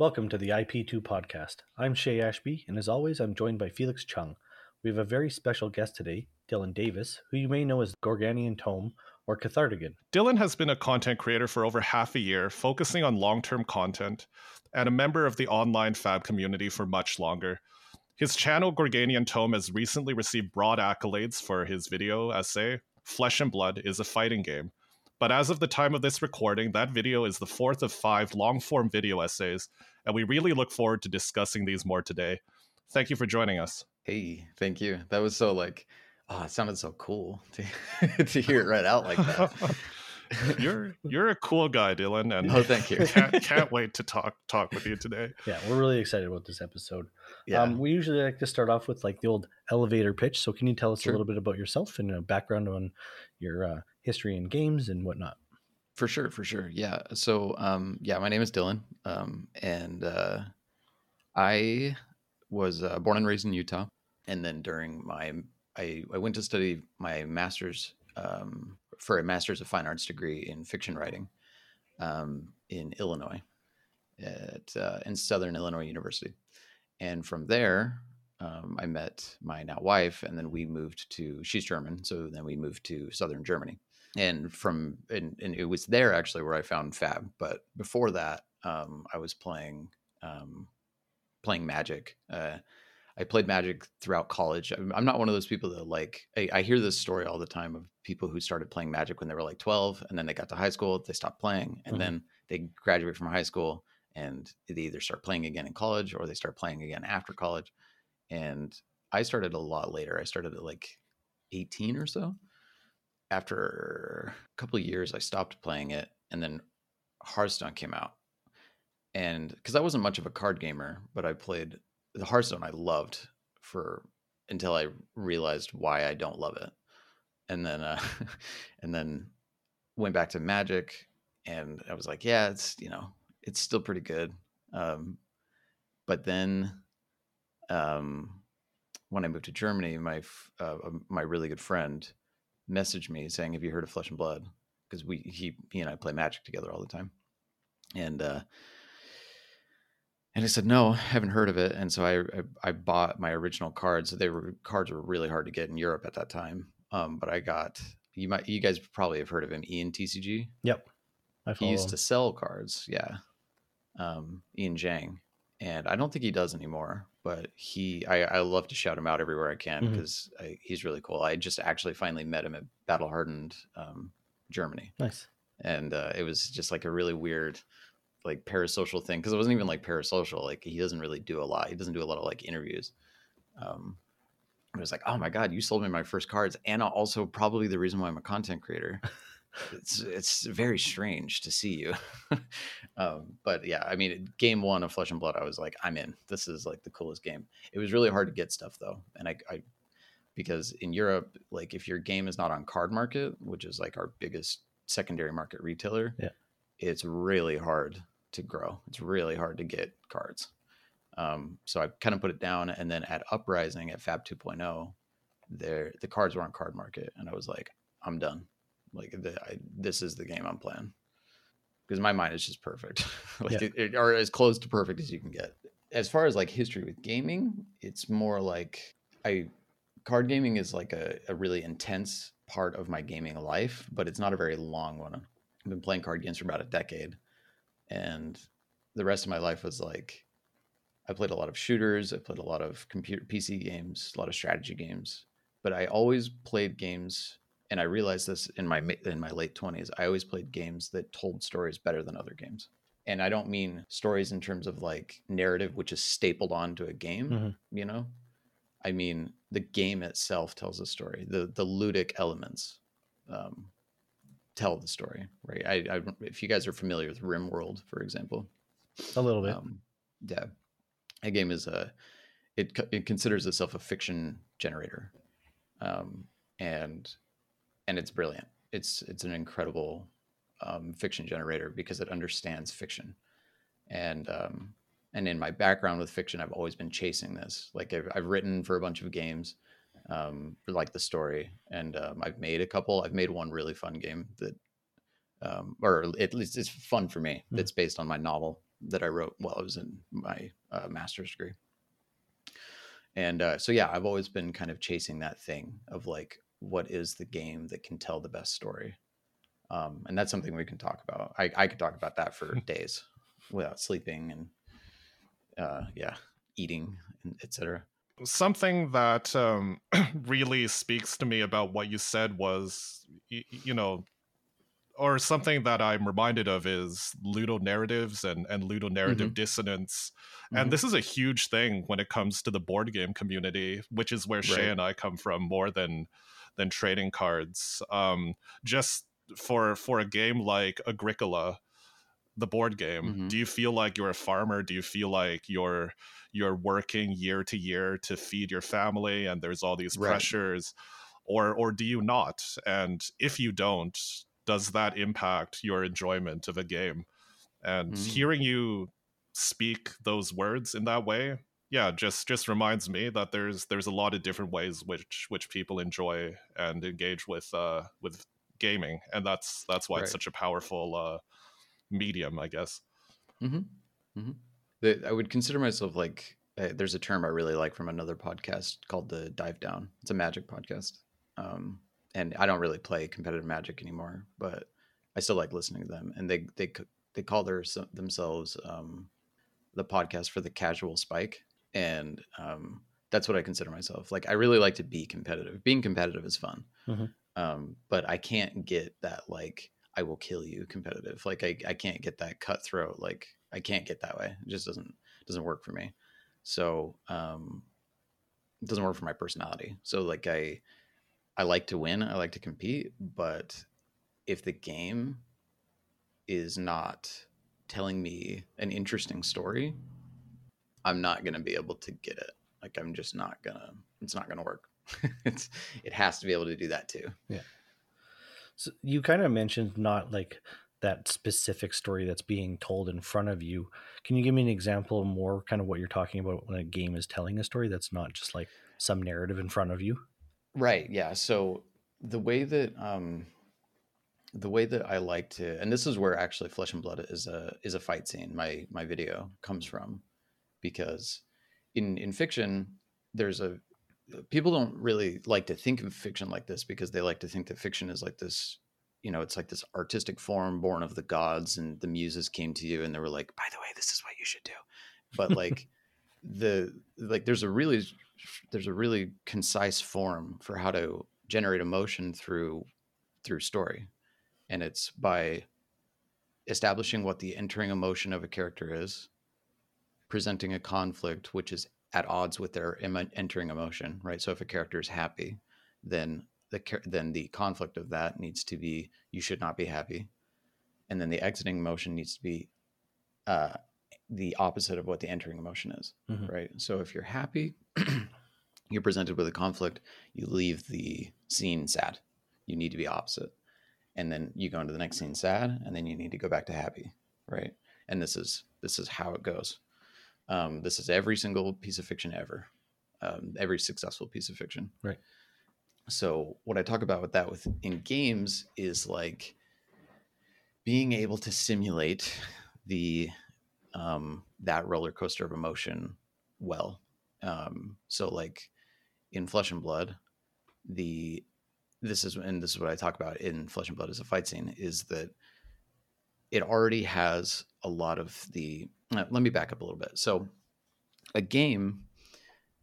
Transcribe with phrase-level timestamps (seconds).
[0.00, 1.56] Welcome to the IP2 podcast.
[1.76, 4.36] I'm Shea Ashby, and as always, I'm joined by Felix Chung.
[4.82, 8.56] We have a very special guest today, Dylan Davis, who you may know as Gorganian
[8.56, 8.94] Tome
[9.26, 9.96] or Cathartigan.
[10.10, 13.62] Dylan has been a content creator for over half a year, focusing on long term
[13.62, 14.26] content,
[14.72, 17.60] and a member of the online fab community for much longer.
[18.16, 23.52] His channel, Gorganian Tome, has recently received broad accolades for his video essay, Flesh and
[23.52, 24.72] Blood is a Fighting Game.
[25.20, 28.34] But as of the time of this recording, that video is the fourth of five
[28.34, 29.68] long form video essays,
[30.06, 32.40] and we really look forward to discussing these more today.
[32.90, 33.84] Thank you for joining us.
[34.02, 35.00] Hey, thank you.
[35.10, 35.86] That was so like,
[36.30, 39.52] oh, it sounded so cool to, to hear it right out like that.
[40.58, 42.98] you're you're a cool guy, Dylan, and oh, thank you.
[43.06, 45.30] can't, can't wait to talk talk with you today.
[45.46, 47.08] Yeah, we're really excited about this episode.
[47.46, 47.62] Yeah.
[47.62, 50.38] Um, we usually like to start off with like the old elevator pitch.
[50.40, 51.12] So, can you tell us Sure.
[51.12, 52.92] a little bit about yourself and a background on
[53.38, 55.36] your uh, history in games and whatnot?
[55.96, 56.70] For sure, for sure.
[56.72, 57.02] Yeah.
[57.12, 60.40] So, um, yeah, my name is Dylan, um, and uh,
[61.36, 61.96] I
[62.50, 63.86] was uh, born and raised in Utah.
[64.26, 65.32] And then during my,
[65.76, 70.46] I, I went to study my master's um, for a master's of fine arts degree
[70.48, 71.28] in fiction writing
[71.98, 73.42] um, in Illinois,
[74.22, 76.34] at uh, in Southern Illinois University.
[77.00, 78.00] And from there,
[78.40, 81.42] um, I met my now wife, and then we moved to.
[81.42, 83.78] She's German, so then we moved to Southern Germany
[84.16, 87.28] and from and, and it was there actually where I found Fab.
[87.38, 89.88] But before that, um, I was playing
[90.22, 90.66] um,
[91.42, 92.16] playing Magic.
[92.30, 92.58] Uh,
[93.20, 94.72] I played Magic throughout college.
[94.72, 96.26] I'm, I'm not one of those people that like.
[96.38, 99.28] I, I hear this story all the time of people who started playing Magic when
[99.28, 101.96] they were like 12, and then they got to high school, they stopped playing, and
[101.96, 101.98] Mhm.
[101.98, 103.84] then they graduate from high school
[104.16, 107.72] and they either start playing again in college or they start playing again after college.
[108.30, 108.74] And
[109.12, 110.18] I started a lot later.
[110.18, 110.98] I started at like
[111.52, 112.34] 18 or so
[113.30, 116.62] after a couple of years, I stopped playing it, and then
[117.22, 118.14] Hearthstone came out.
[119.14, 121.78] And because I wasn't much of a card gamer, but I played
[122.14, 123.18] the Hearthstone I loved
[123.60, 124.02] for
[124.48, 126.70] until I realized why I don't love it,
[127.48, 128.00] and then uh,
[128.82, 129.30] and then
[129.96, 131.06] went back to Magic,
[131.46, 133.08] and I was like, yeah, it's you know
[133.42, 134.32] it's still pretty good,
[134.72, 135.18] um,
[136.06, 136.72] but then
[137.68, 138.40] um,
[139.10, 140.22] when I moved to Germany, my
[140.58, 140.76] uh,
[141.08, 142.08] my really good friend
[142.70, 144.46] messaged me saying, "Have you heard of Flesh and Blood?"
[144.88, 147.10] Because we he he and I play Magic together all the time,
[147.94, 148.40] and uh,
[150.34, 153.20] and I said, "No, I haven't heard of it." And so I I, I bought
[153.20, 154.10] my original cards.
[154.10, 157.18] So they were cards were really hard to get in Europe at that time, um,
[157.18, 157.80] but I got
[158.14, 160.48] you might you guys probably have heard of him, Ian TCG.
[160.62, 160.86] Yep.
[161.46, 163.16] I He used to sell cards, yeah.
[163.98, 165.18] Um, Ian Zhang,
[165.60, 167.06] and I don't think he does anymore.
[167.22, 170.30] But he, I, I love to shout him out everywhere I can because
[170.62, 171.20] he's really cool.
[171.20, 174.10] I just actually finally met him at Battle Hardened, um,
[174.50, 175.26] Germany, nice.
[175.60, 177.60] and uh, it was just like a really weird,
[178.24, 180.44] like parasocial thing because it wasn't even like parasocial.
[180.44, 181.68] Like he doesn't really do a lot.
[181.68, 182.92] He doesn't do a lot of like interviews.
[183.60, 183.96] Um,
[184.76, 187.66] it was like, oh my god, you sold me my first cards, and also probably
[187.66, 189.00] the reason why I'm a content creator.
[189.72, 191.92] it's it's very strange to see you.
[192.96, 195.96] um, but yeah, I mean, game one of Flesh and Blood, I was like, I'm
[195.96, 196.14] in.
[196.28, 197.46] This is like the coolest game.
[197.72, 199.62] It was really hard to get stuff though, and I, I
[200.36, 203.96] because in Europe, like if your game is not on Card Market, which is like
[203.96, 206.30] our biggest secondary market retailer, Yeah.
[206.78, 208.00] it's really hard
[208.32, 208.80] to grow.
[208.86, 210.48] It's really hard to get cards.
[211.18, 214.92] Um, so I kind of put it down, and then at Uprising at Fab 2.0,
[215.50, 217.70] there the cards were on Card Market, and I was like,
[218.02, 218.44] I'm done.
[218.92, 220.92] Like the, I, this is the game I'm playing
[221.86, 223.04] because my mind is just perfect,
[223.40, 223.68] like Yeah.
[223.68, 225.56] it, it- or as close to perfect as you can get.
[225.92, 228.80] As far as like history with gaming, it's more like
[229.24, 229.46] I
[230.04, 234.20] card gaming is like a, a really intense part of my gaming life, but it's
[234.20, 235.14] not a very long one.
[235.14, 237.16] I've been playing card games for about a decade,
[237.90, 238.40] and
[238.94, 240.26] the rest of my life was like
[241.08, 244.18] I played a lot of shooters, I played a lot of computer PC games, a
[244.20, 245.26] lot of strategy games,
[245.62, 247.38] but I always played games
[247.70, 249.90] and I realized this in my in my late 20s.
[249.98, 252.68] I always played games that told stories better than other games.
[253.06, 256.92] And I don't mean stories in terms of like narrative which is stapled onto a
[256.92, 257.56] game, Mhm.
[257.72, 258.06] you know?
[258.84, 261.26] I mean, the game itself tells a story.
[261.28, 262.78] The the ludic elements
[263.28, 263.72] um,
[264.56, 265.66] tell the story, right?
[265.66, 268.46] I, I if you guys are familiar with RimWorld, for example,
[269.16, 269.54] A little bit.
[269.54, 269.78] um,
[270.26, 270.44] yeah,
[271.22, 271.92] a game is a
[272.56, 275.12] it it considers itself a fiction generator,
[275.80, 276.24] um,
[276.58, 277.14] and
[277.88, 278.46] and it's brilliant.
[278.72, 280.06] It's it's an incredible
[280.60, 283.14] um, fiction generator because it understands fiction,
[283.88, 284.74] and um,
[285.14, 287.70] and in my background with fiction, I've always been chasing this.
[287.74, 289.56] Like I've, I've written for a bunch of games,
[290.10, 293.02] um, like the story, and um, I've made a couple.
[293.02, 294.54] I've made one really fun game that,
[295.42, 297.44] um, or at least it's fun for me.
[297.50, 297.56] Hmm.
[297.56, 301.30] That's based on my novel that I wrote while I was in my uh, master's
[301.30, 301.52] degree.
[303.16, 306.90] And uh, so, yeah, I've always been kind of chasing that thing of like, what
[306.90, 308.94] is the game that can tell the best story?
[309.70, 311.34] Um, and that's something we can talk about.
[311.38, 313.02] I, I could talk about that for days
[313.50, 314.46] without sleeping and,
[315.58, 316.14] uh, yeah,
[316.56, 317.82] eating, and etc.
[318.24, 319.80] Something that um,
[320.26, 324.04] really speaks to me about what you said was, you, you know,
[325.00, 329.32] or something that I'm reminded of is ludonarratives and, and ludonarrative mm-hmm.
[329.32, 330.12] dissonance.
[330.46, 330.56] Mm-hmm.
[330.58, 334.12] And this is a huge thing when it comes to the board game community, which
[334.12, 334.44] is where right.
[334.44, 336.06] Shea and I come from more than
[336.58, 337.80] than trading cards.
[337.90, 339.06] Um, just
[339.38, 341.58] for for a game like Agricola,
[342.36, 343.28] the board game, mm-hmm.
[343.28, 344.62] do you feel like you're a farmer?
[344.62, 345.94] Do you feel like you're
[346.32, 350.10] you're working year to year to feed your family and there's all these right.
[350.10, 350.74] pressures?
[351.24, 352.42] Or or do you not?
[352.66, 353.96] And if you don't,
[354.46, 357.04] does that impact your enjoyment of a game?
[357.62, 358.04] And mm-hmm.
[358.04, 358.90] hearing you
[359.32, 361.38] speak those words in that way,
[361.70, 365.50] yeah, just just reminds me that there's there's a lot of different ways which which
[365.50, 368.24] people enjoy and engage with uh with
[368.58, 370.02] gaming, and that's that's why right.
[370.02, 371.18] it's such a powerful uh
[371.90, 372.80] medium, I guess.
[373.42, 374.20] Mm-hmm.
[374.20, 374.30] Mm-hmm.
[374.80, 378.16] The, I would consider myself like uh, there's a term I really like from another
[378.16, 379.88] podcast called the Dive Down.
[380.02, 380.98] It's a magic podcast.
[381.36, 381.80] Um,
[382.14, 384.64] and I don't really play competitive Magic anymore, but
[385.16, 386.12] I still like listening to them.
[386.16, 386.72] And they they
[387.14, 387.62] they call their
[387.94, 389.06] themselves um,
[389.74, 391.42] the podcast for the casual spike,
[391.74, 394.10] and um, that's what I consider myself.
[394.10, 395.62] Like I really like to be competitive.
[395.64, 397.04] Being competitive is fun, mm-hmm.
[397.40, 401.24] um, but I can't get that like I will kill you competitive.
[401.24, 402.98] Like I I can't get that cutthroat.
[402.98, 404.36] Like I can't get that way.
[404.46, 404.94] It just doesn't
[405.26, 405.92] doesn't work for me.
[406.42, 407.62] So um,
[408.62, 409.76] it doesn't work for my personality.
[409.82, 410.60] So like I
[411.36, 413.64] I like to win, I like to compete, but
[414.26, 415.18] if the game
[416.28, 417.10] is not
[417.66, 419.74] telling me an interesting story,
[420.84, 422.32] I'm not going to be able to get it.
[422.62, 423.70] Like I'm just not to
[424.02, 424.64] it's not to work.
[425.24, 425.50] it's
[425.84, 427.08] it has to be able to do that too.
[427.28, 427.40] Yeah.
[428.56, 430.42] So you kind of mentioned not like
[430.80, 433.68] that specific story that's being told in front of you.
[434.04, 436.64] Can you give me an example more kind of what you're talking about when a
[436.64, 438.48] game is telling a story that's not just like
[438.78, 439.98] some narrative in front of you?
[440.54, 440.88] Right.
[440.90, 441.12] Yeah.
[441.12, 441.64] So
[442.00, 443.26] the way that um
[444.32, 447.26] the way that I like to and this is where actually Flesh and Blood is
[447.26, 448.34] a is a fight scene.
[448.34, 450.00] My my video comes from
[450.62, 451.20] because
[451.74, 452.66] in in fiction
[453.12, 453.58] there's a
[454.30, 457.46] people don't really like to think of fiction like this because they like to think
[457.48, 458.58] that fiction is like this
[459.02, 462.52] you know it's like this artistic form born of the gods and the muses came
[462.54, 464.52] to you and they were like by the way this is what you should do.
[465.16, 465.66] But like
[466.22, 467.82] the like there's a really
[468.52, 472.64] there's a really concise form for how to generate emotion through
[473.24, 473.88] through story.
[474.48, 475.44] And it's by
[476.46, 479.08] establishing what the entering emotion of a character is
[480.08, 482.78] presenting a conflict which is at odds with their
[483.14, 484.20] entering emotion right?
[484.20, 485.38] So if a character is happy
[485.84, 490.08] then the then the conflict of that needs to be you should not be happy
[490.88, 492.48] and then the exiting emotion needs to be
[493.26, 493.52] uh,
[494.08, 496.26] the opposite of what the entering emotion is mm-hmm.
[496.26, 497.54] right so if you're happy
[498.70, 499.80] you're presented with a conflict,
[500.14, 501.98] you leave the scene sad.
[502.46, 503.32] You need to be opposite.
[503.96, 506.28] And then you go into the next scene sad, and then you need to go
[506.28, 506.92] back to happy,
[507.28, 507.52] right?
[507.88, 509.58] And this is this is how it goes.
[510.28, 512.46] Um, this is every single piece of fiction ever,
[513.02, 514.98] um, every successful piece of fiction, right?
[515.88, 519.34] So what I talk about with that with in games is like
[520.64, 522.16] being able to simulate
[522.66, 523.10] the
[523.74, 525.96] um, that roller coaster of emotion
[526.38, 526.80] well.
[527.22, 528.50] Um, so like
[529.12, 529.96] in Flesh and Blood,
[530.68, 531.24] the
[531.82, 534.04] this is and this is what I talk about in Flesh and Blood as a
[534.04, 535.10] fight scene is that
[536.30, 538.68] it already has a lot of the.
[538.94, 539.92] Uh, let me back up a little bit.
[539.94, 540.28] So,
[541.14, 541.84] a game,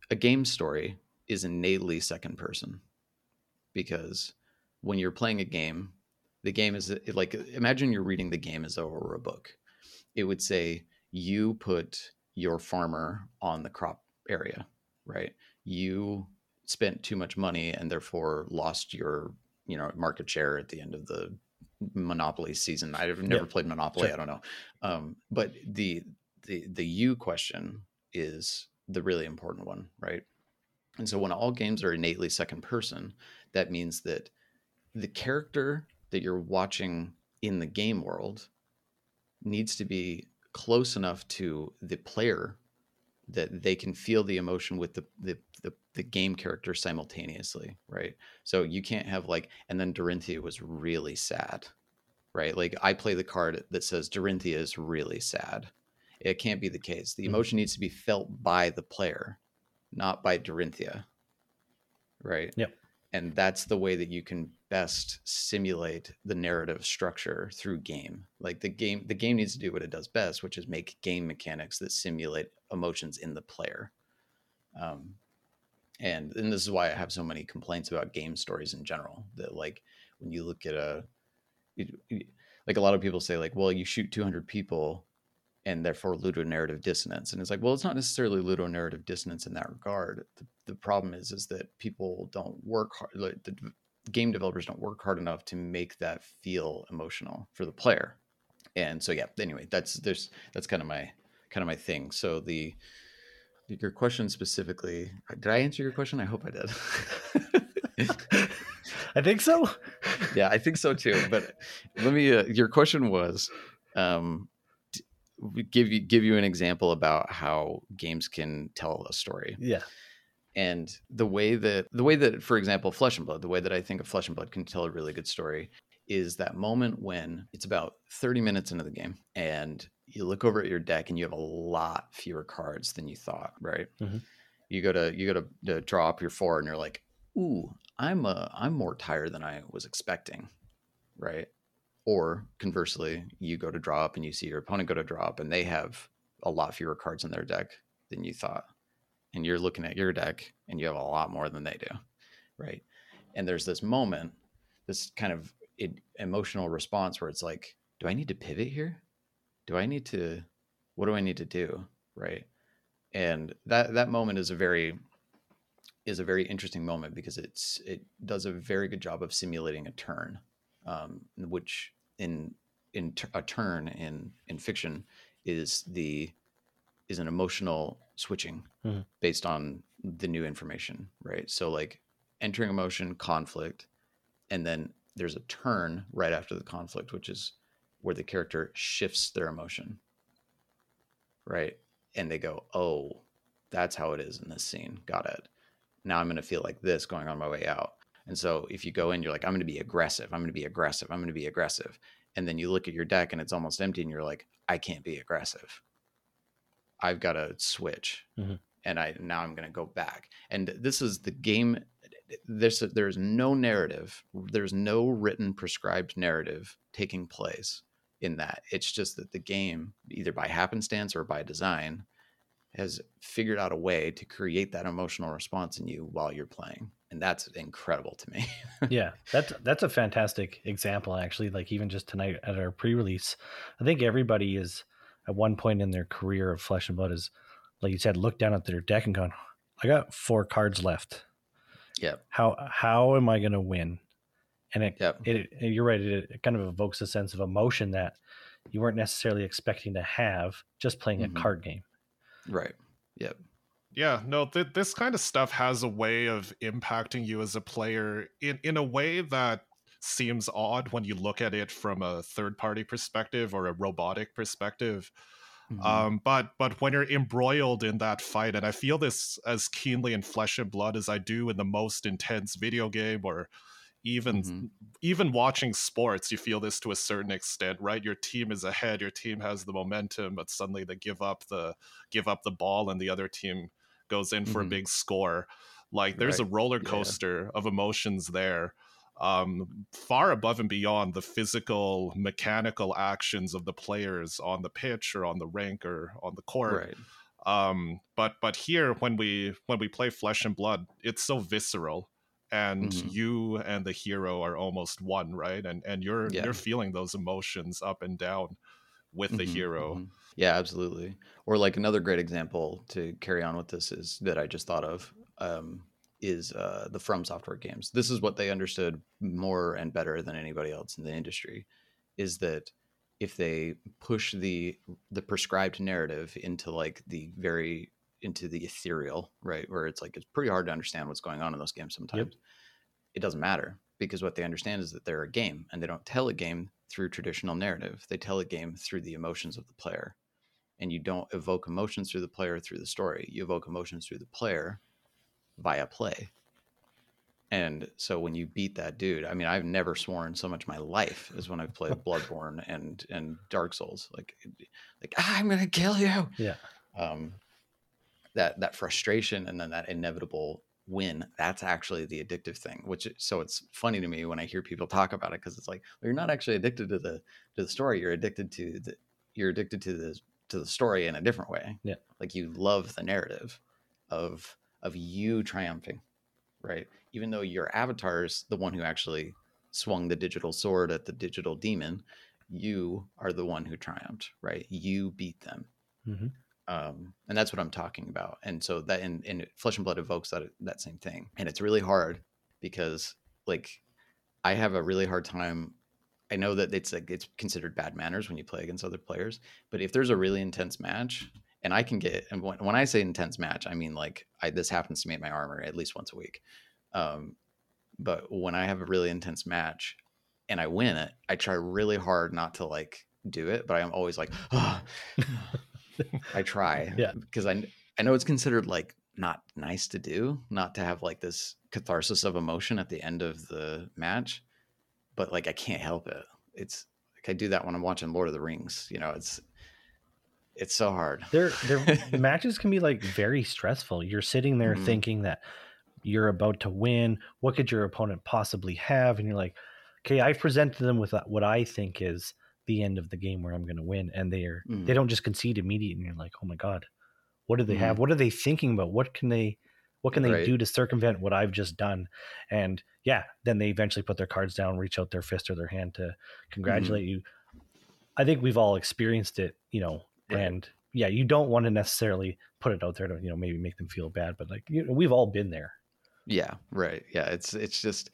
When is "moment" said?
126.56-127.02, 153.84-154.32, 164.10-164.40, 166.86-167.16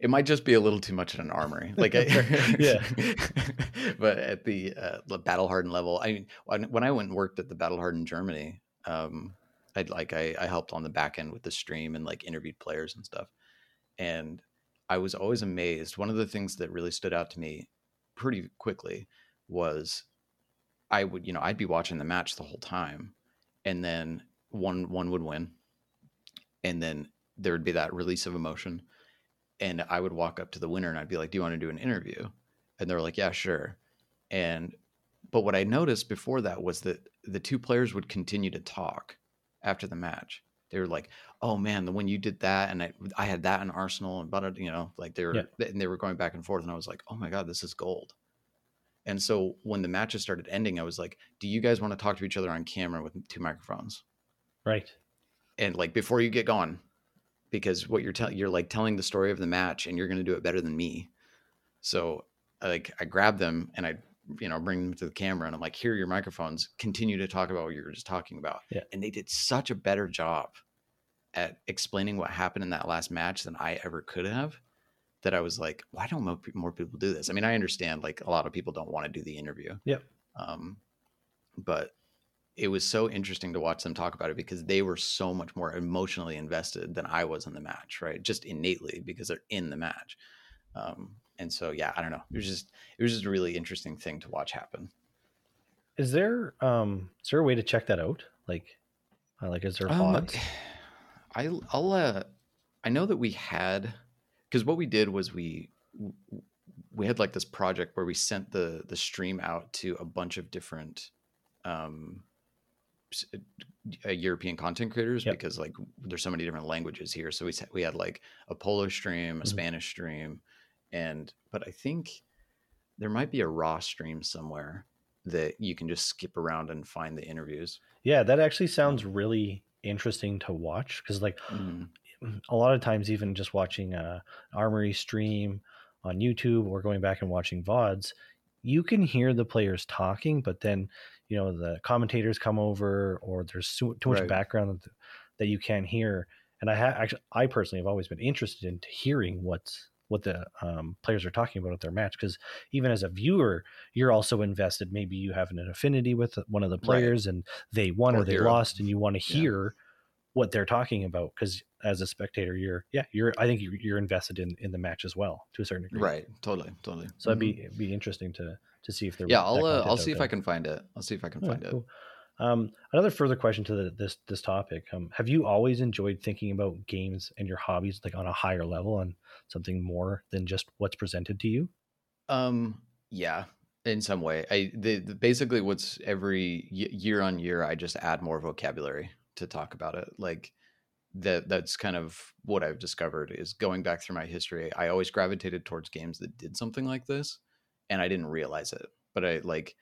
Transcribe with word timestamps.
it 0.00 0.10
might 0.10 0.26
just 0.26 0.44
be 0.44 0.54
a 0.54 0.60
little 0.60 0.80
too 0.80 0.94
much 0.94 1.14
in 1.14 1.20
an 1.20 1.30
armory. 1.30 1.74
Like 1.76 1.94
I, 1.94 2.04
Yeah. 2.58 2.82
but 3.98 4.18
at 4.18 4.44
the 4.44 4.74
uh, 4.74 5.18
battle 5.18 5.48
hardened 5.48 5.72
level, 5.72 6.00
I 6.02 6.12
mean, 6.12 6.26
when, 6.44 6.64
when 6.64 6.84
I 6.84 6.90
went 6.90 7.08
and 7.08 7.16
worked 7.16 7.38
at 7.38 7.48
the 7.48 7.54
battle 7.54 7.78
hardened 7.78 8.06
Germany, 8.06 8.60
um, 8.86 9.34
I'd 9.76 9.90
like 9.90 10.12
I, 10.12 10.34
I 10.38 10.46
helped 10.46 10.72
on 10.72 10.82
the 10.82 10.88
back 10.88 11.18
end 11.18 11.32
with 11.32 11.42
the 11.42 11.50
stream 11.50 11.96
and 11.96 12.04
like 12.04 12.24
interviewed 12.24 12.58
players 12.58 12.94
and 12.94 13.04
stuff, 13.04 13.28
and 13.98 14.40
I 14.88 14.98
was 14.98 15.14
always 15.14 15.42
amazed. 15.42 15.96
One 15.96 16.10
of 16.10 16.16
the 16.16 16.26
things 16.26 16.56
that 16.56 16.70
really 16.70 16.92
stood 16.92 17.12
out 17.12 17.30
to 17.30 17.40
me 17.40 17.68
pretty 18.14 18.50
quickly 18.58 19.08
was 19.48 20.04
I 20.90 21.02
would 21.04 21.26
you 21.26 21.32
know 21.32 21.40
I'd 21.42 21.56
be 21.56 21.64
watching 21.64 21.98
the 21.98 22.04
match 22.04 22.36
the 22.36 22.44
whole 22.44 22.58
time, 22.58 23.14
and 23.64 23.84
then 23.84 24.22
one 24.50 24.88
one 24.90 25.10
would 25.10 25.22
win, 25.22 25.50
and 26.62 26.80
then 26.80 27.08
there 27.36 27.52
would 27.52 27.64
be 27.64 27.72
that 27.72 27.92
release 27.92 28.26
of 28.26 28.36
emotion 28.36 28.82
and 29.60 29.84
i 29.88 30.00
would 30.00 30.12
walk 30.12 30.40
up 30.40 30.50
to 30.50 30.58
the 30.58 30.68
winner 30.68 30.88
and 30.90 30.98
i'd 30.98 31.08
be 31.08 31.16
like 31.16 31.30
do 31.30 31.38
you 31.38 31.42
want 31.42 31.52
to 31.54 31.58
do 31.58 31.70
an 31.70 31.78
interview? 31.78 32.28
And 32.78 32.90
they're 32.90 33.00
like 33.00 33.16
yeah 33.16 33.30
sure. 33.30 33.76
And 34.30 34.74
but 35.30 35.42
what 35.42 35.54
i 35.54 35.64
noticed 35.64 36.08
before 36.08 36.40
that 36.42 36.62
was 36.62 36.80
that 36.82 37.00
the 37.24 37.40
two 37.40 37.58
players 37.58 37.94
would 37.94 38.08
continue 38.08 38.50
to 38.50 38.58
talk 38.60 39.16
after 39.62 39.86
the 39.86 39.96
match. 39.96 40.42
They 40.70 40.80
were 40.80 40.86
like 40.88 41.08
oh 41.40 41.56
man 41.56 41.84
the 41.84 41.92
when 41.92 42.08
you 42.08 42.18
did 42.18 42.40
that 42.40 42.70
and 42.70 42.82
i, 42.82 42.92
I 43.16 43.26
had 43.26 43.44
that 43.44 43.62
in 43.62 43.70
arsenal 43.70 44.20
and 44.20 44.30
but 44.30 44.56
you 44.58 44.72
know 44.72 44.92
like 44.96 45.14
they 45.14 45.24
were 45.24 45.34
Yeah. 45.36 45.66
and 45.68 45.80
they 45.80 45.86
were 45.86 45.96
going 45.96 46.16
back 46.16 46.34
and 46.34 46.44
forth 46.44 46.62
and 46.62 46.70
i 46.72 46.74
was 46.74 46.88
like 46.88 47.02
oh 47.08 47.16
my 47.16 47.30
god 47.30 47.46
this 47.46 47.62
is 47.62 47.74
gold. 47.74 48.12
And 49.06 49.22
so 49.22 49.56
when 49.62 49.82
the 49.82 49.88
matches 49.88 50.22
started 50.22 50.48
ending 50.50 50.80
i 50.80 50.82
was 50.82 50.98
like 50.98 51.16
do 51.38 51.46
you 51.46 51.60
guys 51.60 51.80
want 51.80 51.92
to 51.92 51.96
talk 52.02 52.16
to 52.16 52.24
each 52.24 52.36
other 52.36 52.50
on 52.50 52.64
camera 52.64 53.02
with 53.02 53.12
two 53.28 53.40
microphones? 53.40 54.02
Right. 54.66 54.90
and 55.58 55.76
like 55.76 55.92
before 55.92 56.20
you 56.22 56.30
get 56.30 56.46
going 56.46 56.80
because 57.60 57.88
what 57.88 58.02
you're 58.02 58.12
telling 58.12 58.36
you're 58.36 58.48
like 58.48 58.68
telling 58.68 58.96
the 58.96 59.02
story 59.02 59.30
of 59.30 59.38
the 59.38 59.46
match 59.46 59.86
and 59.86 59.96
you're 59.96 60.08
going 60.08 60.18
to 60.18 60.24
do 60.24 60.34
it 60.34 60.42
better 60.42 60.60
than 60.60 60.76
me. 60.76 61.08
So 61.80 62.24
like 62.62 62.90
i 62.98 63.04
grab 63.04 63.38
them 63.38 63.70
and 63.74 63.86
i 63.86 63.94
you 64.40 64.48
know 64.48 64.58
bring 64.58 64.80
them 64.82 64.94
to 64.94 65.04
the 65.04 65.12
camera 65.12 65.46
and 65.46 65.54
i'm 65.54 65.60
like 65.60 65.76
here 65.76 65.92
are 65.92 65.96
your 65.96 66.08
microphones. 66.08 66.70
Continue 66.78 67.16
to 67.18 67.28
talk 67.28 67.50
about 67.50 67.64
what 67.64 67.74
you 67.74 67.82
were 67.84 67.92
just 67.92 68.06
talking 68.06 68.38
about. 68.38 68.60
Yeah. 68.70 68.82
and 68.92 69.02
they 69.02 69.10
did 69.10 69.30
such 69.30 69.70
a 69.70 69.74
better 69.74 70.08
job 70.08 70.48
at 71.34 71.58
explaining 71.68 72.16
what 72.16 72.30
happened 72.30 72.64
in 72.64 72.70
that 72.70 72.88
last 72.88 73.10
match 73.10 73.44
than 73.44 73.56
i 73.60 73.78
ever 73.84 74.02
could 74.02 74.24
have 74.26 74.56
that 75.22 75.34
i 75.34 75.40
was 75.40 75.58
like 75.60 75.84
why 75.92 76.06
don't 76.08 76.24
mo- 76.24 76.40
more 76.54 76.72
people 76.72 76.98
do 76.98 77.14
this? 77.14 77.30
I 77.30 77.32
mean 77.34 77.44
i 77.44 77.54
understand 77.54 78.02
like 78.02 78.20
a 78.26 78.30
lot 78.30 78.46
of 78.46 78.52
people 78.52 78.72
don't 78.72 78.90
want 78.90 79.06
to 79.06 79.12
do 79.12 79.22
the 79.22 79.36
interview. 79.36 79.78
Yep. 79.84 80.02
um, 80.36 80.76
but 81.56 81.90
it 82.56 82.68
was 82.68 82.84
so 82.84 83.10
interesting 83.10 83.52
to 83.52 83.60
watch 83.60 83.82
them 83.82 83.94
talk 83.94 84.14
about 84.14 84.30
it 84.30 84.36
because 84.36 84.64
they 84.64 84.82
were 84.82 84.96
so 84.96 85.34
much 85.34 85.56
more 85.56 85.74
emotionally 85.74 86.36
invested 86.36 86.94
than 86.94 87.06
I 87.06 87.24
was 87.24 87.46
in 87.46 87.54
the 87.54 87.60
match, 87.60 88.00
right? 88.00 88.22
Just 88.22 88.44
innately 88.44 89.02
because 89.04 89.28
they're 89.28 89.42
in 89.50 89.70
the 89.70 89.76
match. 89.76 90.16
Um, 90.76 91.16
and 91.38 91.52
so, 91.52 91.72
yeah, 91.72 91.92
I 91.96 92.02
don't 92.02 92.12
know. 92.12 92.22
It 92.30 92.36
was 92.36 92.46
just, 92.46 92.70
it 92.96 93.02
was 93.02 93.12
just 93.12 93.24
a 93.24 93.30
really 93.30 93.56
interesting 93.56 93.96
thing 93.96 94.20
to 94.20 94.30
watch 94.30 94.52
happen. 94.52 94.88
Is 95.96 96.12
there 96.12 96.54
um 96.60 97.10
is 97.22 97.30
there 97.30 97.40
a 97.40 97.44
way 97.44 97.54
to 97.54 97.62
check 97.62 97.86
that 97.86 98.00
out? 98.00 98.24
Like 98.46 98.78
uh, 99.42 99.48
like 99.48 99.64
is 99.64 99.78
there 99.78 99.88
Um, 99.90 100.26
I, 101.36 101.46
I'll, 101.72 101.92
uh, 101.92 102.22
I 102.84 102.88
know 102.88 103.06
that 103.06 103.16
we 103.16 103.30
had, 103.30 103.94
because 104.48 104.64
what 104.64 104.76
we 104.76 104.86
did 104.86 105.08
was 105.08 105.34
we, 105.34 105.70
we 106.94 107.06
had 107.06 107.18
like 107.18 107.32
this 107.32 107.44
project 107.44 107.96
where 107.96 108.06
we 108.06 108.14
sent 108.14 108.52
the 108.52 108.82
the 108.88 108.96
stream 108.96 109.40
out 109.40 109.72
to 109.72 109.96
a 109.98 110.04
bunch 110.04 110.36
of 110.36 110.50
different 110.50 111.10
um 111.64 112.22
uh, 114.06 114.10
European 114.10 114.56
content 114.56 114.92
creators 114.92 115.24
Yep. 115.24 115.36
because 115.36 115.58
like 115.58 115.74
there's 115.98 116.22
so 116.22 116.30
many 116.30 116.44
different 116.44 116.66
languages 116.66 117.12
here. 117.12 117.30
So 117.30 117.46
we 117.46 117.52
we 117.72 117.82
had 117.82 117.94
like 117.94 118.22
a 118.48 118.54
Polish 118.54 118.96
stream, 118.96 119.42
a 119.42 119.44
Mhm. 119.44 119.46
Spanish 119.46 119.88
stream, 119.90 120.40
and 120.92 121.32
but 121.50 121.66
I 121.68 121.70
think 121.70 122.10
there 122.98 123.10
might 123.10 123.30
be 123.30 123.40
a 123.40 123.48
raw 123.48 123.78
stream 123.80 124.22
somewhere 124.22 124.86
that 125.24 125.60
you 125.60 125.74
can 125.74 125.88
just 125.88 126.06
skip 126.06 126.36
around 126.36 126.70
and 126.70 126.86
find 126.86 127.16
the 127.18 127.26
interviews. 127.26 127.80
Yeah, 128.04 128.22
that 128.24 128.40
actually 128.40 128.68
sounds 128.68 129.04
really 129.04 129.64
interesting 129.82 130.38
to 130.40 130.52
watch 130.52 131.02
because 131.02 131.22
like 131.22 131.38
Mhm. 131.48 131.94
a 132.48 132.56
lot 132.56 132.74
of 132.74 132.80
times 132.80 133.10
even 133.10 133.34
just 133.34 133.54
watching 133.54 133.94
a 133.94 134.22
armory 134.54 134.92
stream 134.92 135.60
on 136.04 136.20
youtube 136.20 136.64
or 136.66 136.82
going 136.82 137.00
back 137.00 137.20
and 137.22 137.30
watching 137.30 137.62
vods 137.62 138.12
you 138.62 138.82
can 138.82 139.02
hear 139.02 139.34
the 139.34 139.44
players 139.44 139.84
talking 139.86 140.40
but 140.40 140.60
then 140.60 140.88
you 141.28 141.36
know 141.36 141.56
the 141.56 141.80
commentators 141.84 142.38
come 142.38 142.58
over 142.58 143.18
or 143.22 143.44
there's 143.44 143.68
so, 143.68 143.94
too 143.94 144.08
much 144.08 144.24
Right. 144.24 144.26
background 144.26 144.80
that, 144.82 144.90
that 145.38 145.46
you 145.46 145.58
can't 145.58 145.86
hear 145.86 146.26
and 146.60 146.70
i 146.70 146.74
have 146.74 146.94
actually 146.94 147.22
i 147.32 147.46
personally 147.46 147.80
have 147.80 147.86
always 147.86 148.08
been 148.08 148.20
interested 148.20 148.66
in 148.68 148.80
hearing 148.88 149.42
what's 149.42 149.90
what 150.08 150.22
the 150.22 150.46
um, 150.60 150.96
players 151.02 151.24
are 151.24 151.30
talking 151.30 151.60
about 151.60 151.72
at 151.72 151.80
their 151.80 151.90
match 151.90 152.12
because 152.12 152.38
even 152.72 152.90
as 152.90 153.02
a 153.02 153.08
viewer 153.08 153.64
you're 153.94 154.12
also 154.12 154.42
invested 154.42 154.92
maybe 154.92 155.16
you 155.16 155.32
have 155.32 155.50
an 155.50 155.58
affinity 155.58 156.14
with 156.14 156.34
one 156.46 156.62
of 156.62 156.70
the 156.70 156.78
players 156.78 157.26
and 157.26 157.46
they 157.72 157.90
won 157.90 158.14
or, 158.14 158.22
Or 158.22 158.24
they 158.24 158.36
lost 158.38 158.78
and 158.78 158.88
you 158.88 158.98
want 158.98 159.14
to 159.16 159.20
Yeah. 159.26 159.48
hear 159.48 159.74
what 160.34 160.52
they're 160.52 160.66
talking 160.66 161.04
about 161.04 161.32
because 161.34 161.62
as 161.84 162.00
a 162.00 162.06
spectator 162.06 162.56
you're 162.56 162.84
yeah 162.92 163.06
you're 163.12 163.34
i 163.38 163.46
think 163.46 163.60
you're, 163.60 163.74
you're 163.80 163.98
invested 163.98 164.38
in 164.38 164.56
in 164.60 164.72
the 164.72 164.78
match 164.78 165.04
as 165.04 165.16
well 165.16 165.48
to 165.54 165.62
a 165.62 165.66
certain 165.66 165.84
degree 165.84 166.06
Right. 166.06 166.26
Totally. 166.42 166.72
Totally. 166.82 167.08
so 167.18 167.30
it'd 167.30 167.38
Mhm. 167.38 167.38
be 167.38 167.60
it'd 167.60 167.76
be 167.78 167.92
interesting 167.92 168.32
to 168.34 168.58
to 168.84 168.92
see 168.92 169.06
if 169.08 169.16
there 169.18 169.28
yeah 169.28 169.42
i'll 169.42 169.64
uh, 169.64 169.82
i'll 169.86 169.96
see 169.96 170.12
if 170.12 170.20
i 170.20 170.26
can 170.26 170.42
find 170.42 170.66
it 170.66 170.82
i'll 170.96 171.02
see 171.02 171.14
if 171.14 171.24
i 171.24 171.28
can 171.28 171.42
Oh, 171.42 171.56
find 171.56 171.64
it 171.64 171.76
cool. 171.76 171.86
Um, 172.40 172.72
another 172.92 173.10
further 173.10 173.36
question 173.36 173.62
to 173.64 173.74
the, 173.76 173.90
this 173.90 174.16
this 174.26 174.42
topic: 174.42 174.88
um, 174.92 175.10
Have 175.14 175.28
you 175.28 175.46
always 175.46 175.80
enjoyed 175.80 176.20
thinking 176.20 176.50
about 176.50 176.84
games 176.86 177.32
and 177.38 177.46
your 177.46 177.58
hobbies 177.58 178.00
like 178.04 178.14
on 178.16 178.26
a 178.26 178.32
higher 178.32 178.64
level 178.66 178.98
and 179.00 179.14
something 179.48 179.84
more 179.84 180.24
than 180.32 180.46
just 180.46 180.66
what's 180.78 180.96
presented 180.96 181.38
to 181.40 181.48
you? 181.48 181.68
Um, 182.28 182.82
yeah, 183.10 183.44
in 183.84 184.00
some 184.00 184.20
way. 184.20 184.44
I 184.50 184.72
the, 184.74 184.98
the 184.98 185.14
basically 185.14 185.60
what's 185.60 185.98
every 186.02 186.68
y- 186.72 186.88
year 186.90 187.20
on 187.20 187.38
year, 187.38 187.62
I 187.64 187.74
just 187.74 187.96
add 187.96 188.22
more 188.22 188.40
vocabulary 188.40 189.10
to 189.36 189.46
talk 189.46 189.74
about 189.74 189.94
it. 189.94 190.08
Like 190.18 190.52
that 191.14 191.48
that's 191.48 191.76
kind 191.76 191.96
of 191.96 192.34
what 192.44 192.64
I've 192.64 192.78
discovered 192.80 193.32
is 193.32 193.54
going 193.54 193.82
back 193.82 194.02
through 194.02 194.16
my 194.16 194.26
history. 194.26 194.72
I 194.74 194.88
always 194.88 195.10
gravitated 195.10 195.66
towards 195.66 195.90
games 195.90 196.18
that 196.20 196.38
did 196.38 196.56
something 196.56 196.86
like 196.86 197.06
this, 197.06 197.40
and 197.90 198.00
I 198.00 198.08
didn't 198.08 198.26
realize 198.26 198.72
it. 198.72 198.86
But 199.14 199.24
I 199.24 199.40
like 199.44 199.76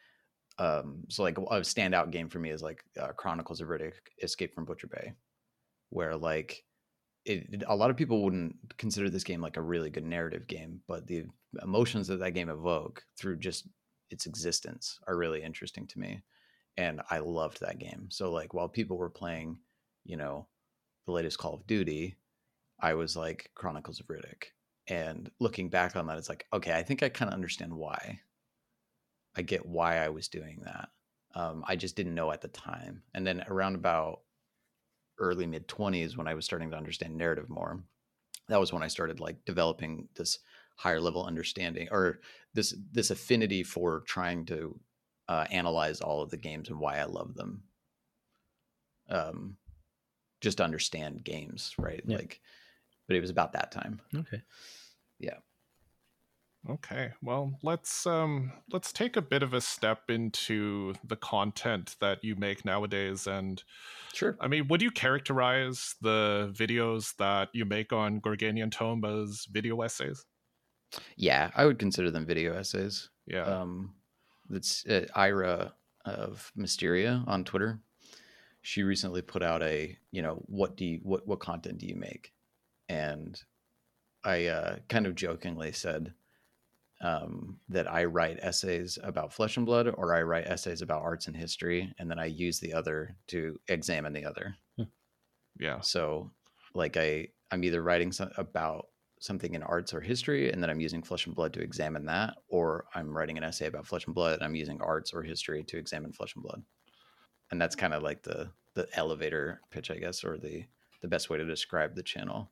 um 0.59 1.05
so 1.09 1.23
like 1.23 1.39
a 1.39 1.43
standout 1.61 2.11
game 2.11 2.29
for 2.29 2.39
me 2.39 2.51
is 2.51 2.63
like 2.63 2.85
uh, 3.01 3.09
chronicles 3.09 3.61
of 3.61 3.69
riddick 3.69 3.95
escape 4.23 4.55
from 4.55 4.65
butcher 4.65 4.87
bay 4.87 5.13
where 5.91 6.17
like 6.17 6.65
it, 7.25 7.63
a 7.69 7.77
lot 7.77 7.91
of 7.91 7.97
people 7.97 8.23
wouldn't 8.23 8.57
consider 8.77 9.09
this 9.09 9.25
game 9.25 9.41
like 9.41 9.57
a 9.57 9.63
really 9.63 9.91
good 9.91 10.05
narrative 10.05 10.47
game 10.47 10.81
but 10.89 11.07
the 11.07 11.25
emotions 11.63 12.07
that 12.09 12.19
that 12.19 12.35
game 12.35 12.49
evoke 12.49 13.03
through 13.17 13.37
just 13.37 13.69
its 14.11 14.27
existence 14.27 14.99
are 15.07 15.17
really 15.17 15.43
interesting 15.43 15.87
to 15.87 15.99
me 15.99 16.21
and 16.77 17.01
i 17.11 17.19
loved 17.19 17.61
that 17.61 17.79
game 17.79 18.09
so 18.11 18.31
like 18.31 18.53
while 18.53 18.69
people 18.69 18.99
were 18.99 19.11
playing 19.11 19.57
you 20.05 20.17
know 20.17 20.47
the 21.07 21.13
latest 21.13 21.39
call 21.39 21.55
of 21.55 21.67
duty 21.67 22.15
i 22.81 22.93
was 22.93 23.17
like 23.17 23.51
chronicles 23.55 24.01
of 24.01 24.07
riddick 24.09 24.49
and 24.89 25.31
looking 25.39 25.69
back 25.69 25.97
on 25.97 26.07
that 26.07 26.19
it's 26.19 26.29
like 26.29 26.47
okay 26.53 26.73
i 26.73 26.83
think 26.83 27.03
i 27.03 27.09
kind 27.09 27.29
of 27.29 27.35
understand 27.35 27.73
why 27.73 28.21
I 29.35 29.43
get 29.43 29.67
why 29.67 29.99
I 29.99 30.09
was 30.09 30.29
doing 30.29 30.61
that. 30.65 30.91
Um, 31.35 31.65
I 31.67 31.77
just 31.77 31.97
didn't 31.97 32.15
know 32.15 32.31
at 32.31 32.43
the 32.43 32.49
time. 32.49 33.03
And 33.15 33.27
then 33.27 33.45
around 33.49 33.75
about 33.75 34.21
early 35.19 35.47
mid 35.47 35.69
20s 35.69 36.17
when 36.17 36.27
I 36.27 36.35
was 36.35 36.45
starting 36.45 36.71
to 36.71 36.77
understand 36.77 37.17
narrative 37.17 37.49
more, 37.49 37.83
that 38.49 38.61
was 38.61 38.73
when 38.73 38.83
I 38.83 38.89
started 38.89 39.21
like 39.21 39.45
developing 39.45 40.09
this 40.15 40.41
higher 40.77 41.01
level 41.01 41.25
understanding 41.25 41.89
or 41.91 42.21
this 42.55 42.75
this 42.93 43.11
affinity 43.11 43.63
for 43.63 44.01
trying 44.01 44.45
to 44.47 44.79
uh, 45.29 45.47
analyze 45.51 46.01
all 46.01 46.23
of 46.23 46.31
the 46.31 46.37
games 46.37 46.69
and 46.69 46.79
why 46.79 46.99
I 46.99 47.05
love 47.05 47.35
them. 47.35 47.63
Um, 49.09 49.57
just 50.41 50.61
understand 50.61 51.25
games, 51.25 51.75
right? 51.79 52.03
Yeah. 52.05 52.19
Like, 52.19 52.41
but 53.13 53.19
it 53.19 53.21
was 53.21 53.29
about 53.29 53.53
that 53.53 53.71
time. 53.71 54.01
Okay. 54.17 54.41
Yeah. 55.19 55.37
Okay. 56.71 57.13
Well, 57.21 57.59
let's 57.63 58.07
um 58.07 58.53
let's 58.73 58.91
take 58.91 59.19
a 59.19 59.23
bit 59.23 59.43
of 59.43 59.53
a 59.53 59.61
step 59.61 60.09
into 60.09 60.95
the 61.05 61.17
content 61.17 61.97
that 62.01 62.25
you 62.25 62.37
make 62.37 62.65
nowadays 62.65 63.27
and 63.27 63.63
Sure. 64.15 64.39
I 64.41 64.49
mean, 64.49 64.67
would 64.69 64.81
you 64.81 64.91
characterize 64.91 65.95
the 66.01 66.55
videos 66.57 67.15
that 67.17 67.51
you 67.53 67.67
make 67.67 67.93
on 67.93 68.23
Gorganian 68.23 68.71
Tome 68.71 69.05
as 69.05 69.47
video 69.51 69.83
essays? 69.83 70.25
Yeah, 71.17 71.51
I 71.55 71.67
would 71.67 71.79
consider 71.79 72.11
them 72.11 72.25
video 72.25 72.55
essays. 72.55 73.11
Yeah. 73.27 73.43
Um 73.43 73.95
that's 74.49 74.87
uh, 74.87 75.05
Ira 75.15 75.75
of 76.07 76.51
Mysteria 76.57 77.25
on 77.27 77.45
Twitter. 77.45 77.79
She 78.63 78.85
recently 78.85 79.21
put 79.21 79.43
out 79.43 79.63
a, 79.63 79.99
you 80.13 80.23
know, 80.23 80.43
what 80.47 80.79
do 80.79 80.87
you 80.87 81.01
what 81.03 81.27
what 81.29 81.41
content 81.41 81.77
do 81.77 81.87
you 81.87 81.97
make? 81.97 82.33
And 82.93 83.43
I 84.23 84.47
uh, 84.47 84.77
kind 84.89 85.07
of 85.07 85.15
jokingly 85.15 85.73
said, 85.73 86.13
um, 87.01 87.59
that 87.69 87.91
I 87.91 88.05
write 88.05 88.39
essays 88.41 88.99
about 89.03 89.33
flesh 89.33 89.57
and 89.57 89.67
blood 89.67 89.93
or 89.93 90.15
I 90.15 90.23
write 90.23 90.47
essays 90.47 90.83
about 90.83 91.03
arts 91.03 91.27
and 91.27 91.37
history, 91.37 91.93
and 91.99 92.09
then 92.09 92.19
I 92.19 92.27
use 92.27 92.61
the 92.61 92.75
other 92.75 93.17
to 93.29 93.59
examine 93.69 94.13
the 94.13 94.25
other. 94.25 94.55
Hmm. 94.77 94.85
Yeah. 95.59 95.81
So, 95.81 96.31
like 96.75 96.97
I, 96.97 97.29
I'm 97.51 97.65
either 97.65 97.83
writing 97.83 98.13
some, 98.13 98.31
about 98.37 98.87
something 99.19 99.55
in 99.55 99.63
arts 99.65 99.93
or 99.93 100.01
history, 100.01 100.53
and 100.53 100.63
then 100.63 100.71
I'm 100.71 100.81
using 100.81 101.03
flesh 101.03 101.27
and 101.27 101.35
blood 101.35 101.53
to 101.55 101.61
examine 101.61 102.07
that, 102.07 102.35
or 102.49 102.85
I'm 102.95 103.17
writing 103.17 103.37
an 103.37 103.45
essay 103.45 103.67
about 103.67 103.87
flesh 103.87 104.07
and 104.07 104.15
blood, 104.15 104.35
and 104.35 104.45
I'm 104.45 104.55
using 104.55 104.81
arts 104.81 105.13
or 105.13 105.23
history 105.23 105.65
to 105.65 105.79
examine 105.79 106.13
flesh 106.13 106.35
and 106.37 106.45
blood. 106.45 106.63
And 107.51 107.61
that's 107.61 107.77
kind 107.77 107.95
of 107.95 108.03
like 108.03 108.23
the 108.23 108.51
the 108.75 108.87
elevator 108.95 109.61
pitch, 109.71 109.91
I 109.91 109.97
guess, 109.97 110.23
or 110.23 110.39
the 110.39 110.65
the 111.01 111.09
best 111.09 111.31
way 111.31 111.39
to 111.39 111.45
describe 111.45 111.97
the 111.97 112.03
channel 112.03 112.49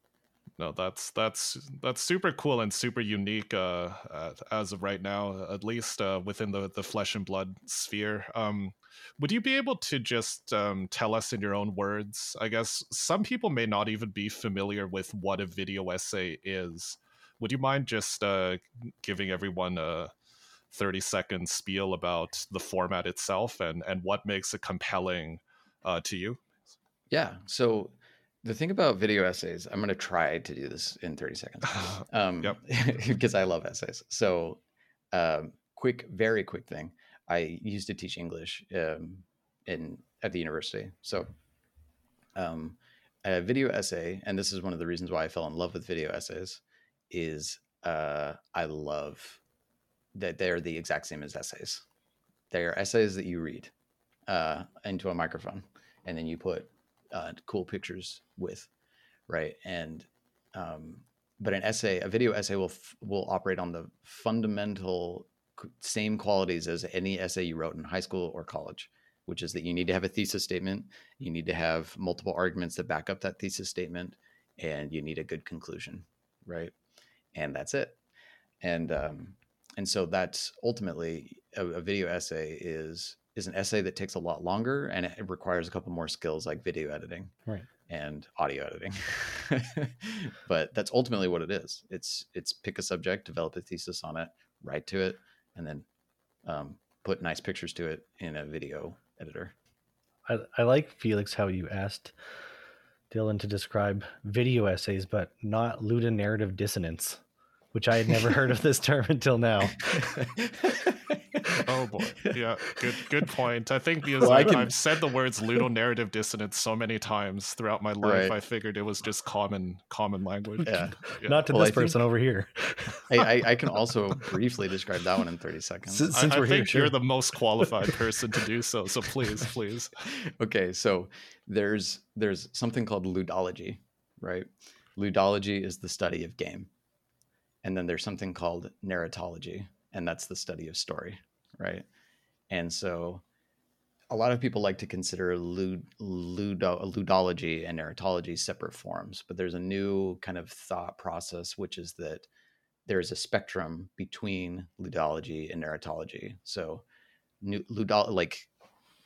no 0.60 0.72
that's 0.72 1.10
that's 1.12 1.54
that's 1.82 2.02
super 2.02 2.32
cool 2.32 2.60
and 2.60 2.72
super 2.72 3.00
unique 3.00 3.52
uh, 3.54 3.90
uh, 4.10 4.34
as 4.52 4.72
of 4.72 4.82
right 4.82 5.02
now 5.02 5.50
at 5.52 5.64
least 5.64 6.00
uh, 6.00 6.20
within 6.24 6.52
the 6.52 6.70
the 6.70 6.82
flesh 6.82 7.14
and 7.14 7.26
blood 7.26 7.56
sphere. 7.66 8.26
Um, 8.34 8.72
would 9.18 9.32
you 9.32 9.40
be 9.40 9.56
able 9.56 9.76
to 9.76 9.98
just 9.98 10.52
um, 10.52 10.86
tell 10.88 11.14
us 11.14 11.32
in 11.32 11.40
your 11.40 11.54
own 11.54 11.74
words? 11.74 12.36
I 12.40 12.48
guess 12.48 12.84
some 12.92 13.22
people 13.22 13.50
may 13.50 13.66
not 13.66 13.88
even 13.88 14.10
be 14.10 14.28
familiar 14.28 14.86
with 14.86 15.12
what 15.14 15.40
a 15.40 15.46
video 15.46 15.88
essay 15.90 16.38
is. 16.44 16.98
Would 17.40 17.52
you 17.52 17.58
mind 17.58 17.86
just 17.86 18.22
uh, 18.22 18.58
giving 19.02 19.30
everyone 19.30 19.78
a 19.78 20.10
30 20.72 21.00
second 21.00 21.48
spiel 21.48 21.94
about 21.94 22.46
the 22.50 22.60
format 22.60 23.06
itself 23.06 23.60
and 23.60 23.82
and 23.86 24.02
what 24.04 24.26
makes 24.26 24.54
it 24.54 24.62
compelling 24.62 25.40
uh, 25.84 26.00
to 26.04 26.16
you? 26.16 26.38
Yeah 27.10 27.36
so 27.46 27.90
the 28.44 28.54
thing 28.54 28.70
about 28.70 28.96
video 28.96 29.24
essays, 29.24 29.66
I'm 29.70 29.80
going 29.80 29.88
to 29.88 29.94
try 29.94 30.38
to 30.38 30.54
do 30.54 30.68
this 30.68 30.96
in 31.02 31.16
30 31.16 31.34
seconds 31.34 31.64
um, 32.12 32.42
because 33.06 33.34
I 33.34 33.44
love 33.44 33.66
essays. 33.66 34.02
So, 34.08 34.58
um, 35.12 35.52
quick, 35.74 36.06
very 36.12 36.44
quick 36.44 36.66
thing. 36.66 36.92
I 37.28 37.58
used 37.62 37.86
to 37.88 37.94
teach 37.94 38.18
English 38.18 38.64
um, 38.74 39.18
in 39.66 39.98
at 40.22 40.32
the 40.32 40.38
university. 40.38 40.90
So, 41.02 41.26
um, 42.36 42.76
a 43.24 43.40
video 43.42 43.68
essay, 43.68 44.22
and 44.24 44.38
this 44.38 44.52
is 44.52 44.62
one 44.62 44.72
of 44.72 44.78
the 44.78 44.86
reasons 44.86 45.10
why 45.10 45.24
I 45.24 45.28
fell 45.28 45.46
in 45.46 45.54
love 45.54 45.74
with 45.74 45.86
video 45.86 46.10
essays, 46.10 46.60
is 47.10 47.60
uh, 47.84 48.34
I 48.54 48.64
love 48.64 49.40
that 50.14 50.38
they're 50.38 50.60
the 50.60 50.76
exact 50.76 51.06
same 51.06 51.22
as 51.22 51.36
essays. 51.36 51.82
They 52.50 52.64
are 52.64 52.78
essays 52.78 53.14
that 53.16 53.26
you 53.26 53.40
read 53.40 53.68
uh, 54.26 54.64
into 54.84 55.10
a 55.10 55.14
microphone, 55.14 55.62
and 56.06 56.16
then 56.16 56.26
you 56.26 56.38
put 56.38 56.69
uh, 57.12 57.32
cool 57.46 57.64
pictures 57.64 58.22
with, 58.38 58.66
right? 59.28 59.54
And 59.64 60.04
um, 60.54 60.96
but 61.40 61.54
an 61.54 61.62
essay, 61.62 62.00
a 62.00 62.08
video 62.08 62.32
essay, 62.32 62.56
will 62.56 62.72
will 63.00 63.26
operate 63.30 63.58
on 63.58 63.72
the 63.72 63.86
fundamental 64.04 65.26
same 65.80 66.16
qualities 66.16 66.68
as 66.68 66.86
any 66.92 67.18
essay 67.18 67.42
you 67.42 67.56
wrote 67.56 67.74
in 67.74 67.84
high 67.84 68.00
school 68.00 68.30
or 68.34 68.44
college, 68.44 68.90
which 69.26 69.42
is 69.42 69.52
that 69.52 69.64
you 69.64 69.74
need 69.74 69.86
to 69.86 69.92
have 69.92 70.04
a 70.04 70.08
thesis 70.08 70.44
statement, 70.44 70.84
you 71.18 71.30
need 71.30 71.46
to 71.46 71.54
have 71.54 71.96
multiple 71.98 72.34
arguments 72.36 72.76
that 72.76 72.88
back 72.88 73.10
up 73.10 73.20
that 73.20 73.38
thesis 73.38 73.68
statement, 73.68 74.14
and 74.58 74.92
you 74.92 75.02
need 75.02 75.18
a 75.18 75.24
good 75.24 75.44
conclusion, 75.44 76.04
right? 76.46 76.70
And 77.34 77.54
that's 77.54 77.74
it. 77.74 77.96
And 78.62 78.92
um, 78.92 79.34
and 79.76 79.88
so 79.88 80.06
that's 80.06 80.52
ultimately 80.62 81.36
a, 81.56 81.64
a 81.66 81.80
video 81.80 82.08
essay 82.08 82.58
is 82.60 83.16
is 83.36 83.46
an 83.46 83.54
essay 83.54 83.80
that 83.80 83.96
takes 83.96 84.14
a 84.14 84.18
lot 84.18 84.42
longer 84.42 84.88
and 84.88 85.06
it 85.06 85.28
requires 85.28 85.68
a 85.68 85.70
couple 85.70 85.92
more 85.92 86.08
skills 86.08 86.46
like 86.46 86.64
video 86.64 86.90
editing 86.90 87.28
right. 87.46 87.62
and 87.88 88.26
audio 88.38 88.66
editing. 88.66 88.92
but 90.48 90.74
that's 90.74 90.90
ultimately 90.92 91.28
what 91.28 91.42
it 91.42 91.50
is. 91.50 91.84
It's 91.90 92.26
it's 92.34 92.52
pick 92.52 92.78
a 92.78 92.82
subject, 92.82 93.26
develop 93.26 93.56
a 93.56 93.60
thesis 93.60 94.02
on 94.04 94.16
it, 94.16 94.28
write 94.62 94.86
to 94.88 95.00
it, 95.00 95.18
and 95.56 95.66
then 95.66 95.84
um, 96.46 96.76
put 97.04 97.22
nice 97.22 97.40
pictures 97.40 97.72
to 97.74 97.86
it 97.86 98.06
in 98.18 98.36
a 98.36 98.44
video 98.44 98.96
editor. 99.20 99.54
I, 100.28 100.38
I 100.58 100.62
like 100.62 100.90
Felix 100.90 101.34
how 101.34 101.48
you 101.48 101.68
asked 101.68 102.12
Dylan 103.12 103.40
to 103.40 103.46
describe 103.46 104.04
video 104.24 104.66
essays, 104.66 105.06
but 105.06 105.32
not 105.42 105.82
ludonarrative 105.82 106.56
dissonance, 106.56 107.18
which 107.72 107.88
I 107.88 107.96
had 107.96 108.08
never 108.08 108.30
heard 108.30 108.50
of 108.50 108.62
this 108.62 108.78
term 108.78 109.06
until 109.08 109.38
now. 109.38 109.68
oh 111.68 111.86
boy, 111.86 112.04
yeah, 112.34 112.56
good 112.80 112.94
good 113.08 113.28
point. 113.28 113.70
I 113.70 113.78
think 113.78 114.04
because 114.04 114.22
well, 114.22 114.32
I 114.32 114.44
can... 114.44 114.56
I've 114.56 114.72
said 114.72 115.00
the 115.00 115.08
words 115.08 115.40
ludonarrative 115.40 116.10
dissonance 116.10 116.58
so 116.58 116.74
many 116.76 116.98
times 116.98 117.54
throughout 117.54 117.82
my 117.82 117.92
life, 117.92 118.30
right. 118.30 118.32
I 118.32 118.40
figured 118.40 118.76
it 118.76 118.82
was 118.82 119.00
just 119.00 119.24
common 119.24 119.78
common 119.88 120.24
language. 120.24 120.64
Yeah, 120.66 120.90
yeah. 121.22 121.28
not 121.28 121.46
to 121.46 121.52
well, 121.52 121.60
this 121.60 121.70
I 121.70 121.74
person 121.74 122.00
think... 122.00 122.06
over 122.06 122.18
here. 122.18 122.48
I, 123.10 123.16
I, 123.16 123.42
I, 123.46 123.54
can 123.54 123.68
also 123.68 124.10
briefly 124.30 124.68
describe 124.68 125.02
that 125.02 125.18
one 125.18 125.28
in 125.28 125.38
thirty 125.38 125.60
seconds. 125.60 125.96
Since, 125.96 126.18
since 126.18 126.34
I, 126.34 126.40
I 126.40 126.46
think 126.46 126.68
here, 126.68 126.82
you're 126.82 126.90
the 126.90 127.00
most 127.00 127.34
qualified 127.34 127.92
person 127.94 128.30
to 128.32 128.44
do 128.44 128.62
so. 128.62 128.86
So 128.86 129.00
please, 129.00 129.44
please. 129.46 129.90
Okay, 130.40 130.72
so 130.72 131.08
there's 131.46 132.00
there's 132.16 132.48
something 132.52 132.84
called 132.84 133.06
ludology, 133.06 133.78
right? 134.20 134.44
Ludology 134.98 135.64
is 135.64 135.78
the 135.78 135.88
study 135.88 136.24
of 136.24 136.36
game, 136.36 136.66
and 137.64 137.76
then 137.76 137.86
there's 137.86 138.04
something 138.04 138.34
called 138.34 138.70
narratology, 138.84 139.66
and 139.92 140.06
that's 140.06 140.26
the 140.26 140.36
study 140.36 140.68
of 140.68 140.76
story 140.76 141.18
right? 141.60 141.84
And 142.50 142.72
so 142.72 143.22
a 144.10 144.16
lot 144.16 144.32
of 144.32 144.40
people 144.40 144.60
like 144.60 144.78
to 144.78 144.86
consider 144.86 145.36
lud, 145.36 145.82
ludo, 146.00 146.80
ludology 146.84 147.68
and 147.68 147.78
narratology 147.78 148.36
separate 148.36 148.74
forms, 148.74 149.22
but 149.26 149.36
there's 149.36 149.54
a 149.54 149.60
new 149.60 150.18
kind 150.20 150.36
of 150.36 150.50
thought 150.50 150.98
process, 150.98 151.56
which 151.56 151.78
is 151.78 151.92
that 151.92 152.26
there's 152.86 153.12
a 153.12 153.16
spectrum 153.16 153.88
between 153.94 154.66
ludology 154.80 155.52
and 155.52 155.62
narratology. 155.62 156.36
So, 156.42 156.82
new, 157.40 157.60
ludology, 157.70 158.10
like 158.10 158.48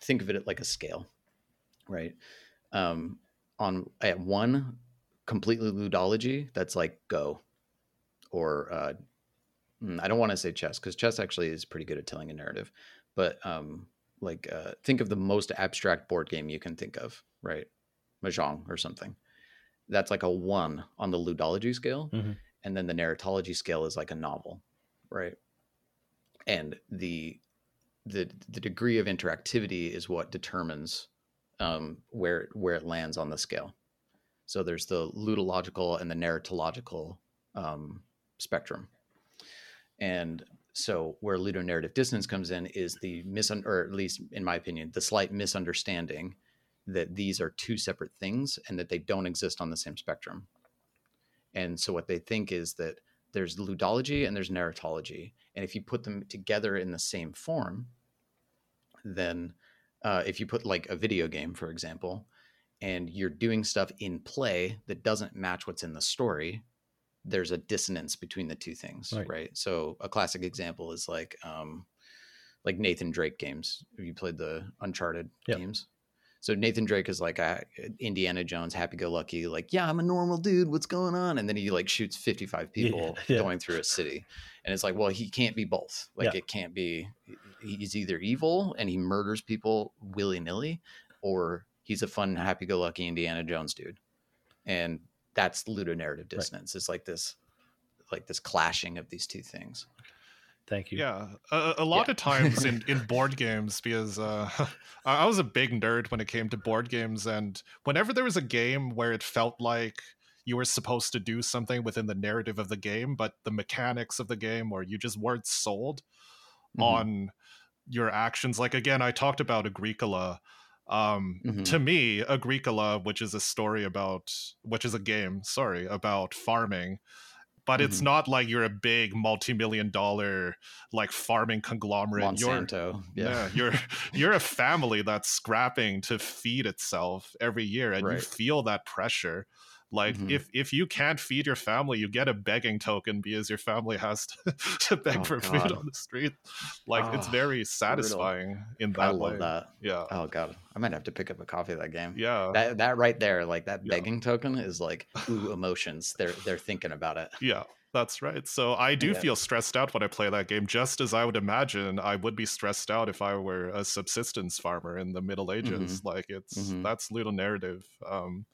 think 0.01 0.23
of 0.23 0.31
it 0.31 0.47
like 0.47 0.61
a 0.61 0.64
scale, 0.64 1.07
right? 1.87 2.14
Um, 2.73 3.19
on 3.59 3.90
at 4.01 4.19
one 4.19 4.79
completely 5.27 5.71
ludology, 5.71 6.49
that's 6.55 6.77
like 6.77 6.99
Go, 7.09 7.40
or 8.31 8.73
uh, 8.73 8.93
I 10.01 10.09
don't 10.09 10.18
want 10.18 10.31
to 10.31 10.37
say 10.37 10.53
chess 10.53 10.79
because 10.79 10.97
chess 10.97 11.18
actually 11.18 11.49
is 11.49 11.64
pretty 11.64 11.85
good 11.87 11.99
at 11.99 12.07
telling 12.07 12.31
a 12.31 12.35
narrative, 12.35 12.70
but 13.16 13.38
um, 13.44 13.87
like 14.20 14.49
uh, 14.53 14.73
think 14.83 15.01
of 15.01 15.09
the 15.09 15.16
most 15.16 15.53
abstract 15.57 16.09
board 16.09 16.29
game 16.31 16.49
you 16.49 16.59
can 16.59 16.77
think 16.77 16.97
of, 16.97 17.23
right? 17.42 17.66
Mahjong 18.25 18.68
or 18.68 18.77
something. 18.77 19.14
That's 19.88 20.11
like 20.11 20.23
a 20.23 20.31
one 20.31 20.85
on 20.99 21.11
the 21.11 21.18
ludology 21.18 21.75
scale, 21.75 22.11
Mhm. 22.12 22.37
and 22.62 22.77
then 22.77 22.87
the 22.87 22.94
narratology 22.94 23.55
scale 23.55 23.85
is 23.85 23.97
like 23.97 24.11
a 24.11 24.14
novel, 24.14 24.62
right? 25.11 25.35
And 26.47 26.79
the 26.90 27.40
the 28.07 28.31
the 28.49 28.61
degree 28.61 28.99
of 28.99 29.07
interactivity 29.07 29.90
is 29.90 30.09
what 30.09 30.31
determines 30.31 31.09
um, 31.61 31.99
where 32.11 32.49
where 32.53 32.75
it 32.75 32.85
lands 32.85 33.16
on 33.16 33.31
the 33.31 33.38
scale. 33.38 33.75
So 34.47 34.62
there's 34.62 34.87
the 34.87 35.11
ludological 35.12 36.01
and 36.01 36.11
the 36.11 36.14
narratological 36.14 37.16
um, 37.55 38.03
spectrum, 38.38 38.88
and 39.98 40.44
so 40.72 41.16
where 41.20 41.38
ludonarrative 41.38 41.94
dissonance 41.94 42.26
comes 42.26 42.50
in 42.50 42.66
is 42.66 42.98
the 43.00 43.22
mis 43.24 43.50
or 43.50 43.85
at 43.85 43.92
least 43.92 44.20
in 44.33 44.42
my 44.42 44.57
opinion, 44.57 44.90
the 44.92 45.00
slight 45.00 45.33
misunderstanding 45.33 46.35
that 46.87 47.14
these 47.14 47.40
are 47.40 47.50
two 47.50 47.76
separate 47.76 48.12
things 48.18 48.59
and 48.68 48.78
that 48.78 48.88
they 48.88 48.98
don't 48.98 49.26
exist 49.26 49.61
on 49.61 49.70
the 49.70 49.76
same 49.76 49.96
spectrum. 49.96 50.46
And 51.54 51.78
so 51.78 51.92
what 51.92 52.09
they 52.09 52.18
think 52.18 52.50
is 52.50 52.74
that 52.74 52.96
there's 53.33 53.57
ludology 53.57 54.26
and 54.26 54.37
there's 54.37 54.50
narratology, 54.50 55.33
and 55.54 55.64
if 55.64 55.74
you 55.74 55.83
put 55.83 56.04
them 56.04 56.24
together 56.28 56.76
in 56.76 56.90
the 56.90 56.98
same 56.98 57.33
form, 57.33 57.87
then 59.04 59.54
uh, 60.04 60.22
if 60.26 60.40
you 60.40 60.46
put 60.46 60.66
like 60.66 60.88
a 60.88 60.96
video 60.96 61.28
game, 61.28 61.54
for 61.54 61.70
example, 61.70 62.26
and 62.80 63.09
you're 63.11 63.30
doing 63.30 63.64
stuff 63.64 63.90
in 63.98 64.18
play 64.20 64.80
that 64.87 65.02
doesn't 65.02 65.35
match 65.35 65.66
what's 65.66 65.83
in 65.83 65.94
the 65.94 66.00
story, 66.00 66.62
there's 67.25 67.51
a 67.53 67.59
dissonance 67.59 68.17
between 68.17 68.49
the 68.49 68.55
two 68.55 68.75
things, 68.75 69.13
Right. 69.17 69.29
right? 69.29 69.51
So 69.57 69.97
a 70.01 70.09
classic 70.09 70.43
example 70.43 70.93
is 70.93 71.09
like 71.09 71.37
um, 71.45 71.87
like 72.65 72.79
Nathan 72.79 73.11
Drake 73.11 73.39
games. 73.39 73.85
Have 73.97 74.05
you 74.07 74.15
played 74.15 74.37
the 74.39 74.67
Uncharted 74.81 75.31
Yep. 75.49 75.59
games? 75.59 75.87
So 76.41 76.55
Nathan 76.55 76.85
Drake 76.85 77.09
is 77.09 77.23
like 77.23 77.39
a 77.39 77.65
Indiana 78.01 78.45
Jones, 78.45 78.75
happy-go-lucky, 78.75 79.47
like 79.47 79.73
yeah, 79.73 79.89
I'm 79.89 79.99
a 79.99 80.03
normal 80.03 80.37
dude. 80.37 80.69
What's 80.69 80.85
going 80.85 81.15
on? 81.15 81.39
And 81.39 81.49
then 81.49 81.57
he 81.57 81.71
like 81.71 81.89
shoots 81.89 82.17
55 82.19 82.69
Yeah, 82.75 82.83
people 82.85 83.19
yeah. 83.29 83.39
going 83.39 83.59
through 83.59 83.79
a 83.79 83.85
city, 83.85 84.27
and 84.67 84.75
it's 84.75 84.85
like, 84.85 84.95
well, 84.95 85.09
he 85.09 85.31
can't 85.31 85.57
be 85.57 85.65
both. 85.65 86.09
Like 86.15 86.35
Yeah. 86.35 86.39
it 86.41 86.47
can't 86.47 86.75
be. 86.75 87.09
He's 87.63 87.97
either 87.97 88.19
evil 88.19 88.75
and 88.79 88.91
he 88.91 88.99
murders 88.99 89.41
people 89.41 89.95
willy 90.03 90.39
nilly, 90.39 90.83
or 91.23 91.65
he's 91.83 92.03
a 92.03 92.07
fun, 92.07 92.37
happy-go-lucky 92.37 93.09
Indiana 93.09 93.43
Jones 93.43 93.73
dude, 93.73 93.99
and 94.67 95.01
that's 95.35 95.64
ludonarrative 95.64 96.29
dissonance. 96.29 96.75
It's 96.75 96.88
like 96.88 97.05
this, 97.05 97.37
like 98.12 98.27
this 98.27 98.40
clashing 98.40 98.99
of 98.99 99.09
these 99.11 99.27
two 99.27 99.42
things. 99.42 99.87
Thank 100.66 100.92
you. 100.92 100.99
Yeah, 100.99 101.29
a, 101.53 101.75
a 101.79 101.85
lot 101.85 102.07
Yeah. 102.07 102.12
of 102.12 102.16
times 102.16 102.64
in, 102.64 102.83
in 102.88 103.05
board 103.07 103.37
games, 103.37 103.81
because 103.83 104.18
uh, 104.18 104.49
I 105.05 105.16
I 105.23 105.27
was 105.27 105.38
a 105.38 105.44
big 105.44 105.70
nerd 105.79 106.11
when 106.11 106.20
it 106.20 106.29
came 106.29 106.49
to 106.51 106.57
board 106.57 106.88
games, 106.88 107.27
and 107.27 107.62
whenever 107.85 108.12
there 108.12 108.25
was 108.25 108.37
a 108.38 108.42
game 108.42 108.90
where 108.90 109.12
it 109.12 109.23
felt 109.23 109.61
like 109.61 110.01
you 110.47 110.57
were 110.57 110.64
supposed 110.64 111.12
to 111.12 111.20
do 111.20 111.42
something 111.42 111.83
within 111.83 112.07
the 112.07 112.14
narrative 112.14 112.59
of 112.59 112.68
the 112.68 112.77
game, 112.77 113.14
but 113.16 113.35
the 113.44 113.51
mechanics 113.51 114.18
of 114.18 114.29
the 114.29 114.37
game, 114.37 114.73
or 114.73 114.83
you 114.83 114.97
just 114.99 115.18
weren't 115.18 115.47
sold 115.47 116.03
Mhm. 116.79 116.83
on 116.83 117.31
your 117.88 118.11
actions. 118.11 118.59
Like 118.59 118.75
again, 118.75 119.03
I 119.03 119.11
talked 119.11 119.40
about 119.40 119.66
Agricola. 119.66 120.40
Um, 120.88 121.42
Mhm. 121.44 121.64
To 121.64 121.79
me, 121.79 122.23
Agricola, 122.23 122.99
which 122.99 123.23
is 123.23 123.35
a 123.35 123.40
story 123.40 123.85
about, 123.85 124.31
which 124.62 124.85
is 124.85 124.94
a 124.94 124.99
game, 124.99 125.42
sorry, 125.44 125.87
about 125.87 126.35
farming, 126.35 126.99
but 127.66 127.81
it's 127.81 128.01
Mhm. 128.01 128.03
not 128.03 128.29
like 128.29 128.49
you're 128.49 128.64
a 128.64 128.70
big 128.70 129.14
multi-million 129.14 129.90
dollar 129.90 130.57
like 130.92 131.12
farming 131.12 131.62
conglomerate. 131.62 132.31
You're 132.33 132.68
Monsanto, 132.68 133.05
yeah, 133.14 133.35
yeah, 133.35 133.49
you're 133.53 133.73
you're 134.14 134.33
a 134.33 134.40
family 134.40 135.03
that's 135.03 135.29
scrapping 135.31 136.01
to 136.03 136.18
feed 136.18 136.66
itself 136.66 137.35
every 137.40 137.64
year, 137.64 137.92
and 137.92 138.11
you 138.11 138.20
feel 138.20 138.62
that 138.64 138.87
pressure. 138.87 139.47
Like 139.94 140.16
Mhm. 140.16 140.28
if 140.28 140.48
if 140.52 140.72
you 140.72 140.87
can't 140.87 141.20
feed 141.20 141.46
your 141.46 141.57
family, 141.57 141.98
you 141.98 142.09
get 142.09 142.28
a 142.28 142.35
begging 142.35 142.78
token 142.78 143.20
because 143.22 143.48
your 143.48 143.59
family 143.59 143.96
has 143.98 144.26
to, 144.28 144.52
to 144.88 144.96
beg 144.96 145.20
Oh, 145.20 145.24
for 145.26 145.40
God. 145.40 145.70
food 145.70 145.72
on 145.72 145.87
the 145.87 145.94
street. 145.94 146.35
Like 146.87 147.09
it's 147.12 147.26
Ah, 147.26 147.28
very 147.28 147.64
satisfying 147.64 148.64
in 148.78 148.94
that 148.94 149.02
I 149.02 149.11
way. 149.18 149.30
love 149.30 149.38
that. 149.38 149.66
Yeah, 149.80 150.07
Oh 150.11 150.26
god, 150.28 150.57
I 150.74 150.78
might 150.78 150.92
have 150.92 151.04
to 151.04 151.12
pick 151.12 151.30
up 151.30 151.40
a 151.40 151.46
copy 151.46 151.72
of 151.72 151.78
that 151.80 151.90
game. 151.92 152.14
yeah, 152.16 152.52
That 152.52 152.78
that 152.78 152.96
right 152.98 153.18
there, 153.18 153.46
like 153.46 153.66
that 153.66 153.80
Yeah. 153.83 153.88
begging 153.88 154.20
token, 154.20 154.59
is 154.59 154.80
like 154.80 155.09
ooh 155.30 155.52
emotions. 155.52 156.14
They're 156.18 156.40
they're 156.44 156.59
thinking 156.59 156.92
about 156.92 157.18
it. 157.18 157.30
yeah. 157.40 157.64
That's 157.92 158.20
right. 158.22 158.44
So 158.48 158.74
I 158.74 158.96
do 158.96 159.14
Yeah. 159.14 159.20
feel 159.20 159.37
stressed 159.37 159.76
out 159.76 159.94
when 159.94 160.02
I 160.02 160.09
play 160.09 160.28
that 160.28 160.48
game, 160.48 160.66
just 160.66 161.00
as 161.00 161.14
I 161.14 161.24
would 161.24 161.37
imagine 161.37 162.00
I 162.00 162.16
would 162.16 162.35
be 162.35 162.44
stressed 162.44 162.90
out 162.90 163.09
if 163.09 163.22
I 163.22 163.37
were 163.37 163.68
a 163.68 163.85
subsistence 163.85 164.59
farmer 164.59 164.98
in 164.98 165.12
the 165.12 165.22
Middle 165.22 165.52
Ages. 165.52 166.00
Like 166.04 166.26
it's 166.28 166.74
Mhm. 166.74 166.83
that's 166.83 167.11
ludonarrative. 167.11 167.85
Um, 168.04 168.46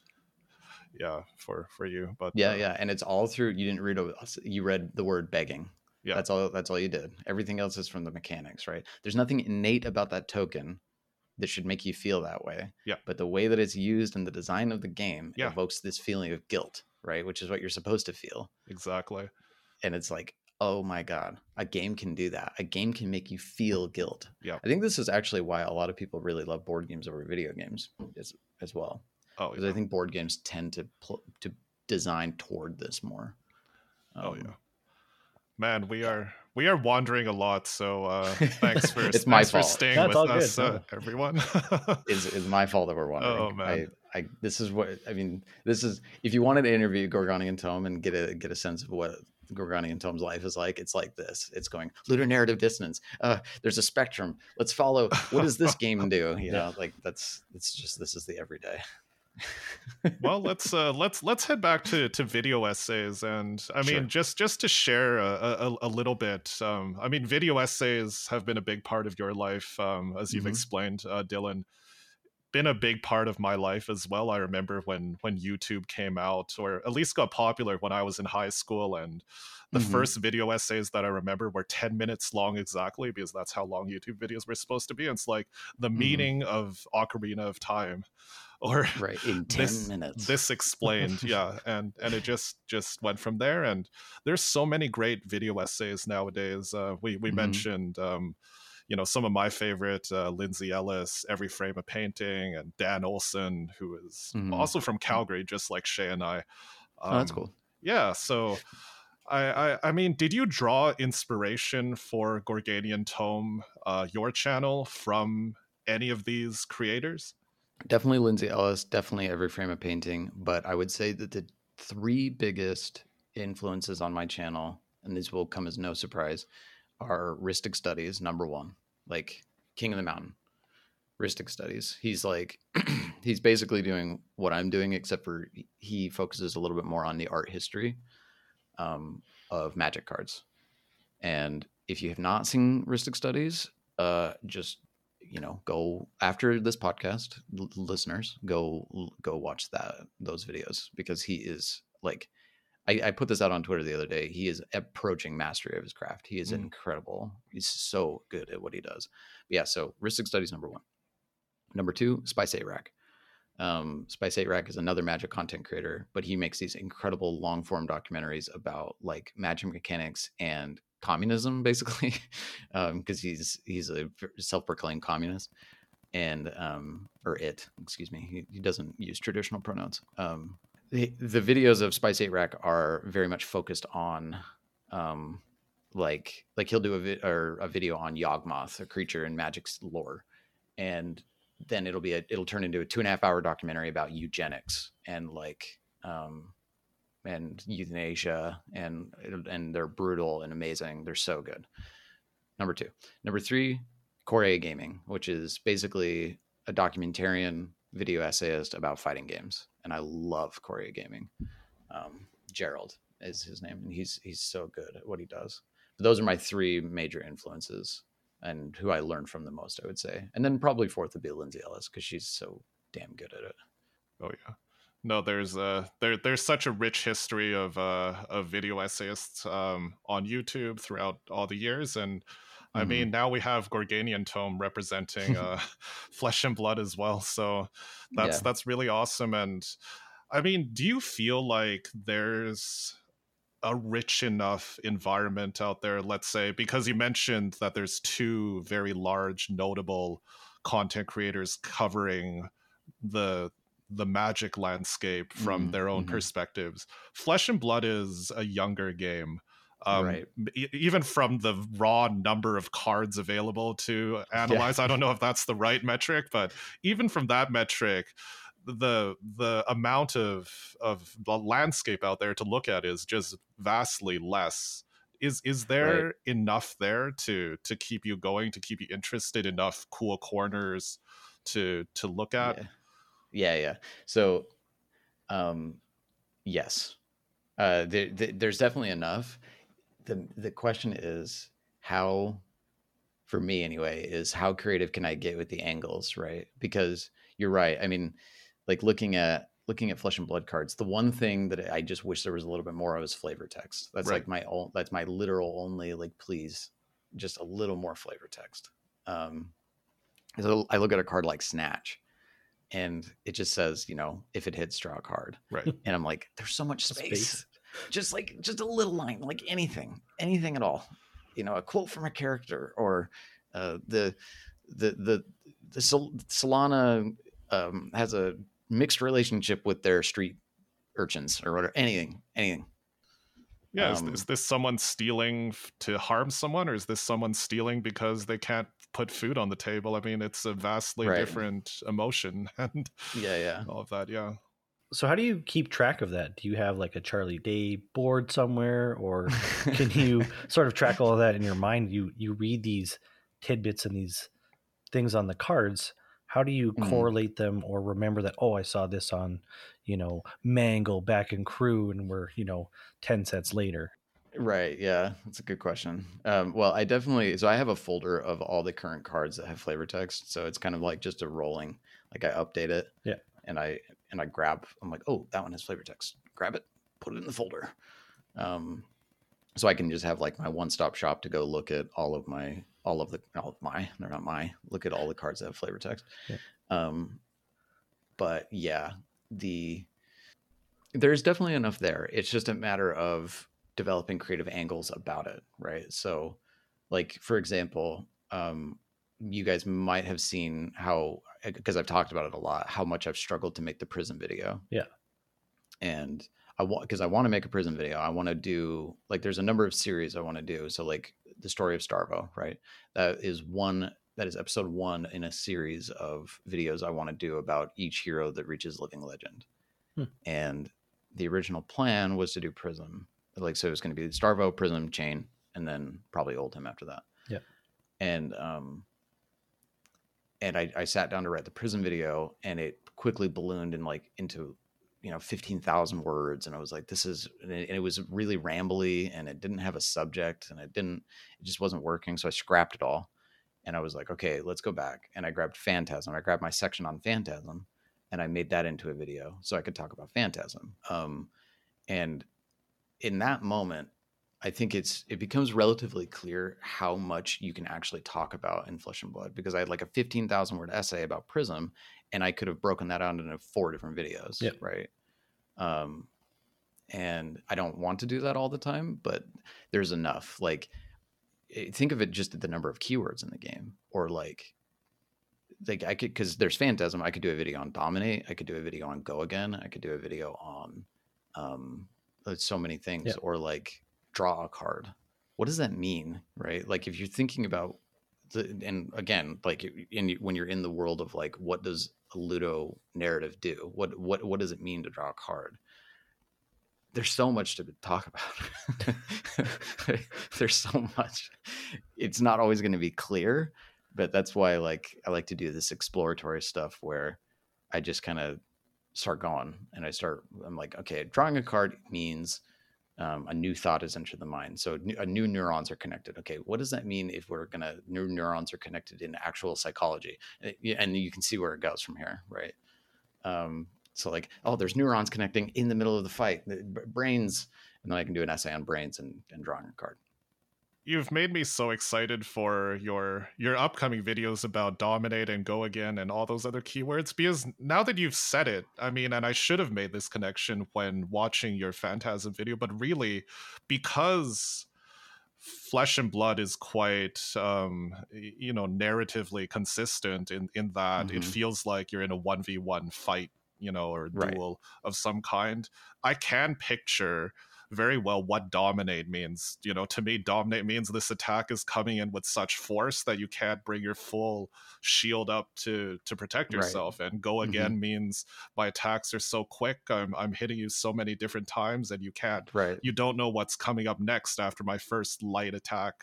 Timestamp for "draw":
110.46-110.94, 314.78-314.96, 484.12-484.44, 494.90-495.10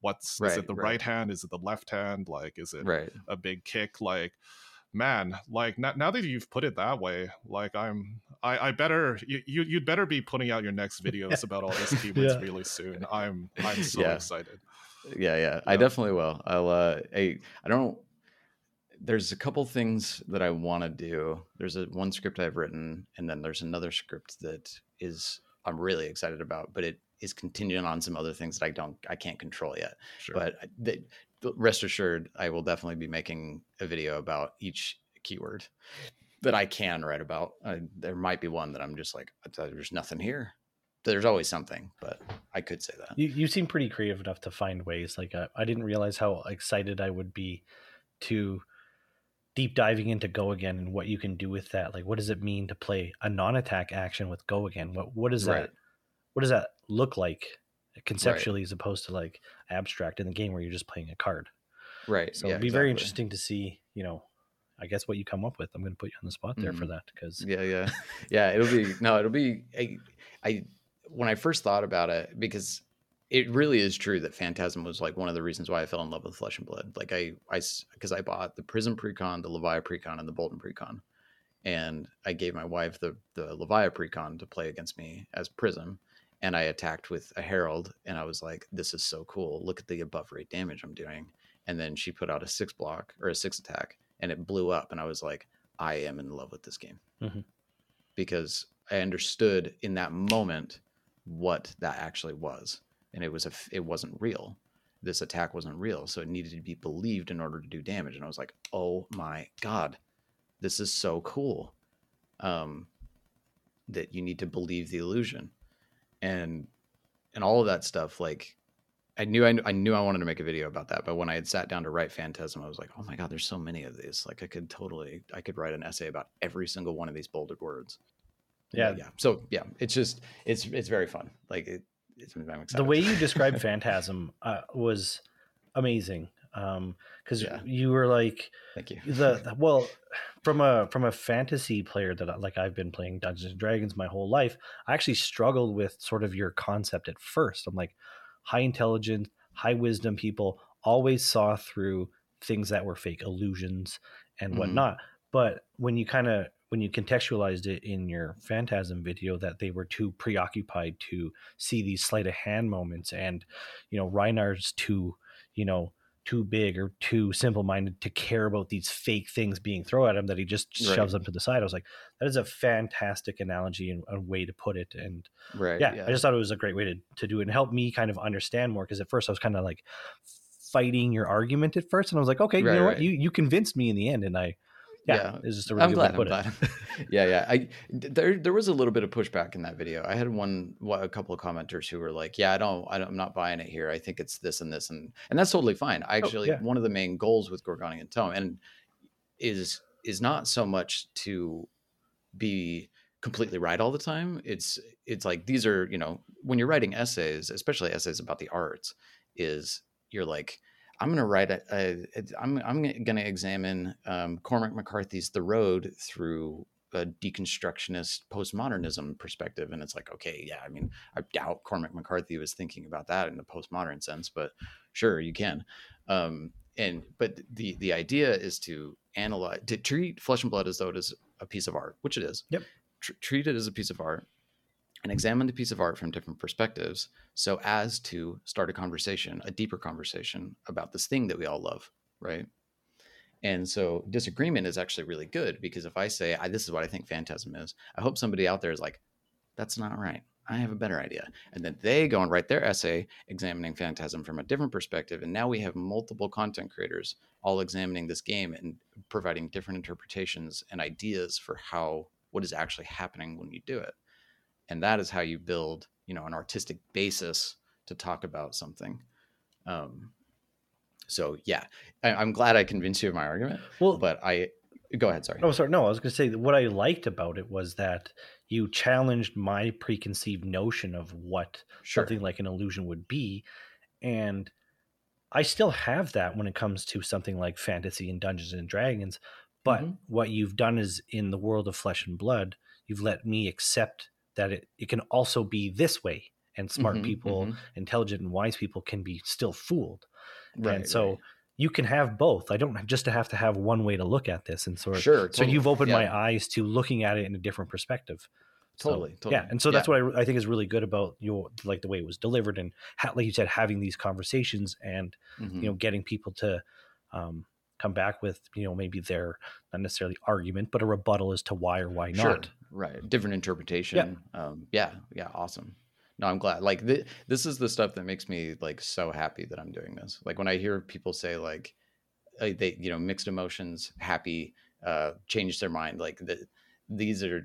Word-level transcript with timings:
What's 0.00 0.38
right, 0.40 0.52
is 0.52 0.58
it 0.58 0.66
the 0.66 0.74
right. 0.74 0.84
right 0.84 1.02
hand? 1.02 1.30
Is 1.30 1.44
it 1.44 1.50
the 1.50 1.58
left 1.58 1.90
hand? 1.90 2.28
Like, 2.28 2.54
is 2.56 2.72
it 2.72 2.84
right. 2.84 3.10
a 3.28 3.36
big 3.36 3.64
kick? 3.64 4.00
Like 4.00 4.32
man 4.92 5.38
like 5.48 5.78
now, 5.78 5.92
now 5.96 6.10
that 6.10 6.24
you've 6.24 6.50
put 6.50 6.64
it 6.64 6.76
that 6.76 6.98
way 6.98 7.28
like 7.44 7.74
i'm 7.76 8.20
i, 8.42 8.68
I 8.68 8.70
better 8.72 9.18
you, 9.26 9.40
you'd 9.46 9.84
better 9.84 10.06
be 10.06 10.20
putting 10.20 10.50
out 10.50 10.62
your 10.62 10.72
next 10.72 11.04
videos 11.04 11.44
about 11.44 11.62
all 11.62 11.70
these 11.70 11.92
keywords 11.92 12.34
yeah. 12.34 12.40
really 12.40 12.64
soon 12.64 13.06
i'm 13.12 13.48
i'm 13.58 13.82
so 13.82 14.00
yeah. 14.00 14.14
excited 14.14 14.58
yeah, 15.16 15.36
yeah 15.36 15.36
yeah 15.36 15.60
i 15.66 15.76
definitely 15.76 16.12
will 16.12 16.40
i'll 16.46 16.68
uh 16.68 17.00
i 17.14 17.38
i 17.64 17.68
don't 17.68 17.96
there's 19.00 19.32
a 19.32 19.36
couple 19.36 19.64
things 19.64 20.22
that 20.28 20.42
i 20.42 20.50
want 20.50 20.82
to 20.82 20.88
do 20.88 21.40
there's 21.58 21.76
a 21.76 21.84
one 21.84 22.10
script 22.10 22.38
i've 22.38 22.56
written 22.56 23.06
and 23.16 23.30
then 23.30 23.40
there's 23.40 23.62
another 23.62 23.90
script 23.90 24.40
that 24.40 24.70
is 24.98 25.40
i'm 25.64 25.78
really 25.78 26.06
excited 26.06 26.40
about 26.40 26.70
but 26.74 26.84
it 26.84 26.98
is 27.20 27.32
contingent 27.32 27.86
on 27.86 28.00
some 28.00 28.16
other 28.16 28.32
things 28.32 28.58
that 28.58 28.66
I 28.66 28.70
don't 28.70 28.96
I 29.08 29.16
can't 29.16 29.38
control 29.38 29.76
yet. 29.76 29.94
Sure. 30.18 30.34
But 30.34 30.54
the, 30.78 31.02
rest 31.56 31.82
assured, 31.82 32.28
I 32.36 32.50
will 32.50 32.62
definitely 32.62 32.96
be 32.96 33.08
making 33.08 33.62
a 33.80 33.86
video 33.86 34.18
about 34.18 34.54
each 34.60 34.98
keyword 35.22 35.64
that 36.42 36.54
I 36.54 36.66
can 36.66 37.04
write 37.04 37.20
about. 37.20 37.52
there 37.96 38.16
might 38.16 38.40
be 38.40 38.48
one 38.48 38.72
that 38.72 38.82
I'm 38.82 38.96
just 38.96 39.14
like, 39.14 39.30
there's 39.56 39.92
nothing 39.92 40.18
here. 40.18 40.52
There's 41.04 41.24
always 41.24 41.48
something, 41.48 41.90
but 42.00 42.20
I 42.54 42.60
could 42.60 42.82
say 42.82 42.92
that. 42.98 43.18
You, 43.18 43.28
you 43.28 43.46
seem 43.46 43.66
pretty 43.66 43.88
creative 43.88 44.20
enough 44.20 44.40
to 44.42 44.50
find 44.50 44.84
ways. 44.84 45.16
Like, 45.16 45.34
uh, 45.34 45.48
I 45.56 45.64
didn't 45.64 45.84
realize 45.84 46.18
how 46.18 46.42
excited 46.46 47.00
I 47.00 47.08
would 47.08 47.32
be 47.32 47.62
to 48.22 48.60
deep 49.54 49.74
diving 49.74 50.08
into 50.08 50.28
Go 50.28 50.52
Again 50.52 50.76
and 50.76 50.92
what 50.92 51.06
you 51.06 51.18
can 51.18 51.36
do 51.36 51.48
with 51.48 51.70
that. 51.70 51.94
Like, 51.94 52.04
what 52.04 52.18
does 52.18 52.28
it 52.28 52.42
mean 52.42 52.68
to 52.68 52.74
play 52.74 53.14
a 53.22 53.30
non 53.30 53.56
attack 53.56 53.92
action 53.92 54.28
with 54.28 54.46
Go 54.46 54.66
Again? 54.66 54.92
What, 54.92 55.16
what 55.16 55.32
is 55.32 55.46
right. 55.46 55.62
that? 55.62 55.70
What 56.34 56.42
does 56.42 56.50
that 56.50 56.68
look 56.88 57.16
like 57.16 57.46
conceptually 58.04 58.60
right. 58.60 58.66
as 58.66 58.72
opposed 58.72 59.06
to 59.06 59.12
like 59.12 59.40
abstract 59.68 60.20
in 60.20 60.26
the 60.26 60.32
game 60.32 60.52
where 60.52 60.62
you're 60.62 60.72
just 60.72 60.86
playing 60.86 61.10
a 61.10 61.16
card. 61.16 61.48
Right. 62.08 62.34
So 62.34 62.46
yeah, 62.46 62.54
it'd 62.54 62.62
be 62.62 62.68
exactly. 62.68 62.78
very 62.78 62.90
interesting 62.90 63.28
to 63.30 63.36
see, 63.36 63.80
you 63.94 64.02
know, 64.02 64.22
I 64.80 64.86
guess 64.86 65.06
what 65.06 65.18
you 65.18 65.24
come 65.24 65.44
up 65.44 65.58
with. 65.58 65.70
I'm 65.74 65.82
going 65.82 65.92
to 65.92 65.98
put 65.98 66.10
you 66.10 66.16
on 66.22 66.26
the 66.26 66.32
spot 66.32 66.56
there 66.56 66.70
mm-hmm. 66.70 66.80
for 66.80 66.86
that 66.86 67.02
because 67.12 67.44
yeah, 67.46 67.62
yeah, 67.62 67.90
yeah. 68.30 68.50
It'll 68.50 68.66
be 68.66 68.94
no, 69.00 69.18
it'll 69.18 69.30
be. 69.30 69.62
I, 69.78 69.98
I 70.42 70.64
when 71.04 71.28
I 71.28 71.34
first 71.34 71.62
thought 71.62 71.84
about 71.84 72.08
it 72.08 72.38
because 72.38 72.82
it 73.28 73.50
really 73.50 73.78
is 73.78 73.96
true 73.96 74.20
that 74.20 74.34
Phantasm 74.34 74.82
was 74.82 75.00
like 75.00 75.16
one 75.16 75.28
of 75.28 75.34
the 75.34 75.42
reasons 75.42 75.70
why 75.70 75.82
I 75.82 75.86
fell 75.86 76.02
in 76.02 76.10
love 76.10 76.24
with 76.24 76.34
Flesh 76.34 76.58
and 76.58 76.66
Blood. 76.66 76.92
Like 76.96 77.12
I, 77.12 77.32
I, 77.50 77.60
because 77.94 78.10
I 78.12 78.22
bought 78.22 78.56
the 78.56 78.62
Prism 78.62 78.96
Precon, 78.96 79.42
the 79.42 79.48
Levia 79.48 79.82
Precon, 79.82 80.18
and 80.18 80.26
the 80.26 80.32
Boltyn 80.32 80.58
Precon, 80.58 81.00
and 81.64 82.08
I 82.26 82.32
gave 82.32 82.54
my 82.54 82.64
wife 82.64 82.98
the 82.98 83.16
the 83.34 83.56
Levia 83.56 83.90
Precon 83.90 84.38
to 84.38 84.46
play 84.46 84.68
against 84.68 84.98
me 84.98 85.26
as 85.34 85.48
Prism, 85.48 85.98
and 86.42 86.56
I 86.56 86.62
attacked 86.62 87.10
with 87.10 87.32
a 87.36 87.42
Herald, 87.42 87.92
and 88.06 88.16
I 88.16 88.24
was 88.24 88.42
like, 88.42 88.66
"This 88.72 88.94
is 88.94 89.02
so 89.02 89.24
cool! 89.24 89.64
Look 89.64 89.80
at 89.80 89.88
the 89.88 90.00
above 90.00 90.32
rate 90.32 90.50
damage 90.50 90.82
I'm 90.82 90.94
doing." 90.94 91.26
And 91.66 91.78
then 91.78 91.94
she 91.94 92.12
put 92.12 92.30
out 92.30 92.42
a 92.42 92.48
six 92.48 92.72
block 92.72 93.14
or 93.20 93.28
a 93.28 93.34
six 93.34 93.58
attack, 93.58 93.98
and 94.20 94.32
it 94.32 94.46
blew 94.46 94.70
up, 94.70 94.90
and 94.90 95.00
I 95.00 95.04
was 95.04 95.22
like, 95.22 95.48
"I 95.78 95.94
am 95.94 96.18
in 96.18 96.30
love 96.30 96.50
with 96.52 96.62
this 96.62 96.78
game," 96.78 96.98
mm-hmm. 97.20 97.40
because 98.14 98.66
I 98.90 99.00
understood 99.00 99.74
in 99.82 99.94
that 99.94 100.12
moment 100.12 100.80
what 101.24 101.74
that 101.78 101.98
actually 101.98 102.34
was, 102.34 102.80
and 103.12 103.22
it 103.22 103.30
was 103.30 103.46
a 103.46 103.52
it 103.72 103.84
wasn't 103.84 104.20
real. 104.20 104.56
This 105.02 105.22
attack 105.22 105.54
wasn't 105.54 105.76
real, 105.76 106.06
so 106.06 106.20
it 106.20 106.28
needed 106.28 106.52
to 106.52 106.62
be 106.62 106.74
believed 106.74 107.30
in 107.30 107.40
order 107.40 107.60
to 107.60 107.68
do 107.68 107.82
damage. 107.82 108.16
And 108.16 108.24
I 108.24 108.28
was 108.28 108.38
like, 108.38 108.54
"Oh 108.72 109.06
my 109.10 109.48
god, 109.60 109.98
this 110.60 110.80
is 110.80 110.92
so 110.92 111.20
cool!" 111.20 111.74
Um, 112.40 112.86
that 113.88 114.14
you 114.14 114.22
need 114.22 114.38
to 114.38 114.46
believe 114.46 114.90
the 114.90 114.98
illusion 114.98 115.50
and 116.22 116.66
and 117.34 117.44
all 117.44 117.60
of 117.60 117.66
that 117.66 117.84
stuff 117.84 118.20
like 118.20 118.56
I 119.20 119.24
knew 119.24 119.44
I, 119.44 119.54
I 119.66 119.72
knew 119.72 119.92
I 119.92 120.00
wanted 120.00 120.20
to 120.20 120.24
make 120.24 120.40
a 120.40 120.44
video 120.44 120.66
about 120.66 120.88
that, 120.88 121.04
but 121.04 121.16
when 121.16 121.28
I 121.28 121.34
had 121.34 121.46
sat 121.46 121.68
down 121.68 121.82
to 121.82 121.90
write 121.90 122.10
Phantasm, 122.10 122.62
I 122.62 122.68
was 122.68 122.78
like, 122.78 122.88
"Oh 122.98 123.02
my 123.02 123.16
god, 123.16 123.28
there's 123.28 123.44
so 123.44 123.58
many 123.58 123.82
of 123.84 123.96
these! 123.96 124.24
Like, 124.26 124.42
I 124.42 124.46
could 124.46 124.70
totally, 124.70 125.20
I 125.34 125.42
could 125.42 125.58
write 125.58 125.74
an 125.74 125.82
essay 125.82 126.06
about 126.06 126.28
every 126.40 126.66
single 126.66 126.94
one 126.94 127.08
of 127.08 127.14
these 127.14 127.28
bolded 127.28 127.60
words." 127.60 127.98
Yeah, 128.72 128.94
yeah. 128.96 129.08
So 129.18 129.42
yeah, 129.50 129.64
it's 129.78 129.92
just 129.92 130.22
it's 130.46 130.64
it's 130.66 130.88
very 130.88 131.06
fun. 131.06 131.30
Like 131.50 131.66
it, 131.66 131.82
it's 132.16 132.34
I'm 132.34 132.42
excited. 132.48 132.78
The 132.78 132.84
way 132.84 132.98
you 132.98 133.14
described 133.16 133.60
Phantasm 133.62 134.32
uh, 134.40 134.62
was 134.72 135.20
amazing 135.74 136.28
um 136.54 136.96
because 137.24 137.42
yeah. 137.42 137.60
you 137.64 137.90
were 137.90 138.06
like 138.06 138.50
thank 138.74 138.90
you 138.90 139.00
the 139.06 139.54
well 139.58 139.86
from 140.42 140.60
a 140.60 140.88
from 140.90 141.04
a 141.04 141.12
fantasy 141.12 141.82
player 141.82 142.14
that 142.14 142.40
like 142.40 142.58
I've 142.58 142.74
been 142.74 142.92
playing 142.92 143.20
Dungeons 143.20 143.52
and 143.52 143.60
Dragons 143.60 143.96
my 143.96 144.06
whole 144.06 144.28
life 144.28 144.56
I 144.86 144.94
actually 144.94 145.14
struggled 145.14 145.74
with 145.74 145.96
sort 146.00 146.24
of 146.24 146.34
your 146.34 146.50
concept 146.50 147.08
at 147.08 147.18
first 147.20 147.66
I'm 147.66 147.74
like 147.74 147.94
high 148.42 148.60
intelligence 148.60 149.28
high 149.52 149.74
wisdom 149.74 150.16
people 150.16 150.60
always 150.82 151.24
saw 151.24 151.56
through 151.56 152.10
things 152.40 152.70
that 152.70 152.84
were 152.84 152.96
fake 152.96 153.22
illusions 153.22 154.00
and 154.40 154.54
Mhm. 154.54 154.58
whatnot. 154.58 154.98
But 155.32 155.66
when 155.76 155.96
you 155.96 156.06
kind 156.06 156.26
of 156.28 156.46
when 156.70 156.80
you 156.80 156.88
contextualized 156.88 157.66
it 157.66 157.82
in 157.82 158.08
your 158.08 158.36
phantasm 158.40 159.02
video 159.02 159.36
that 159.38 159.58
they 159.58 159.72
were 159.72 159.84
too 159.84 160.12
preoccupied 160.12 160.98
to 161.00 161.32
see 161.56 161.82
these 161.82 162.04
sleight 162.04 162.28
of 162.28 162.34
hand 162.34 162.70
moments 162.70 163.12
and 163.12 163.44
you 163.90 163.98
know 163.98 164.06
Reinhardt's 164.06 164.72
too 164.72 165.16
you 165.54 165.64
know 165.64 165.92
too 166.30 166.44
big 166.44 166.78
or 166.78 166.94
too 167.00 167.32
simple 167.32 167.62
minded 167.62 168.00
to 168.00 168.10
care 168.10 168.46
about 168.46 168.68
these 168.68 168.88
fake 168.90 169.28
things 169.30 169.58
being 169.58 169.84
thrown 169.84 170.08
at 170.08 170.16
him 170.16 170.26
that 170.26 170.38
he 170.38 170.44
just 170.44 170.74
Right. 170.80 171.10
shoves 171.10 171.12
them 171.12 171.24
to 171.24 171.30
the 171.30 171.40
side. 171.40 171.60
I 171.60 171.64
was 171.64 171.72
like, 171.72 171.86
that 172.20 172.26
is 172.26 172.36
a 172.36 172.44
fantastic 172.44 173.40
analogy 173.40 173.90
and 173.90 174.04
a 174.08 174.20
way 174.20 174.44
to 174.46 174.52
put 174.52 174.76
it. 174.76 174.94
And 174.94 175.28
right 175.52 175.84
yeah, 175.84 175.96
I 176.06 176.10
just 176.10 176.22
thought 176.22 176.34
it 176.34 176.38
was 176.38 176.50
a 176.50 176.56
great 176.56 176.76
way 176.76 176.84
to, 176.84 176.94
to 177.16 177.26
do 177.26 177.40
it 177.40 177.44
and 177.44 177.50
help 177.50 177.72
me 177.72 177.90
kind 177.92 178.10
of 178.10 178.18
understand 178.18 178.72
more 178.72 178.84
because 178.84 179.00
at 179.00 179.10
first 179.10 179.28
I 179.28 179.32
was 179.32 179.38
kind 179.38 179.56
of 179.56 179.64
like 179.64 179.82
fighting 180.72 181.12
your 181.12 181.26
argument 181.26 181.76
at 181.76 181.90
first 181.90 182.12
and 182.12 182.18
I 182.18 182.20
was 182.20 182.28
like, 182.28 182.40
okay, 182.40 182.60
you 182.60 182.70
Right, 182.70 182.76
know 182.76 182.84
what, 182.84 182.98
you 182.98 183.10
you 183.10 183.30
convinced 183.30 183.76
me 183.76 183.90
in 183.90 183.96
the 183.96 184.08
end 184.08 184.24
and 184.24 184.36
I 184.36 184.56
yeah, 185.06 185.14
Yeah. 185.16 185.38
it's 185.44 185.56
just 185.56 185.70
a 185.70 185.74
really 185.74 185.84
I'm 185.84 185.90
good 185.90 186.14
glad. 186.14 186.14
I'm 186.14 186.26
glad. 186.26 186.52
yeah, 187.10 187.24
yeah. 187.26 187.46
I 187.48 187.68
there 187.90 188.36
there 188.38 188.52
was 188.52 188.68
a 188.68 188.72
little 188.72 188.92
bit 188.92 189.02
of 189.02 189.10
pushback 189.10 189.54
in 189.54 189.62
that 189.62 189.76
video. 189.76 190.04
I 190.06 190.14
had 190.14 190.28
one, 190.28 190.74
a 190.90 191.08
couple 191.08 191.34
of 191.34 191.40
commenters 191.40 191.88
who 191.88 191.98
were 191.98 192.12
like, 192.12 192.38
"Yeah, 192.38 192.52
I 192.52 192.58
don't, 192.58 192.86
I 192.90 192.98
don't, 192.98 193.08
I'm 193.08 193.16
not 193.16 193.34
buying 193.34 193.60
it 193.60 193.68
here. 193.68 193.90
I 193.90 193.98
think 193.98 194.20
it's 194.20 194.38
this 194.38 194.60
and 194.60 194.72
this, 194.72 194.90
and 194.90 195.12
and 195.30 195.38
that's 195.38 195.50
totally 195.52 195.74
fine. 195.74 196.02
I 196.02 196.16
oh, 196.16 196.18
actually, 196.18 196.50
Oh, 196.50 196.54
yeah. 196.54 196.62
one 196.62 196.76
of 196.76 196.82
the 196.82 196.88
main 196.88 197.16
goals 197.16 197.50
with 197.50 197.64
Gorganian 197.64 198.10
Tome 198.10 198.32
and 198.32 198.58
is 199.38 199.80
is 200.04 200.20
not 200.20 200.46
so 200.48 200.64
much 200.66 201.12
to 201.14 201.66
be 202.36 202.90
completely 203.22 203.58
right 203.58 203.80
all 203.80 203.90
the 203.90 203.98
time. 203.98 204.40
It's 204.44 204.78
it's 205.06 205.24
like 205.24 205.46
these 205.46 205.66
are 205.66 205.88
you 205.90 205.98
know 205.98 206.20
when 206.42 206.58
you're 206.58 206.68
writing 206.68 206.94
essays, 206.94 207.50
especially 207.50 207.92
essays 207.92 208.20
about 208.20 208.38
the 208.38 208.48
arts, 208.50 208.94
is 209.36 209.82
you're 210.10 210.24
like 210.26 210.58
I'm 211.00 211.08
going 211.08 211.18
to 211.18 211.24
write 211.24 211.50
a, 211.50 211.62
a, 211.72 212.06
a 212.16 212.22
I'm 212.40 212.58
I'm 212.64 212.82
going 212.82 213.16
to 213.16 213.26
examine 213.26 213.94
um, 214.06 214.38
Cormac 214.38 214.74
McCarthy's 214.74 215.30
The 215.30 215.42
Road 215.42 215.92
through 215.98 216.66
a 216.92 217.06
deconstructionist 217.06 218.22
postmodernism 218.32 219.18
perspective, 219.18 219.70
and 219.72 219.82
it's 219.82 219.94
like 219.94 220.12
okay, 220.14 220.44
yeah, 220.46 220.58
I 220.64 220.68
mean, 220.68 220.90
I 221.16 221.22
doubt 221.32 221.64
Cormac 221.64 221.94
McCarthy 221.94 222.36
was 222.38 222.52
thinking 222.52 222.86
about 222.86 223.06
that 223.06 223.28
in 223.28 223.36
the 223.36 223.44
postmodern 223.44 224.02
sense, 224.02 224.28
but 224.28 224.50
sure, 224.92 225.20
you 225.20 225.32
can. 225.32 225.64
Um, 226.08 226.52
and 226.76 227.02
but 227.18 227.40
the 227.52 227.76
the 227.80 227.92
idea 227.92 228.32
is 228.32 228.58
to 228.60 228.96
analyze 229.16 229.60
to 229.66 229.76
treat 229.76 230.20
Flesh 230.20 230.42
and 230.42 230.50
Blood 230.50 230.68
as 230.68 230.78
though 230.78 230.88
it 230.88 230.96
is 230.96 231.14
a 231.40 231.46
piece 231.46 231.66
of 231.66 231.74
art, 231.74 231.96
which 232.02 232.16
it 232.16 232.24
is. 232.24 232.44
Yep. 232.50 232.62
Tr- 233.00 233.12
treat 233.20 233.46
it 233.46 233.56
as 233.56 233.66
a 233.66 233.72
piece 233.72 233.90
of 233.90 234.00
art 234.00 234.26
and 235.02 235.12
examine 235.12 235.46
the 235.46 235.52
piece 235.52 235.72
of 235.72 235.80
art 235.80 235.98
from 235.98 236.10
different 236.10 236.38
perspectives 236.38 237.08
so 237.34 237.60
as 237.64 237.98
to 238.00 238.40
start 238.44 238.70
a 238.70 238.74
conversation, 238.74 239.40
a 239.44 239.50
deeper 239.50 239.78
conversation 239.78 240.54
about 240.68 240.92
this 240.92 241.06
thing 241.06 241.26
that 241.28 241.38
we 241.38 241.46
all 241.46 241.60
love, 241.60 241.90
right? 242.20 242.46
And 243.42 243.66
so 243.66 244.04
disagreement 244.10 244.66
is 244.66 244.76
actually 244.76 245.04
really 245.04 245.26
good 245.26 245.60
because 245.60 245.86
if 245.86 245.96
I 245.96 246.08
say, 246.08 246.34
I, 246.34 246.48
this 246.48 246.64
is 246.64 246.72
what 246.72 246.84
I 246.84 246.86
think 246.86 247.08
phantasm 247.08 247.54
is, 247.54 247.74
I 247.96 248.02
hope 248.02 248.18
somebody 248.18 248.46
out 248.46 248.60
there 248.60 248.72
is 248.72 248.80
like, 248.80 249.00
that's 249.56 249.78
not 249.78 249.98
right. 249.98 250.22
I 250.48 250.56
have 250.56 250.72
a 250.72 250.76
better 250.76 251.00
idea. 251.00 251.28
And 251.52 251.64
then 251.64 251.78
they 251.80 252.08
go 252.08 252.22
and 252.22 252.30
write 252.30 252.48
their 252.48 252.64
essay 252.64 253.06
examining 253.28 253.74
phantasm 253.74 254.24
from 254.24 254.40
a 254.40 254.42
different 254.42 254.72
perspective. 254.72 255.22
And 255.22 255.32
now 255.32 255.48
we 255.48 255.60
have 255.60 255.76
multiple 255.76 256.28
content 256.28 256.70
creators 256.70 257.16
all 257.42 257.60
examining 257.60 258.06
this 258.06 258.20
game 258.20 258.52
and 258.52 258.74
providing 259.08 259.48
different 259.48 259.78
interpretations 259.78 260.64
and 260.70 260.80
ideas 260.80 261.38
for 261.38 261.54
how 261.54 262.08
what 262.32 262.44
is 262.44 262.52
actually 262.52 262.86
happening 262.86 263.38
when 263.38 263.50
you 263.50 263.60
do 263.64 263.78
it 263.78 263.94
and 264.70 264.82
that 264.82 265.00
is 265.00 265.10
how 265.10 265.20
you 265.20 265.38
build 265.38 265.88
you 266.06 266.14
know 266.14 266.26
an 266.26 266.34
artistic 266.34 266.78
basis 266.92 267.56
to 267.86 267.94
talk 267.94 268.24
about 268.24 268.54
something 268.54 269.02
um 269.66 270.10
so 271.06 271.36
yeah 271.44 271.64
I, 272.02 272.14
i'm 272.14 272.32
glad 272.32 272.56
i 272.56 272.64
convinced 272.64 273.02
you 273.02 273.08
of 273.08 273.14
my 273.14 273.26
argument 273.26 273.60
Well, 273.80 273.98
but 273.98 274.22
i 274.24 274.48
go 274.96 275.08
ahead 275.10 275.24
sorry 275.24 275.40
Oh, 275.42 275.52
sorry. 275.52 275.68
No, 275.70 275.86
I 275.86 275.88
was 275.88 276.00
going 276.00 276.10
to 276.10 276.16
say 276.16 276.28
that 276.28 276.38
what 276.38 276.54
I 276.54 276.66
liked 276.66 277.06
about 277.06 277.38
it 277.38 277.48
was 277.48 277.76
that 277.76 278.12
you 278.48 278.68
challenged 278.68 279.36
my 279.36 279.70
preconceived 279.70 280.44
notion 280.44 280.94
of 280.94 281.14
what 281.14 281.62
sure 281.82 282.02
something 282.02 282.20
like 282.20 282.40
an 282.40 282.46
illusion 282.46 282.86
would 282.86 283.06
be. 283.06 283.44
And 284.02 284.50
I 285.32 285.42
still 285.42 285.70
have 285.70 286.12
that 286.12 286.36
when 286.36 286.46
it 286.46 286.54
comes 286.54 286.84
to 286.86 287.02
something 287.02 287.38
like 287.38 287.56
fantasy 287.56 288.10
and 288.10 288.20
Dungeons 288.20 288.52
and 288.52 288.68
Dragons. 288.68 289.20
But 289.64 289.82
Mhm. 289.82 289.98
what 290.08 290.30
you've 290.30 290.56
done 290.56 290.78
is 290.78 291.00
in 291.10 291.30
the 291.30 291.38
world 291.38 291.68
of 291.68 291.76
flesh 291.76 292.06
and 292.06 292.18
blood, 292.18 292.56
you've 292.86 293.00
let 293.00 293.24
me 293.24 293.46
accept 293.48 294.10
that 294.40 294.52
it, 294.52 294.68
it 294.78 294.88
can 294.88 295.00
also 295.10 295.44
be 295.44 295.70
this 295.70 296.02
way. 296.04 296.24
And 296.56 296.70
smart 296.70 297.02
Mhm, 297.02 297.04
people, 297.04 297.40
mhm. 297.40 297.58
intelligent 297.76 298.20
and 298.22 298.32
wise 298.32 298.56
people 298.56 298.82
can 298.82 299.02
be 299.04 299.20
still 299.24 299.52
fooled. 299.52 300.06
right 300.56 300.76
and 300.76 300.86
so 300.86 301.18
right. 301.18 301.18
you 301.56 301.70
can 301.70 301.84
have 301.84 302.18
both. 302.18 302.50
I 302.50 302.56
don't 302.56 302.86
just 302.86 303.04
to 303.04 303.10
have 303.10 303.28
to 303.30 303.36
have 303.36 303.56
one 303.56 303.84
way 303.84 303.96
to 303.96 304.04
look 304.04 304.28
at 304.28 304.46
this. 304.46 304.66
And 304.66 304.78
sort 304.78 304.98
of 304.98 305.04
sure 305.04 305.30
so 305.30 305.42
you've 305.44 305.66
opened 305.66 305.90
Yeah, 305.90 305.92
my 305.92 306.12
eyes 306.14 306.48
to 306.48 306.64
looking 306.64 307.04
at 307.04 307.18
it 307.18 307.26
in 307.26 307.34
a 307.34 307.38
different 307.38 307.70
perspective. 307.70 308.28
So, 308.76 308.94
Totally, 308.98 309.16
Yeah, 309.28 309.46
and 309.50 309.60
so 309.60 309.70
that's 309.70 309.86
Yeah. 309.86 309.88
what 309.88 310.00
I, 310.16 310.20
I 310.22 310.24
think 310.24 310.38
is 310.38 310.46
really 310.46 310.66
good 310.66 310.82
about 310.82 311.16
your 311.20 311.50
like 311.64 311.82
the 311.82 311.88
way 311.88 311.98
it 311.98 312.06
was 312.06 312.18
delivered 312.18 312.58
and 312.58 312.72
ha- 312.98 313.12
like 313.14 313.26
you 313.26 313.32
said, 313.32 313.48
having 313.48 313.80
these 313.80 313.96
conversations 313.96 314.76
and 314.82 315.16
Mhm. 315.38 315.60
you 315.60 315.68
know 315.68 315.74
getting 315.74 316.02
people 316.02 316.32
to 316.34 316.62
um, 317.12 317.44
come 317.78 317.92
back 317.92 318.22
with 318.22 318.40
you 318.54 318.64
know 318.64 318.74
maybe 318.74 319.00
their 319.00 319.38
not 319.72 319.82
necessarily 319.82 320.16
argument 320.24 320.70
but 320.72 320.82
a 320.82 320.86
rebuttal 320.86 321.32
as 321.32 321.42
to 321.44 321.54
why 321.54 321.80
or 321.80 321.90
why 321.90 322.10
Sure. 322.12 322.12
not. 322.12 322.50
Right. 322.70 323.08
Different 323.08 323.34
interpretation 323.34 324.18
um 324.34 324.66
yeah 324.72 324.92
yeah 325.14 325.28
awesome. 325.34 325.74
No 326.18 326.26
i'm 326.26 326.38
glad 326.38 326.62
like 326.62 326.86
th- 326.86 327.06
this 327.28 327.46
is 327.46 327.56
the 327.58 327.68
stuff 327.68 327.94
that 327.94 328.04
makes 328.04 328.28
me 328.28 328.54
like 328.60 328.80
so 328.80 329.10
happy 329.10 329.46
that 329.48 329.58
i'm 329.58 329.72
doing 329.72 329.94
this. 329.94 330.20
Like 330.24 330.38
when 330.38 330.48
i 330.48 330.56
hear 330.56 330.80
people 330.80 331.12
say 331.12 331.36
like 331.36 331.74
uh, 332.40 332.50
they 332.58 332.76
you 332.78 332.90
know 332.90 332.98
mixed 332.98 333.28
emotions 333.28 333.92
happy 333.98 334.54
uh 334.86 335.12
changed 335.26 335.60
their 335.60 335.68
mind 335.70 335.98
like 336.00 336.18
the, 336.18 336.38
these 336.88 337.22
are 337.22 337.42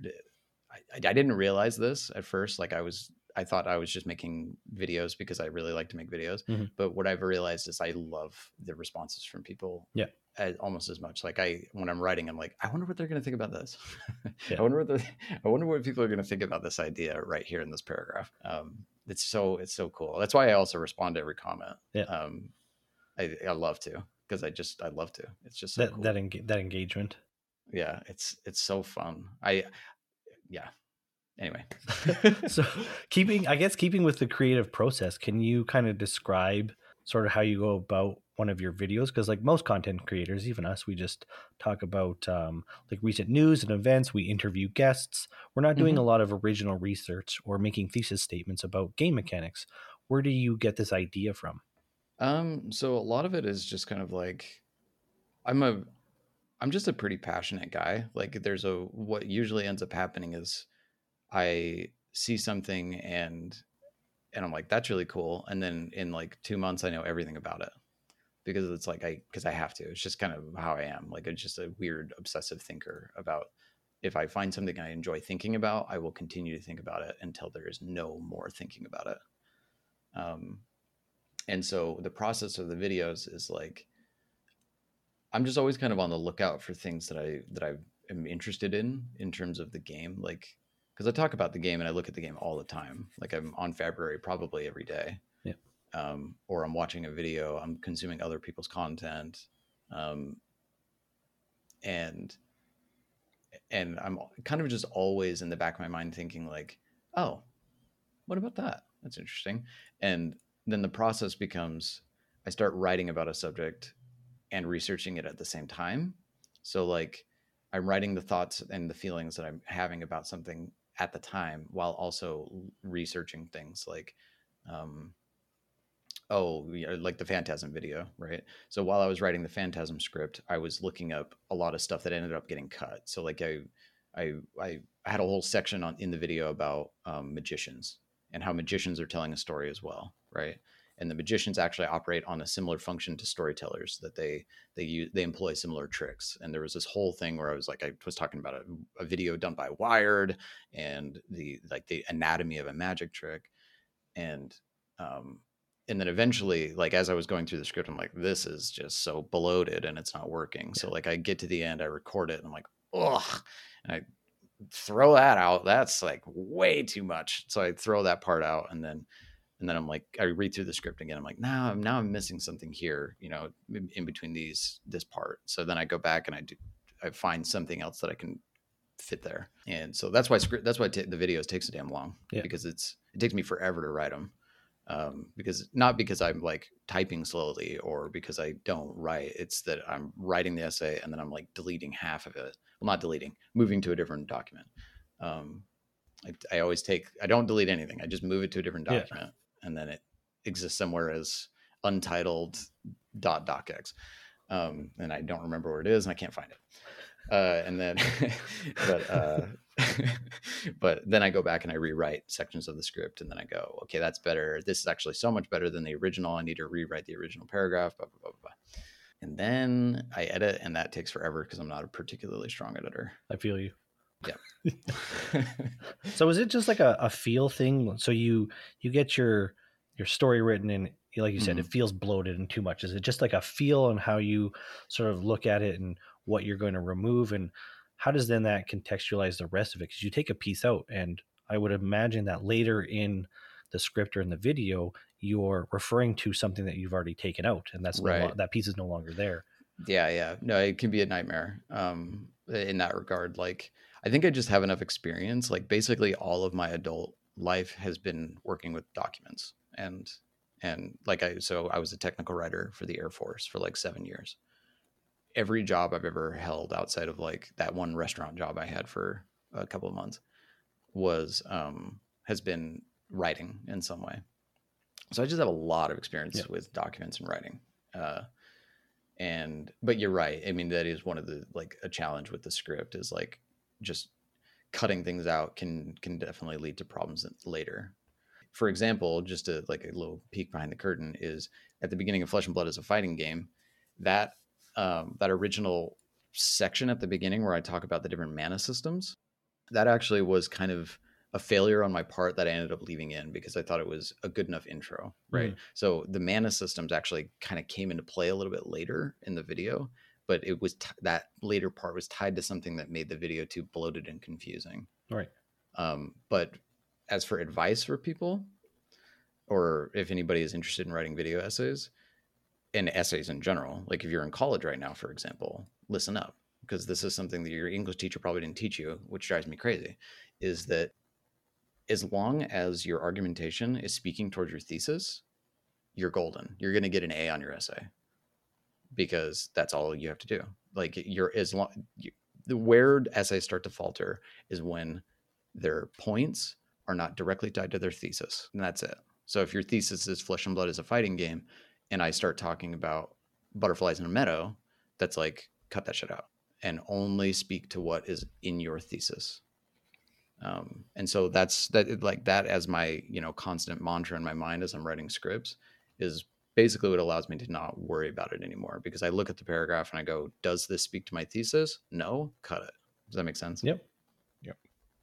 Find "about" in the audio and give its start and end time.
13.35-13.51, 16.43-16.63, 37.75-38.21, 41.81-42.27, 48.63-48.95, 67.37-67.61, 73.17-73.47, 75.55-75.87, 76.79-77.01, 78.85-79.07, 91.33-91.53, 108.37-108.55, 113.09-113.27, 120.03-120.27, 136.49-136.91, 148.39-148.53, 297.83-298.03, 352.73-353.15, 368.09-368.33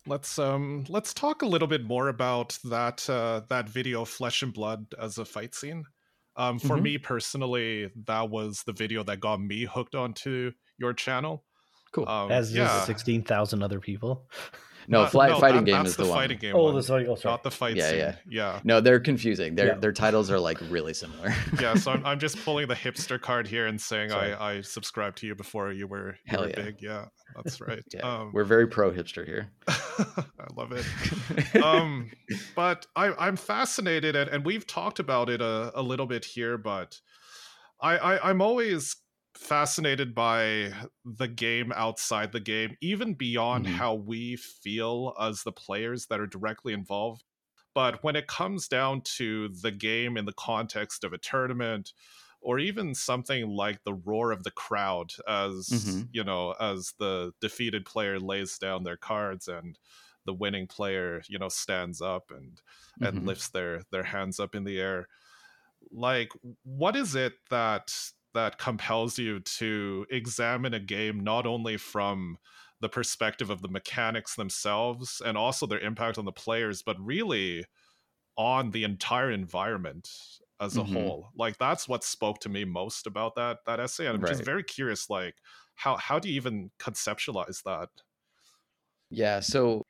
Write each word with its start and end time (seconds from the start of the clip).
Let's 0.07 0.39
um 0.39 0.85
let's 0.89 1.15
talk 1.15 1.43
a 1.43 1.47
little 1.47 1.69
bit 1.69 1.85
more 1.85 2.09
about 2.09 2.59
that 2.65 3.09
uh 3.09 3.43
that 3.49 3.69
video 3.69 4.05
Flesh 4.05 4.43
and 4.43 4.53
Blood 4.53 4.87
as 5.01 5.19
a 5.19 5.25
fight 5.25 5.55
scene. 5.55 5.85
Um 6.37 6.59
for 6.59 6.75
mm-hmm. 6.75 6.83
me 6.83 6.99
personally, 6.99 7.91
that 8.07 8.31
was 8.31 8.63
the 8.67 8.73
video 8.73 9.03
that 9.05 9.21
got 9.21 9.41
me 9.41 9.65
hooked 9.65 9.95
onto 9.95 10.53
your 10.79 10.93
channel. 10.93 11.45
Cool. 11.93 12.09
Um, 12.09 12.31
as 12.31 12.55
yeah. 12.55 12.85
16,000 12.85 13.63
other 13.63 13.79
people. 13.79 14.27
No, 14.89 15.07
fly, 15.07 15.29
no, 15.29 15.41
fighting 15.41 15.65
that, 15.65 15.71
game 15.71 15.87
is 15.87 15.97
the, 15.97 16.05
the 16.05 16.11
fighting 16.11 16.37
one. 16.37 16.41
game. 16.41 16.57
Oh, 16.57 16.65
one, 16.65 16.75
the 16.75 16.83
sorry, 16.83 17.07
oh, 17.07 17.15
sorry. 17.15 17.33
not 17.33 17.43
the 17.43 17.51
fight 17.51 17.77
yeah, 17.77 17.89
scene. 17.89 17.99
Yeah, 17.99 18.17
yeah. 18.29 18.61
No, 18.65 18.81
they're 18.81 19.01
confusing. 19.01 19.55
Their 19.55 19.69
yeah. 19.69 19.75
their 19.75 19.93
titles 19.93 20.31
are 20.31 20.39
like 20.39 20.59
really 20.71 20.95
similar. 20.95 21.35
yeah, 21.61 21.75
so 21.75 21.93
I'm, 21.93 22.05
I'm 22.05 22.19
just 22.19 22.43
pulling 22.45 22.69
the 22.69 22.75
hipster 22.75 23.21
card 23.21 23.47
here 23.47 23.67
and 23.67 23.81
saying 23.81 24.13
I 24.13 24.57
I 24.57 24.61
subscribed 24.61 25.19
to 25.19 25.27
you 25.27 25.35
before 25.35 25.73
you 25.73 25.87
were, 25.87 26.17
you 26.31 26.39
were 26.39 26.49
yeah. 26.49 26.55
big. 26.55 26.83
Yeah, 26.83 27.07
that's 27.37 27.61
right. 27.61 27.83
yeah, 27.93 28.01
um, 28.01 28.31
we're 28.33 28.45
very 28.45 28.67
pro 28.67 28.91
hipster 28.91 29.25
here. 29.27 29.51
I 29.69 30.47
love 30.57 30.73
it. 30.73 31.63
um, 31.63 32.11
but 32.55 32.87
I 32.97 33.13
I'm 33.19 33.37
fascinated, 33.37 34.17
and, 34.17 34.31
and 34.31 34.45
we've 34.45 34.67
talked 34.67 34.99
about 34.99 35.31
it 35.31 35.41
a, 35.41 35.73
a 35.75 35.83
little 35.83 36.07
bit 36.07 36.25
here, 36.25 36.59
but 36.59 37.01
I, 37.81 37.97
I 37.99 38.31
I'm 38.31 38.41
always 38.41 38.97
fascinated 39.37 40.15
by 40.15 40.73
the 41.05 41.29
game 41.29 41.73
outside 41.73 42.33
the 42.33 42.41
game, 42.41 42.77
even 42.81 43.15
beyond 43.15 43.67
Mhm. 43.67 43.67
how 43.67 43.95
we 43.95 44.37
feel 44.37 45.15
as 45.21 45.43
the 45.43 45.53
players 45.53 46.07
that 46.07 46.21
are 46.21 46.27
directly 46.27 46.73
involved. 46.73 47.25
But 47.75 48.03
when 48.05 48.17
it 48.17 48.27
comes 48.27 48.69
down 48.69 49.01
to 49.17 49.49
the 49.49 49.71
game 49.73 50.17
in 50.17 50.27
the 50.27 50.33
context 50.35 51.05
of 51.05 51.13
a 51.13 51.19
tournament, 51.19 51.93
or 52.41 52.59
even 52.59 52.95
something 52.95 53.49
like 53.49 53.85
the 53.85 53.95
roar 53.95 54.33
of 54.33 54.43
the 54.45 54.51
crowd 54.51 55.13
as 55.29 55.69
Mhm. 55.69 56.13
you 56.13 56.25
know 56.25 56.53
as 56.61 56.93
the 56.99 57.33
defeated 57.41 57.87
player 57.87 58.19
lays 58.19 58.59
down 58.59 58.83
their 58.83 58.97
cards 58.97 59.47
and 59.49 59.79
the 60.25 60.35
winning 60.35 60.67
player 60.67 61.23
you 61.29 61.39
know 61.39 61.49
stands 61.49 62.01
up 62.03 62.31
and 62.31 62.61
and 63.01 63.23
Mhm. 63.23 63.25
lifts 63.25 63.49
their 63.51 63.83
their 63.93 64.03
hands 64.03 64.41
up 64.41 64.55
in 64.57 64.65
the 64.65 64.81
air 64.81 65.07
like 65.91 66.33
what 66.63 66.97
is 66.97 67.15
it 67.15 67.35
that 67.51 67.95
that 68.35 68.59
compels 68.59 69.19
you 69.19 69.41
to 69.41 70.07
examine 70.11 70.75
a 70.75 70.81
game 70.81 71.21
not 71.21 71.47
only 71.47 71.77
from 71.77 72.39
the 72.81 72.89
perspective 72.89 73.51
of 73.51 73.63
the 73.63 73.69
mechanics 73.69 74.35
themselves 74.37 75.23
and 75.25 75.37
also 75.39 75.67
their 75.67 75.79
impact 75.81 76.19
on 76.19 76.25
the 76.25 76.33
players 76.33 76.83
but 76.83 76.99
really 77.01 77.65
on 78.37 78.71
the 78.71 78.85
entire 78.85 79.31
environment 79.31 80.09
as 80.61 80.77
a 80.77 80.85
Mhm. 80.85 80.85
whole. 80.85 81.31
Like 81.37 81.59
that's 81.59 81.89
what 81.89 82.05
spoke 82.05 82.39
to 82.41 82.49
me 82.49 82.65
most 82.65 83.07
about 83.07 83.35
that 83.37 83.61
that 83.67 83.81
essay 83.81 84.07
and 84.07 84.17
i'm 84.17 84.25
just 84.25 84.45
very 84.45 84.63
curious 84.65 85.11
like 85.11 85.37
how 85.75 85.97
how 85.97 86.19
do 86.19 86.29
you 86.29 86.37
even 86.37 86.71
conceptualize 86.79 87.63
that? 87.65 87.91
Yeah, 89.11 89.41
so 89.41 89.83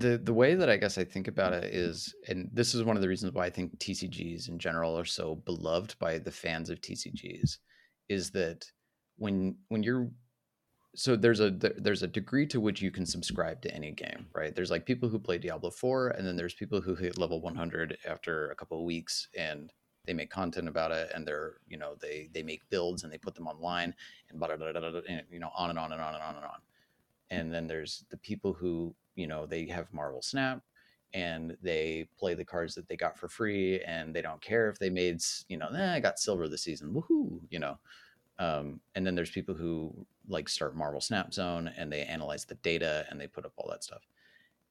the 0.00 0.18
the 0.18 0.34
way 0.34 0.54
that 0.56 0.70
I 0.70 0.76
guess 0.78 0.98
I 0.98 1.04
think 1.04 1.28
about 1.28 1.54
it 1.54 1.74
is, 1.74 2.14
and 2.28 2.50
this 2.52 2.74
is 2.74 2.84
one 2.84 2.96
of 2.96 3.02
the 3.02 3.08
reasons 3.08 3.32
why 3.34 3.46
I 3.46 3.50
think 3.50 3.78
TCGs 3.80 4.48
in 4.48 4.58
general 4.58 4.98
are 4.98 5.04
so 5.06 5.36
beloved 5.36 5.98
by 6.00 6.18
the 6.18 6.32
fans 6.32 6.70
of 6.70 6.80
TCGs, 6.82 7.58
is 8.12 8.30
that 8.30 8.70
when 9.16 9.56
when 9.68 9.82
you're 9.82 10.10
so 10.94 11.16
there's 11.16 11.40
a 11.40 11.50
there's 11.50 12.02
a 12.02 12.06
degree 12.06 12.46
to 12.46 12.60
which 12.60 12.82
you 12.82 12.90
can 12.90 13.06
subscribe 13.06 13.62
to 13.62 13.74
any 13.74 13.92
game, 13.92 14.26
right? 14.34 14.54
There's 14.54 14.70
like 14.70 14.84
people 14.84 15.08
who 15.08 15.18
play 15.18 15.38
Diablo 15.38 15.70
4 15.70 16.08
and 16.08 16.26
then 16.26 16.36
there's 16.36 16.54
people 16.54 16.80
who 16.80 16.94
hit 16.94 17.18
level 17.18 17.40
100 17.40 17.96
after 18.06 18.50
a 18.50 18.54
couple 18.54 18.78
of 18.78 18.84
weeks 18.84 19.28
and 19.36 19.72
they 20.04 20.12
make 20.12 20.30
content 20.30 20.68
about 20.68 20.90
it 20.90 21.10
and 21.14 21.26
they're, 21.26 21.54
you 21.66 21.78
know, 21.78 21.94
they 22.00 22.28
they 22.34 22.42
make 22.42 22.68
builds 22.68 23.04
and 23.04 23.12
they 23.12 23.18
put 23.18 23.34
them 23.34 23.46
online 23.46 23.94
and 24.28 24.42
and 24.42 25.22
you 25.30 25.38
know, 25.38 25.50
on 25.56 25.70
and 25.70 25.78
on 25.78 25.92
and 25.92 26.02
on 26.02 26.14
and 26.14 26.22
on 26.22 26.36
and 26.36 26.44
on. 26.44 26.60
And 27.30 27.52
then 27.52 27.66
there's 27.66 28.04
the 28.10 28.18
people 28.18 28.52
who, 28.52 28.94
you 29.14 29.26
know, 29.26 29.46
they 29.46 29.66
have 29.68 29.92
Marvel 29.94 30.20
Snap 30.20 30.62
and 31.14 31.56
they 31.62 32.08
play 32.18 32.34
the 32.34 32.44
cards 32.44 32.74
that 32.74 32.88
they 32.88 32.96
got 32.96 33.18
for 33.18 33.28
free 33.28 33.80
and 33.82 34.14
they 34.14 34.22
don't 34.22 34.40
care 34.40 34.68
if 34.68 34.78
they 34.78 34.90
made, 34.90 35.20
you 35.48 35.56
know, 35.56 35.68
eh, 35.68 35.94
I 35.94 36.00
got 36.00 36.18
silver 36.18 36.48
this 36.48 36.62
season. 36.62 36.92
Woohoo, 36.92 37.40
you 37.50 37.58
know. 37.58 37.78
Um, 38.38 38.80
and 38.94 39.06
then 39.06 39.14
there's 39.14 39.30
people 39.30 39.54
who 39.54 39.94
like 40.28 40.48
start 40.48 40.74
Marvel 40.74 41.00
Snap 41.00 41.34
Zone 41.34 41.70
and 41.76 41.92
they 41.92 42.02
analyze 42.02 42.44
the 42.44 42.54
data 42.56 43.04
and 43.10 43.20
they 43.20 43.26
put 43.26 43.44
up 43.44 43.52
all 43.56 43.68
that 43.70 43.84
stuff. 43.84 44.02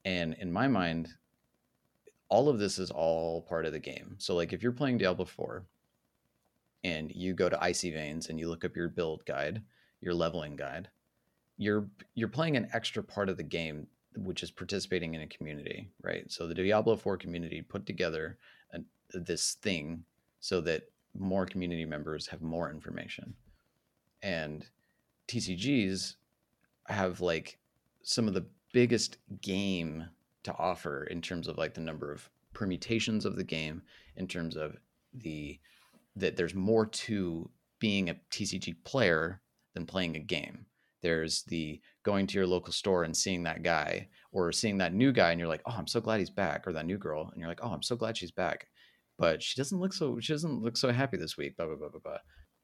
And 0.04 0.34
in 0.36 0.52
my 0.52 0.68
mind, 0.68 1.10
all 2.30 2.50
of 2.50 2.60
this 2.60 2.80
is 2.80 2.90
all 2.90 3.44
part 3.44 3.66
of 3.66 3.74
the 3.74 3.80
game. 3.80 4.16
So 4.18 4.36
like 4.36 4.54
if 4.54 4.64
you're 4.64 4.72
playing 4.72 4.98
Diablo 4.98 5.26
4 5.26 5.64
and 6.84 7.12
you 7.14 7.34
go 7.34 7.50
to 7.50 7.64
Icy 7.64 7.92
Veins 7.92 8.30
and 8.30 8.40
you 8.40 8.50
look 8.50 8.66
up 8.66 8.76
your 8.76 8.90
build 8.90 9.26
guide, 9.26 9.62
your 10.02 10.14
leveling 10.14 10.56
guide, 10.56 10.90
you're 11.58 11.88
you're 12.16 12.28
playing 12.28 12.58
an 12.58 12.70
extra 12.74 13.04
part 13.04 13.30
of 13.30 13.38
the 13.38 13.44
game 13.44 13.86
which 14.16 14.44
is 14.44 14.52
participating 14.52 15.14
in 15.14 15.22
a 15.22 15.28
community, 15.28 15.90
right? 16.02 16.30
So 16.32 16.48
the 16.48 16.54
Diablo 16.54 16.96
4 16.96 17.18
community 17.18 17.62
put 17.62 17.86
together 17.86 18.38
an, 18.72 18.86
this 19.14 19.54
thing 19.62 20.04
so 20.40 20.62
that 20.62 20.84
more 21.18 21.46
community 21.46 21.86
members 21.86 22.28
have 22.28 22.42
more 22.42 22.70
information. 22.70 23.34
And 24.22 24.66
TCGs 25.28 26.16
have 26.88 27.22
like 27.22 27.58
some 28.04 28.28
of 28.28 28.34
the 28.34 28.46
biggest 28.74 29.18
game 29.42 30.06
to 30.44 30.56
offer 30.58 31.04
in 31.06 31.22
terms 31.22 31.48
of 31.48 31.58
like 31.58 31.74
the 31.74 31.82
number 31.82 32.12
of 32.12 32.30
permutations 32.54 33.26
of 33.26 33.36
the 33.36 33.44
game 33.44 33.82
in 34.18 34.28
terms 34.28 34.56
of 34.56 34.78
the 35.14 35.60
that 36.16 36.36
there's 36.36 36.56
more 36.56 36.86
to 36.86 37.50
being 37.80 38.10
a 38.10 38.16
TCG 38.32 38.76
player 38.84 39.42
than 39.74 39.86
playing 39.86 40.16
a 40.16 40.20
game. 40.20 40.66
There's 41.02 41.44
the 41.44 41.82
going 42.04 42.28
to 42.28 42.38
your 42.38 42.48
local 42.48 42.74
store 42.74 43.04
and 43.04 43.16
seeing 43.16 43.44
that 43.44 43.64
guy 43.64 44.10
or 44.32 44.52
seeing 44.52 44.78
that 44.78 44.94
new 44.94 45.12
guy 45.12 45.32
and 45.32 45.40
you're 45.40 45.50
like, 45.50 45.64
"Oh, 45.66 45.76
I'm 45.78 45.88
so 45.88 46.02
glad 46.02 46.20
he's 46.20 46.30
back," 46.30 46.68
or 46.68 46.74
that 46.74 46.86
new 46.86 46.98
girl 46.98 47.30
and 47.32 47.40
you're 47.40 47.50
like, 47.50 47.60
"Oh, 47.64 47.72
I'm 47.72 47.84
so 47.84 47.96
glad 47.96 48.18
she's 48.18 48.32
back." 48.32 48.68
But 49.18 49.42
she 49.44 49.56
doesn't 49.60 49.80
look 49.80 49.94
so 49.94 50.20
she 50.20 50.34
doesn't 50.34 50.62
look 50.62 50.78
so 50.78 50.92
happy 50.92 51.18
this 51.18 51.38
week, 51.38 51.58
blah 51.58 51.68
blah 51.68 51.76
blah 51.76 51.90
blah 51.90 52.00
blah. 52.00 52.18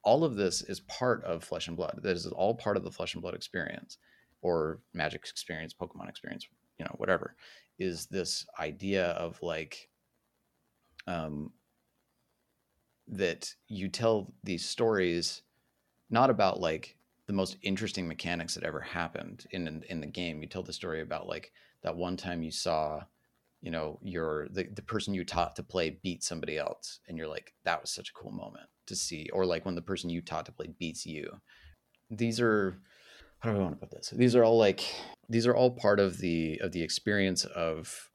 All 0.03 0.23
of 0.23 0.35
this 0.35 0.61
is 0.61 0.79
part 0.81 1.23
of 1.23 1.43
Flesh 1.43 1.67
and 1.67 1.77
Blood. 1.77 1.99
This 2.01 2.25
is 2.25 2.31
all 2.31 2.55
part 2.55 2.77
of 2.77 2.83
the 2.83 2.91
Flesh 2.91 3.13
and 3.13 3.21
Blood 3.21 3.35
experience 3.35 3.97
or 4.41 4.79
Magic 4.93 5.21
experience, 5.21 5.73
Pokemon 5.73 6.09
experience, 6.09 6.47
you 6.79 6.85
know, 6.85 6.95
whatever. 6.97 7.35
Is 7.79 8.07
this 8.07 8.45
idea 8.59 9.07
of 9.11 9.41
like 9.41 9.89
um 11.07 11.51
that 13.07 13.53
you 13.67 13.87
tell 13.87 14.33
these 14.43 14.65
stories 14.65 15.43
not 16.09 16.29
about 16.29 16.59
like 16.59 16.97
the 17.27 17.33
most 17.33 17.57
interesting 17.61 18.07
mechanics 18.07 18.55
that 18.55 18.63
ever 18.63 18.79
happened 18.79 19.45
in 19.51 19.67
in, 19.67 19.83
in 19.89 20.01
the 20.01 20.07
game. 20.07 20.41
You 20.41 20.47
tell 20.47 20.63
the 20.63 20.73
story 20.73 21.01
about 21.01 21.27
like 21.27 21.51
that 21.83 21.95
one 21.95 22.17
time 22.17 22.41
you 22.41 22.51
saw, 22.51 23.01
you 23.61 23.71
know, 23.71 23.99
your 24.01 24.47
the, 24.49 24.63
the 24.73 24.81
person 24.81 25.13
you 25.13 25.23
taught 25.23 25.55
to 25.57 25.63
play 25.63 25.99
beat 26.01 26.23
somebody 26.23 26.57
else, 26.57 26.99
and 27.07 27.17
you're 27.17 27.27
like, 27.27 27.53
that 27.65 27.81
was 27.81 27.91
such 27.91 28.09
a 28.09 28.13
cool 28.13 28.31
moment 28.31 28.67
to 28.87 28.95
see. 28.95 29.29
Or 29.33 29.45
like 29.45 29.65
when 29.65 29.75
the 29.75 29.81
person 29.81 30.09
you 30.09 30.21
taught 30.21 30.45
to 30.47 30.51
play 30.51 30.67
beats 30.79 31.05
you. 31.05 31.29
These 32.09 32.39
are 32.39 32.79
how 33.39 33.51
do 33.51 33.57
I 33.57 33.61
want 33.61 33.79
to 33.79 33.85
put 33.85 33.95
this? 33.95 34.09
These 34.09 34.35
are 34.35 34.43
all 34.43 34.57
like 34.57 34.83
these 35.29 35.45
are 35.45 35.55
all 35.55 35.71
part 35.71 35.99
of 35.99 36.17
the 36.17 36.59
of 36.61 36.71
the 36.71 36.81
experience 36.81 37.45
of 37.45 38.09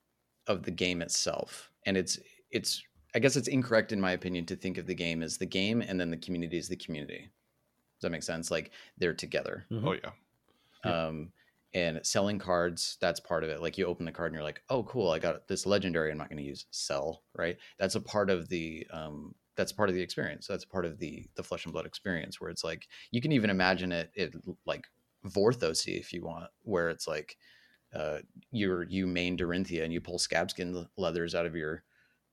of 0.46 0.64
the 0.64 0.70
game 0.70 1.02
itself. 1.02 1.70
And 1.86 1.96
it's 1.96 2.18
it's 2.50 2.82
I 3.14 3.18
guess 3.18 3.36
it's 3.36 3.48
incorrect 3.48 3.92
in 3.92 4.00
my 4.00 4.12
opinion 4.12 4.46
to 4.46 4.56
think 4.56 4.78
of 4.78 4.86
the 4.86 4.94
game 4.94 5.22
as 5.22 5.38
the 5.38 5.46
game 5.46 5.82
and 5.82 6.00
then 6.00 6.10
the 6.10 6.16
community 6.16 6.58
as 6.58 6.68
the 6.68 6.76
community. 6.76 7.30
Does 8.02 8.08
that 8.08 8.12
make 8.12 8.24
sense? 8.24 8.50
Like 8.50 8.72
they're 8.98 9.14
together. 9.14 9.64
Mhm. 9.70 9.86
oh 9.86 9.92
yeah 9.92 10.10
Yeah. 10.84 11.06
Um, 11.06 11.32
and 11.74 12.04
selling 12.04 12.38
cards, 12.38 12.98
that's 13.00 13.20
part 13.20 13.44
of 13.44 13.50
it. 13.50 13.62
Like 13.62 13.78
you 13.78 13.86
open 13.86 14.04
the 14.04 14.12
card 14.12 14.32
and 14.32 14.34
you're 14.34 14.42
like, 14.44 14.62
oh, 14.68 14.82
cool, 14.82 15.10
I 15.10 15.20
got 15.20 15.46
this 15.48 15.64
legendary. 15.64 16.10
I'm 16.10 16.18
not 16.18 16.28
going 16.28 16.38
to 16.42 16.44
use 16.44 16.66
sell, 16.72 17.22
right? 17.34 17.56
That's 17.78 17.94
a 17.94 18.00
part 18.00 18.28
of 18.28 18.48
the 18.48 18.86
um, 18.92 19.34
that's 19.56 19.72
part 19.72 19.88
of 19.88 19.94
the 19.94 20.02
experience. 20.02 20.48
That's 20.48 20.64
part 20.64 20.84
of 20.84 20.98
the 20.98 21.28
the 21.36 21.44
flesh 21.44 21.64
and 21.64 21.72
blood 21.72 21.86
experience 21.86 22.40
where 22.40 22.50
it's 22.50 22.64
like 22.64 22.88
you 23.12 23.20
can 23.20 23.32
even 23.32 23.50
imagine 23.50 23.92
it 23.92 24.10
it 24.14 24.34
like 24.66 24.86
Vorthosy 25.24 25.98
if 25.98 26.12
you 26.12 26.22
want, 26.24 26.50
where 26.62 26.90
it's 26.90 27.06
like 27.06 27.38
uh, 27.94 28.18
you're 28.50 28.82
you 28.84 29.06
main 29.06 29.36
Dorinthea 29.38 29.84
and 29.84 29.92
you 29.92 30.00
pull 30.00 30.18
scabskin 30.18 30.86
leathers 30.96 31.34
out 31.34 31.46
of 31.46 31.54
your 31.54 31.84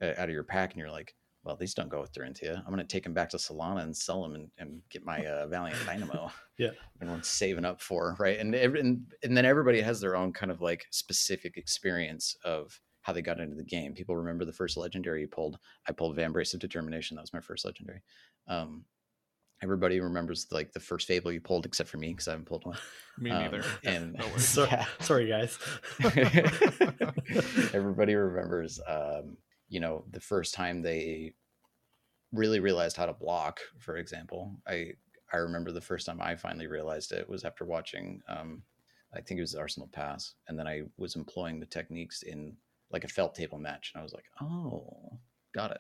uh, 0.02 0.14
out 0.18 0.30
of 0.30 0.32
your 0.32 0.44
pack 0.44 0.72
and 0.72 0.80
you're 0.80 0.92
like, 0.92 1.16
well, 1.44 1.56
these 1.56 1.74
don't 1.74 1.90
go 1.90 2.02
with 2.02 2.12
Dorinthea. 2.14 2.58
I'm 2.58 2.66
going 2.74 2.80
to 2.80 2.84
take 2.84 3.04
them 3.04 3.14
back 3.14 3.30
to 3.30 3.38
Solana 3.38 3.84
and 3.84 3.96
sell 3.96 4.22
them 4.24 4.36
and, 4.36 4.50
and 4.58 4.82
get 4.90 5.06
my 5.06 5.26
uh, 5.26 5.48
Valiant 5.48 5.80
Dynamo. 5.86 6.32
Yeah. 6.58 6.72
everyone's 7.02 7.30
saving 7.30 7.64
up 7.64 7.82
for 7.82 8.18
right, 8.20 8.38
and, 8.38 8.54
and 8.54 9.06
and 9.24 9.38
then 9.38 9.46
everybody 9.46 9.80
has 9.80 10.02
their 10.02 10.18
own 10.18 10.34
kind 10.34 10.52
of 10.52 10.60
like 10.60 10.86
specific 10.92 11.56
experience 11.56 12.36
of 12.44 12.78
how 13.02 13.14
they 13.14 13.22
got 13.22 13.40
into 13.40 13.56
the 13.56 13.64
game. 13.64 13.94
People 13.94 14.18
remember 14.18 14.44
the 14.44 14.52
first 14.52 14.76
legendary 14.76 15.22
you 15.22 15.28
pulled. 15.30 15.58
I 15.88 15.94
pulled 15.94 16.18
Vambrace 16.18 16.54
of 16.54 16.60
Determination. 16.60 17.16
That 17.16 17.22
was 17.22 17.32
my 17.32 17.40
first 17.40 17.64
legendary. 17.64 18.02
Um, 18.50 18.84
everybody 19.64 20.02
remembers 20.02 20.48
like 20.52 20.74
the 20.74 20.82
first 20.82 21.08
Fable 21.08 21.32
you 21.32 21.40
pulled, 21.40 21.66
except 21.66 21.88
for 21.88 21.96
me 21.98 22.10
because 22.10 22.28
I 22.28 22.32
haven't 22.32 22.46
pulled 22.48 22.66
one. 22.66 22.78
me 23.18 23.32
Um, 23.32 23.42
neither 23.44 23.64
and 23.86 24.14
No 24.20 24.28
worries. 24.28 24.46
So- 24.50 24.66
yeah. 24.66 24.86
Sorry, 25.00 25.30
guys. 25.30 25.58
everybody 27.74 28.16
remembers 28.16 28.80
um, 28.88 29.38
you 29.70 29.80
know 29.80 30.04
the 30.12 30.20
first 30.20 30.54
time 30.54 30.82
they 30.82 31.34
really 32.32 32.60
realized 32.60 32.98
how 32.98 33.06
to 33.06 33.14
block 33.14 33.60
for 33.80 33.98
example 33.98 34.56
i 34.68 34.92
i 35.34 35.38
remember 35.38 35.72
the 35.72 35.82
first 35.82 36.06
time 36.06 36.20
i 36.22 36.36
finally 36.36 36.68
realized 36.68 37.12
it 37.12 37.30
was 37.30 37.44
after 37.44 37.66
watching 37.66 38.22
um, 38.28 38.62
i 39.16 39.22
think 39.22 39.38
it 39.38 39.42
was 39.42 39.56
arsenal 39.56 39.90
pass 39.92 40.36
and 40.48 40.58
then 40.58 40.68
i 40.68 40.82
was 40.98 41.16
employing 41.16 41.60
the 41.60 41.66
techniques 41.66 42.24
in 42.24 42.56
like 42.92 43.04
a 43.04 43.08
felt 43.08 43.34
table 43.34 43.58
match 43.58 43.92
and 43.94 44.02
i 44.02 44.04
was 44.04 44.14
like 44.14 44.26
oh 44.42 45.18
got 45.54 45.72
it. 45.72 45.80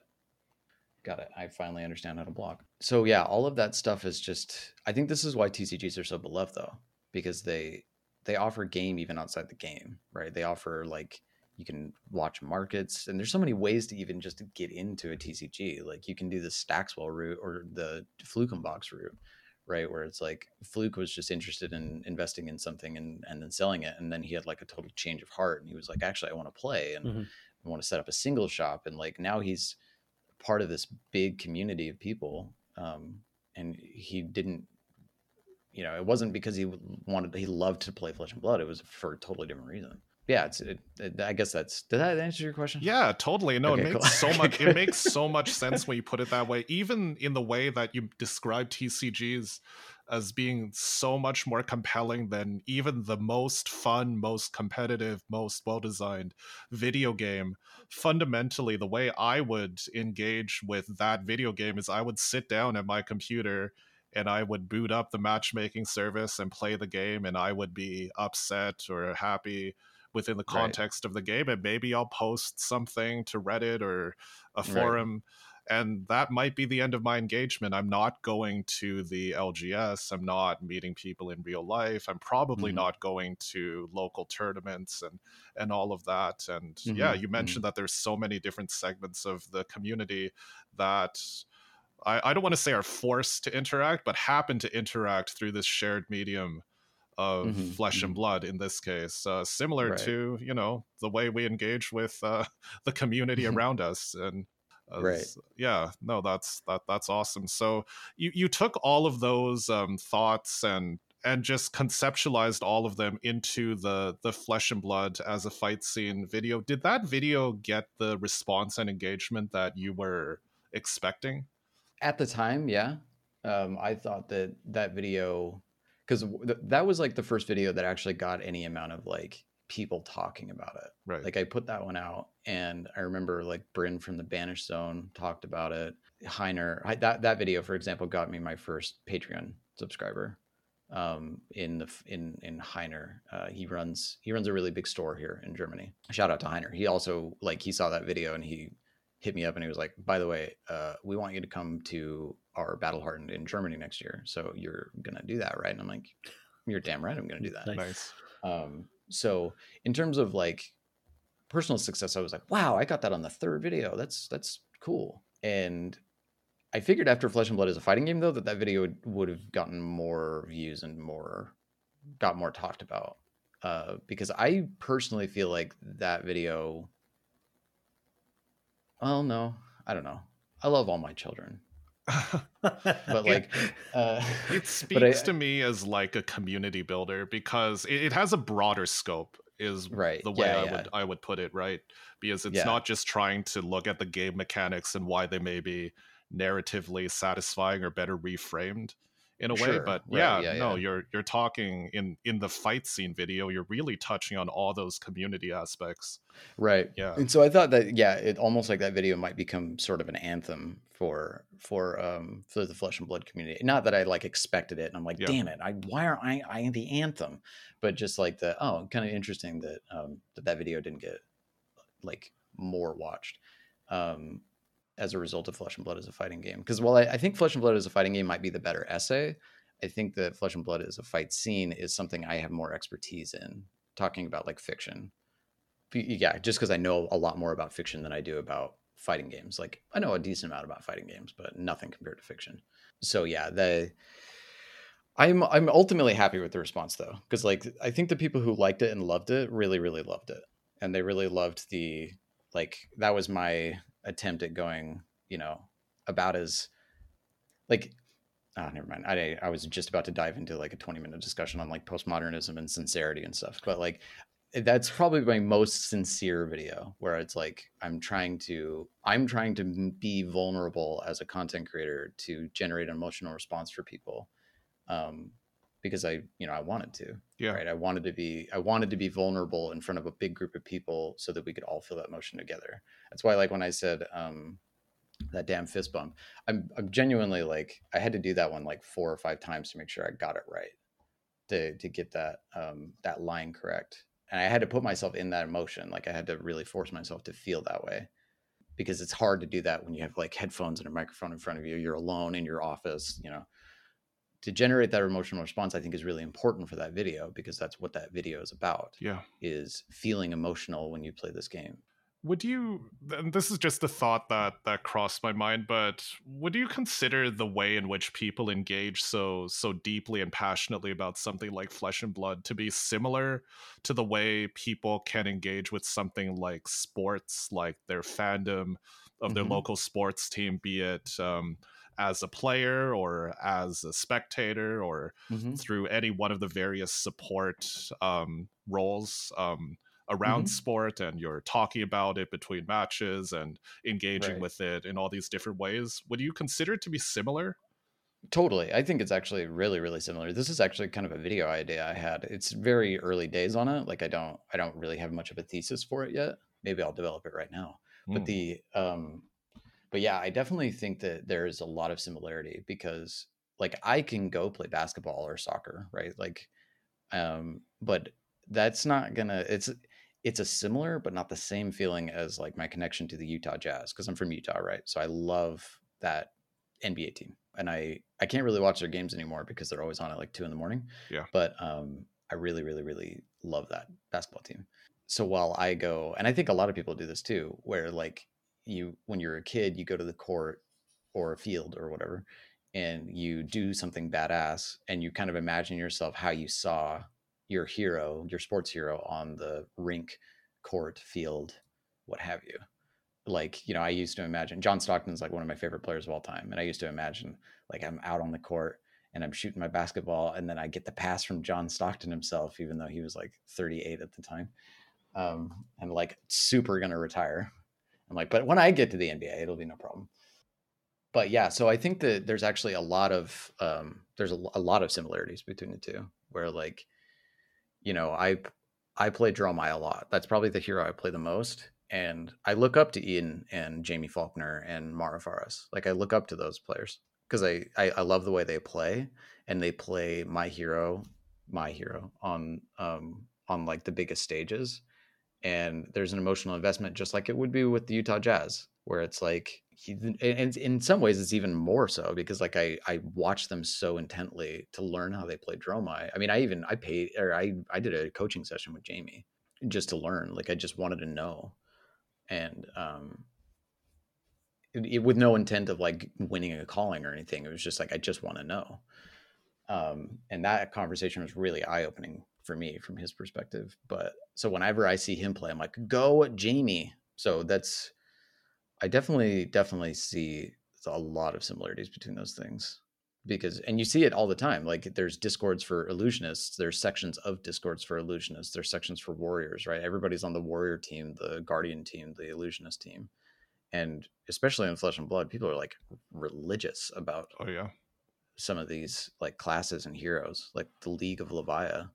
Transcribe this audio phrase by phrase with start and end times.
[1.05, 1.29] Got it.
[1.37, 2.61] I finally understand how to block.
[2.81, 6.03] So yeah all of that stuff is just i think this is why tcgs are
[6.03, 6.77] so beloved though
[7.13, 7.85] because they
[8.25, 10.33] they offer game even outside the game right?
[10.33, 11.21] They offer like
[11.59, 15.17] you can watch markets and there's so many ways to even just get into a
[15.17, 19.15] tcg like you can do the stackswell route or the flukenbox route
[19.67, 23.51] right where it's like fluke was just interested in investing in something and, and then
[23.51, 25.89] selling it and then he had like a total change of heart and he was
[25.89, 27.27] like actually i want to play and Mhm.
[27.65, 29.75] i want to set up a single shop and like now he's
[30.41, 33.15] part of this big community of people um,
[33.57, 34.65] and he didn't
[35.71, 36.65] you know, it wasn't because he
[37.05, 38.59] wanted he loved to play Flesh and Blood.
[38.59, 40.01] It was for a totally different reason.
[40.29, 40.61] Yeah, it's.
[40.61, 41.81] It, it, I guess that's.
[41.81, 42.81] Did that answer your question?
[42.83, 43.57] Yeah, totally.
[43.57, 44.31] No, Okay, it makes cool.
[44.31, 44.61] so much.
[44.61, 46.65] It makes so much sense when you put it that way.
[46.67, 49.59] Even in the way that you describe TCGs
[50.11, 56.35] as being so much more compelling than even the most fun, most competitive, most well-designed
[56.71, 57.55] video game.
[57.89, 62.75] Fundamentally, the way I would engage with that video game is I would sit down
[62.77, 63.73] at my computer
[64.13, 67.73] and I would boot up the matchmaking service and play the game, and I would
[67.73, 69.75] be upset or happy
[70.13, 70.75] within the Right.
[70.83, 74.15] context of the game, and maybe I'll post something to Reddit or
[74.55, 74.95] a Right.
[74.95, 75.23] forum.
[75.69, 77.75] And that might be the end of my engagement.
[77.75, 80.11] I'm not going to the LGS.
[80.11, 82.09] I'm not meeting people in real life.
[82.09, 82.83] I'm probably Mhm.
[82.83, 85.19] not going to local tournaments and
[85.55, 86.47] and all of that.
[86.49, 90.31] And yeah, Mhm, you mentioned that there's so many different segments of the community
[90.75, 91.19] that
[92.05, 95.51] I, I don't want to say are forced to interact, but happen to interact through
[95.53, 96.63] this shared medium
[97.19, 98.15] of Mhm, flesh and mhm.
[98.15, 100.07] blood in this case, uh, similar Right.
[100.07, 102.45] to you know the way we engage with uh,
[102.85, 104.15] the community around us.
[104.15, 104.47] And
[104.91, 105.29] uh, Right.
[105.57, 107.47] yeah, no, that's that that's awesome.
[107.47, 107.85] So
[108.17, 113.19] you you took all of those um, thoughts and and just conceptualized all of them
[113.23, 116.61] into the the flesh and blood as a fight scene video.
[116.61, 120.41] Did that video get the response and engagement that you were
[120.73, 121.47] expecting?
[122.01, 122.97] At the time, yeah.
[123.43, 125.63] Um, I thought that that video,
[126.09, 129.43] because th- that was like the first video that actually got any amount of like
[129.67, 130.89] people talking about it.
[131.05, 131.23] Right.
[131.23, 135.11] Like I put that one out, and I remember like Bryn from the Banished Zone
[135.13, 135.93] talked about it.
[136.25, 140.39] Heiner, that that video, for example, got me my first Patreon subscriber.
[140.91, 145.15] Um, in the in in Heiner, uh, he runs he runs a really big store
[145.15, 145.93] here in Germany.
[146.09, 146.73] Shout out to Heiner.
[146.73, 148.71] He also like he saw that video and he
[149.19, 151.47] hit me up and he was like, "By the way, uh, we want you to
[151.47, 154.21] come to our Battle Hardened in Germany next year.
[154.25, 156.07] So you're gonna do that, right?" And I'm like,
[156.67, 157.77] "You're damn right, I'm gonna do that." Nice.
[157.77, 158.13] nice.
[158.43, 159.53] Um, so
[159.85, 160.63] in terms of like
[161.49, 163.95] personal success, I was like, wow, I got that on the third video.
[163.95, 165.23] That's that's cool.
[165.43, 165.97] And
[166.73, 168.97] I figured after Flesh and Blood is a fighting game, though, that that video would,
[169.05, 171.55] would have gotten more views and more
[172.19, 173.17] got more talked about.
[173.61, 176.87] Uh, because I personally feel like that video.
[179.01, 179.55] Well, no,
[179.87, 180.21] I don't know.
[180.61, 181.59] I love all my children,
[182.61, 183.49] but like,
[183.93, 188.33] uh, it speaks I- to me as like a community builder because it, it has
[188.33, 190.71] a broader scope is Right, the way yeah, I yeah.
[190.71, 191.81] would I would put it right?
[192.21, 192.63] Because it's Yeah.
[192.63, 195.91] not just trying to look at the game mechanics and why they may be
[196.33, 198.93] narratively satisfying or better reframed
[199.41, 202.85] in a way but right, yeah, yeah, no you're you're talking in in the fight
[202.85, 206.19] scene video you're really touching on all those community aspects.
[206.57, 206.91] Right.
[206.97, 207.15] Yeah.
[207.15, 210.09] And so i thought that yeah it almost like that video might become sort of
[210.09, 213.63] an anthem for for um for the flesh and blood community.
[213.63, 215.27] Not that i like expected it and i'm like Yeah.
[215.27, 217.39] damn it i why aren't i i in the anthem?
[217.81, 221.19] But just like the oh kind of interesting that um that that video didn't get
[222.03, 223.39] like more watched
[223.89, 224.41] um
[224.97, 226.59] as a result of flesh and blood as a fighting game.
[226.59, 228.59] Because while I, I think flesh and blood as a fighting game might be the
[228.59, 229.37] better essay
[229.81, 232.73] i think that flesh and blood as a fight scene is something i have more
[232.73, 233.63] expertise in
[233.95, 235.11] talking about like fiction.
[235.93, 239.29] Yeah just because i know a lot more about fiction than i do about fighting
[239.29, 239.57] games.
[239.57, 242.61] Like i know a decent amount about fighting games but nothing compared to fiction.
[243.01, 243.91] So yeah the
[245.17, 248.53] i'm i'm ultimately happy with the response though because like i think the people who
[248.55, 250.41] liked it and loved it really really loved it.
[250.81, 252.11] And they really loved the
[252.53, 255.61] like that was my attempt at going you know
[256.07, 256.67] about as
[257.69, 257.91] like
[258.57, 259.05] oh never mind.
[259.05, 261.85] I i was just about to dive into like a 20 minute discussion on like
[261.85, 263.59] postmodernism and sincerity and stuff.
[263.63, 264.01] But like
[264.53, 269.63] that's probably my most sincere video where it's like i'm trying to i'm trying to
[269.99, 274.27] be vulnerable as a content creator to generate an emotional response for people
[274.87, 275.29] um
[275.83, 277.51] because i you know i wanted to yeah.
[277.51, 277.67] right?
[277.67, 280.55] I wanted to be i wanted to be vulnerable in front of a big group
[280.55, 282.81] of people so that we could all feel that emotion together.
[283.11, 284.57] That's why like when i said um
[285.31, 286.15] that damn fist bump
[286.47, 289.71] i'm i'm genuinely like i had to do that one like four or five times
[289.71, 290.71] to make sure i got it right
[291.49, 295.29] to to get that um that line correct and i had to put myself in
[295.29, 298.07] that emotion like i had to really force myself to feel that way
[298.75, 301.39] because it's hard to do that when you have like headphones and a microphone in
[301.39, 303.45] front of you you're alone in your office you know?
[304.43, 307.79] To generate that emotional response i think is really important for that video because that's
[307.79, 309.19] what that video is about yeah.
[309.41, 311.77] is feeling emotional when you play this game
[312.21, 316.53] would you and this is just a thought that that crossed my mind but would
[316.53, 321.51] you consider the way in which people engage so so deeply and passionately about something
[321.51, 323.43] like flesh and blood to be similar
[323.83, 328.75] to the way people can engage with something like sports like their fandom
[329.21, 329.45] of their Mhm.
[329.45, 331.57] local sports team be it um
[331.97, 335.59] as a player or as a spectator or Mhm.
[335.59, 337.65] through any one of the various support
[338.01, 339.77] um, roles um,
[340.09, 340.49] around Mhm.
[340.49, 344.39] sport and you're talking about it between matches and engaging Right.
[344.39, 347.57] with it in all these different ways would you consider it to be similar
[348.31, 348.73] Totally.
[348.73, 350.33] I think it's actually really, really similar.
[350.33, 352.25] This is actually kind of a video idea I had.
[352.25, 353.87] It's very early days on it.
[353.87, 356.35] Like I don't I don't really have much of a thesis for it yet.
[356.63, 357.79] Maybe I'll develop it right now.
[358.11, 358.25] But Mm.
[358.25, 359.23] the um
[359.91, 363.27] but yeah, I definitely think that there is a lot of similarity because
[363.59, 366.13] like I can go play basketball or soccer, right?
[366.19, 366.49] Like
[367.11, 368.09] um but
[368.47, 369.69] that's not gonna it's
[370.23, 373.57] it's a similar but not the same feeling as like my connection to the Utah
[373.57, 374.81] Jazz because I'm from Utah, right?
[374.85, 375.65] So I love
[376.01, 376.31] that
[376.83, 377.35] NBA team.
[377.57, 380.33] And I I can't really watch their games anymore because they're always on at like
[380.33, 380.83] two in the morning.
[381.09, 381.25] Yeah.
[381.33, 384.65] But um I really, really, really love that basketball team.
[385.07, 387.89] So while I go and I think a lot of people do this too, where
[387.89, 388.27] like
[388.65, 390.61] you when you're a kid, you go to the court
[391.13, 392.23] or a field or whatever,
[392.73, 397.01] and you do something badass and you kind of imagine yourself how you saw
[397.49, 400.17] your hero, your sports hero on the rink,
[400.63, 401.55] court, field,
[402.05, 402.57] what have you.
[403.25, 406.07] Like you know i used to imagine john stockton's like one of my favorite players
[406.07, 407.37] of all time and i used to imagine
[407.71, 408.79] like i'm out on the court
[409.13, 412.59] and i'm shooting my basketball and then i get the pass from john stockton himself
[412.59, 414.49] even though he was like 38 at the time
[415.15, 417.51] um and like super gonna retire.
[418.09, 420.09] I'm like but when i get to the nba it'll be no problem.
[421.13, 424.59] But yeah so i think that there's actually a lot of um there's a, a
[424.59, 426.87] lot of similarities between the two where like
[427.81, 428.37] you know i
[428.97, 432.53] i play Dromai a lot that's probably the hero i play the most and I
[432.53, 435.67] look up to Ian and Jamie Faulkner and Mara Faris.
[435.73, 438.59] Like I look up to those players because I, I I love the way they
[438.59, 439.07] play
[439.47, 441.03] and they play my hero,
[441.49, 444.81] my hero on um on like the biggest stages.
[445.41, 449.01] And there's an emotional investment just like it would be with the Utah Jazz, where
[449.01, 453.47] it's like and in some ways it's even more so because like I I watch
[453.47, 456.09] them so intently to learn how they play Dromai.
[456.13, 459.25] I mean I even I paid or I I did a coaching session with Jamie
[459.67, 460.33] just to learn.
[460.35, 461.53] Like I just wanted to know
[462.29, 463.23] and um
[464.73, 467.79] it, it- with no intent of like winning a calling or anything it was just
[467.79, 468.79] like i just want to know
[469.69, 474.87] um and that conversation was really eye-opening for me from his perspective but so whenever
[474.87, 477.91] i see him play i'm like go jamie so that's
[478.81, 480.51] i definitely definitely see
[480.87, 482.79] a lot of similarities between those things
[483.25, 487.17] because and you see it all the time like there's discords for illusionists there's sections
[487.19, 489.81] of discords for illusionists there's sections for warriors right?
[489.81, 493.09] Everybody's on the warrior team the guardian team the illusionist team
[493.73, 495.75] and especially in flesh and blood people are like
[496.13, 497.67] religious about oh yeah.
[498.37, 501.89] some of these like classes and heroes like the league of levia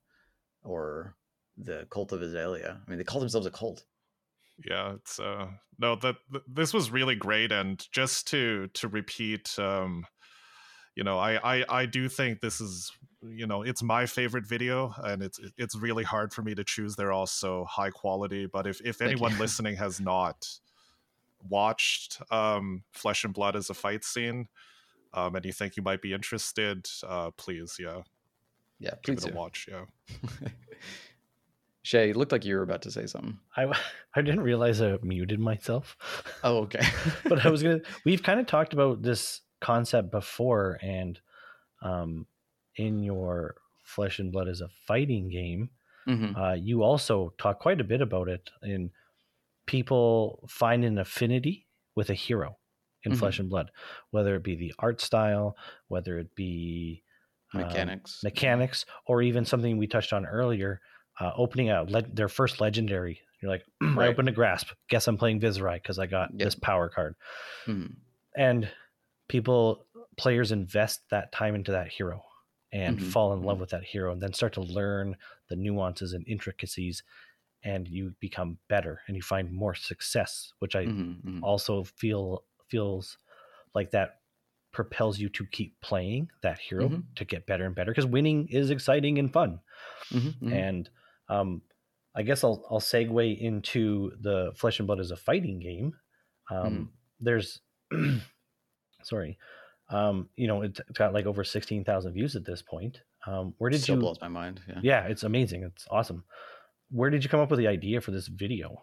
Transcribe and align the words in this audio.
or 0.63 1.17
the 1.57 1.87
cult 1.91 2.13
of 2.13 2.21
azalea. 2.21 2.81
I 2.87 2.91
mean 2.91 2.99
they 2.99 3.05
call 3.05 3.21
themselves 3.21 3.47
a 3.47 3.51
cult 3.51 3.85
yeah 4.65 4.95
it's 4.95 5.19
uh 5.19 5.49
no 5.79 5.97
that 5.97 6.17
th- 6.31 6.45
this 6.47 6.73
was 6.73 6.91
really 6.91 7.15
great 7.15 7.51
and 7.51 7.87
just 7.91 8.27
to 8.29 8.69
to 8.69 8.89
repeat 8.89 9.59
um 9.59 10.07
you 10.95 11.03
know 11.03 11.19
I, 11.19 11.57
I 11.59 11.65
i 11.69 11.87
do 11.87 12.09
think 12.09 12.41
this 12.41 12.61
is 12.61 12.93
you 13.23 13.47
know 13.47 13.63
it's 13.63 13.83
my 13.83 14.07
favorite 14.07 14.47
video 14.47 14.95
and 15.03 15.23
it's 15.23 15.41
it's 15.57 15.77
really 15.77 16.05
hard 16.05 16.33
for 16.33 16.43
me 16.43 16.55
to 16.55 16.65
choose. 16.65 16.95
They're 16.95 17.13
all 17.13 17.27
so 17.27 17.65
high 17.65 17.91
quality 17.91 18.47
but 18.47 18.67
if 18.67 18.81
if 18.85 18.99
Thank 18.99 19.11
anyone 19.11 19.33
you. 19.33 19.39
listening 19.39 19.77
has 19.77 20.01
not 20.01 20.47
watched 21.49 22.21
um 22.31 22.85
flesh 22.93 23.25
and 23.25 23.35
blood 23.35 23.57
as 23.57 23.71
a 23.71 23.75
fight 23.75 24.05
scene 24.05 24.49
um 25.13 25.35
and 25.35 25.45
you 25.45 25.53
think 25.53 25.77
you 25.77 25.83
might 25.83 26.01
be 26.03 26.13
interested 26.13 26.87
uh 27.07 27.31
please 27.37 27.77
yeah. 27.79 28.03
Yeah 28.79 28.95
give 29.03 29.17
please 29.17 29.25
it 29.25 29.33
a 29.33 29.35
watch 29.35 29.69
yeah 29.71 29.85
shay 31.85 32.11
it 32.11 32.17
looked 32.17 32.33
like 32.33 32.45
you 32.45 32.57
were 32.57 32.63
about 32.63 32.83
to 32.83 32.91
say 32.91 33.07
something 33.07 33.39
I 33.57 33.67
I 34.17 34.23
didn't 34.23 34.43
realize 34.43 34.81
I 34.83 34.99
muted 35.03 35.39
myself. 35.41 35.97
oh 36.45 36.59
okay 36.65 36.85
but 37.29 37.45
I 37.47 37.51
was 37.51 37.63
gonna. 37.63 37.81
We've 38.05 38.23
kind 38.23 38.41
of 38.41 38.47
talked 38.47 38.73
about 38.73 39.03
this 39.03 39.43
concept 39.61 40.11
before, 40.11 40.79
and 40.83 41.21
um, 41.83 42.27
in 42.77 43.03
your 43.03 43.57
Flesh 43.83 44.19
and 44.19 44.33
Blood 44.33 44.49
is 44.49 44.61
a 44.61 44.69
fighting 44.87 45.29
game, 45.31 45.71
Mhm. 46.09 46.37
uh, 46.37 46.55
you 46.55 46.83
also 46.83 47.35
talk 47.39 47.61
quite 47.61 47.81
a 47.81 47.85
bit 47.85 48.01
about 48.03 48.29
it 48.29 48.51
in 48.63 48.91
people 49.67 50.47
find 50.49 50.85
an 50.85 50.99
affinity 50.99 51.67
with 51.95 52.11
a 52.11 52.15
hero 52.15 52.59
in 53.05 53.13
Mhm. 53.13 53.19
Flesh 53.19 53.39
and 53.39 53.49
Blood, 53.51 53.71
whether 54.11 54.35
it 54.37 54.43
be 54.43 54.57
the 54.57 54.75
art 54.79 55.01
style, 55.01 55.57
whether 55.89 56.19
it 56.19 56.35
be 56.35 57.03
um, 57.55 57.61
mechanics 57.63 58.21
mechanics, 58.25 58.85
or 59.07 59.23
even 59.23 59.45
something 59.45 59.77
we 59.79 59.87
touched 59.87 60.13
on 60.13 60.27
earlier, 60.27 60.81
uh, 61.21 61.33
opening 61.37 61.69
out 61.69 61.91
le- 61.91 62.03
their 62.03 62.29
first 62.29 62.61
legendary. 62.61 63.21
You're 63.41 63.51
like, 63.51 63.65
I 63.99 64.07
Right. 64.07 64.07
opened 64.07 64.29
a 64.29 64.33
grasp. 64.33 64.69
Guess 64.89 65.09
I'm 65.09 65.19
playing 65.19 65.41
Viserai 65.41 65.77
because 65.77 65.99
I 65.99 66.07
got 66.07 66.31
Yep. 66.31 66.41
this 66.41 66.55
power 66.55 66.89
card. 66.89 67.17
Mhm. 67.67 68.05
And 68.37 68.71
people, 69.29 69.87
players 70.17 70.53
invest 70.53 71.03
that 71.11 71.33
time 71.33 71.55
into 71.55 71.73
that 71.73 71.89
hero 71.89 72.23
and 72.73 73.01
Mhm, 73.01 73.03
fall 73.03 73.33
in 73.35 73.43
love 73.43 73.59
mhm. 73.59 73.61
with 73.61 73.71
that 73.71 73.85
hero 73.85 74.13
and 74.13 74.23
then 74.23 74.33
start 74.33 74.53
to 74.55 74.61
learn 74.63 75.17
the 75.49 75.57
nuances 75.57 76.13
and 76.13 76.27
intricacies 76.29 77.03
and 77.65 77.89
you 77.89 78.15
become 78.21 78.59
better 78.69 79.01
and 79.09 79.17
you 79.17 79.23
find 79.23 79.53
more 79.53 79.75
success, 79.75 80.53
which 80.61 80.77
I 80.77 80.91
Mhm, 80.91 81.21
mhm. 81.25 81.43
also 81.43 81.85
feel 81.85 82.45
feels 82.69 83.19
like 83.75 83.91
that 83.93 84.21
propels 84.73 85.19
you 85.19 85.29
to 85.31 85.47
keep 85.47 85.81
playing 85.83 86.31
that 86.43 86.59
hero 86.59 86.95
Mhm. 86.95 87.09
to 87.17 87.25
get 87.25 87.47
better 87.47 87.67
and 87.67 87.75
better 87.75 87.93
because 87.93 88.07
winning 88.07 88.49
is 88.49 88.71
exciting 88.71 89.19
and 89.19 89.33
fun 89.33 89.61
Mhm, 90.11 90.35
mhm. 90.41 90.69
and 90.69 90.91
um, 91.29 91.63
I 92.15 92.23
guess 92.23 92.45
I'll 92.45 92.65
I'll 92.71 92.81
segue 92.81 93.39
into 93.41 94.13
the 94.21 94.53
Flesh 94.57 94.79
and 94.79 94.87
Blood 94.87 95.01
as 95.01 95.11
a 95.11 95.17
fighting 95.17 95.59
game. 95.61 95.95
Um, 96.51 96.59
Mhm. 96.67 96.89
There's, 97.21 97.61
sorry, 99.03 99.39
um, 99.91 100.29
you 100.37 100.47
know, 100.47 100.63
it's, 100.63 100.81
it's 100.89 100.99
got 100.99 101.13
like 101.15 101.27
over 101.27 101.45
sixteen 101.45 101.85
thousand 101.85 102.13
views 102.15 102.37
at 102.37 102.45
this 102.45 102.63
point. 102.63 103.01
Um, 103.27 103.55
where 103.59 103.71
did 103.71 103.81
Still 103.83 103.97
you? 103.97 104.01
blows 104.03 104.21
my 104.21 104.29
mind. 104.29 104.61
Yeah. 104.69 104.81
Yeah, 104.83 105.01
it's 105.07 105.23
amazing. 105.23 105.63
It's 105.63 105.87
awesome. 105.91 106.25
Where 106.91 107.11
did 107.11 107.25
you 107.25 107.31
come 107.31 107.41
up 107.41 107.51
with 107.51 107.59
the 107.59 107.69
idea 107.69 108.01
for 108.01 108.11
this 108.11 108.27
video? 108.29 108.83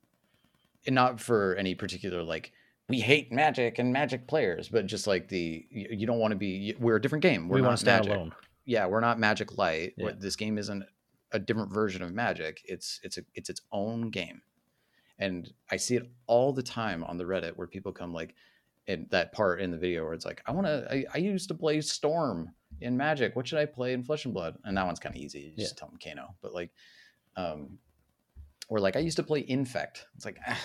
and 0.86 0.94
not 0.94 1.20
for 1.20 1.54
any 1.56 1.74
particular 1.74 2.22
like 2.22 2.52
we 2.88 3.00
hate 3.00 3.32
magic 3.32 3.78
and 3.78 3.92
magic 3.92 4.26
players, 4.26 4.68
but 4.68 4.86
just 4.86 5.06
like 5.06 5.28
the 5.28 5.66
you, 5.70 5.88
you 5.90 6.06
don't 6.06 6.18
want 6.18 6.32
to 6.32 6.36
be. 6.36 6.74
We're 6.78 6.96
a 6.96 7.00
different 7.02 7.22
game. 7.22 7.48
We're 7.48 7.56
we 7.56 7.62
want 7.62 7.78
to 7.78 7.80
stand 7.80 8.04
magic 8.04 8.16
alone. 8.16 8.34
yeah, 8.66 8.86
we're 8.86 9.00
not 9.00 9.18
Magic 9.18 9.56
Light. 9.56 9.94
Yeah. 9.96 10.10
This 10.18 10.36
game 10.36 10.58
isn't 10.58 10.84
a 11.32 11.38
different 11.38 11.72
version 11.72 12.02
of 12.02 12.12
Magic. 12.12 12.60
It's 12.66 13.00
it's 13.02 13.16
a 13.16 13.22
it's 13.34 13.48
its 13.48 13.62
own 13.72 14.10
game, 14.10 14.42
and 15.24 15.52
I 15.70 15.76
see 15.76 15.96
it 15.96 16.10
all 16.26 16.52
the 16.52 16.62
time 16.62 17.02
on 17.04 17.16
the 17.18 17.24
Reddit 17.24 17.56
where 17.56 17.66
people 17.66 17.92
come 17.92 18.12
like, 18.12 18.34
in 18.86 19.06
that 19.10 19.32
part 19.32 19.60
in 19.60 19.70
the 19.70 19.78
video 19.78 20.04
where 20.04 20.12
it's 20.12 20.26
like, 20.26 20.42
I 20.46 20.52
want 20.52 20.66
to. 20.66 20.86
I, 20.90 21.04
I 21.14 21.18
used 21.18 21.48
to 21.48 21.54
play 21.54 21.80
Storm 21.80 22.50
in 22.80 22.96
Magic. 22.96 23.34
What 23.34 23.46
should 23.46 23.58
I 23.58 23.66
play 23.66 23.94
in 23.94 24.02
Flesh 24.02 24.24
and 24.24 24.34
Blood? 24.34 24.58
And 24.64 24.76
that 24.76 24.84
one's 24.84 25.00
kind 25.00 25.14
of 25.14 25.20
easy. 25.20 25.54
You 25.56 25.64
just 25.64 25.78
tell 25.78 25.88
them 25.88 25.98
Kano. 26.02 26.34
But 26.42 26.52
like, 26.52 26.70
um, 27.36 27.78
or 28.68 28.80
like 28.80 28.96
I 28.96 29.00
used 29.00 29.16
to 29.16 29.22
play 29.22 29.44
Infect. 29.48 30.06
It's 30.16 30.26
like, 30.26 30.38
ah, 30.46 30.60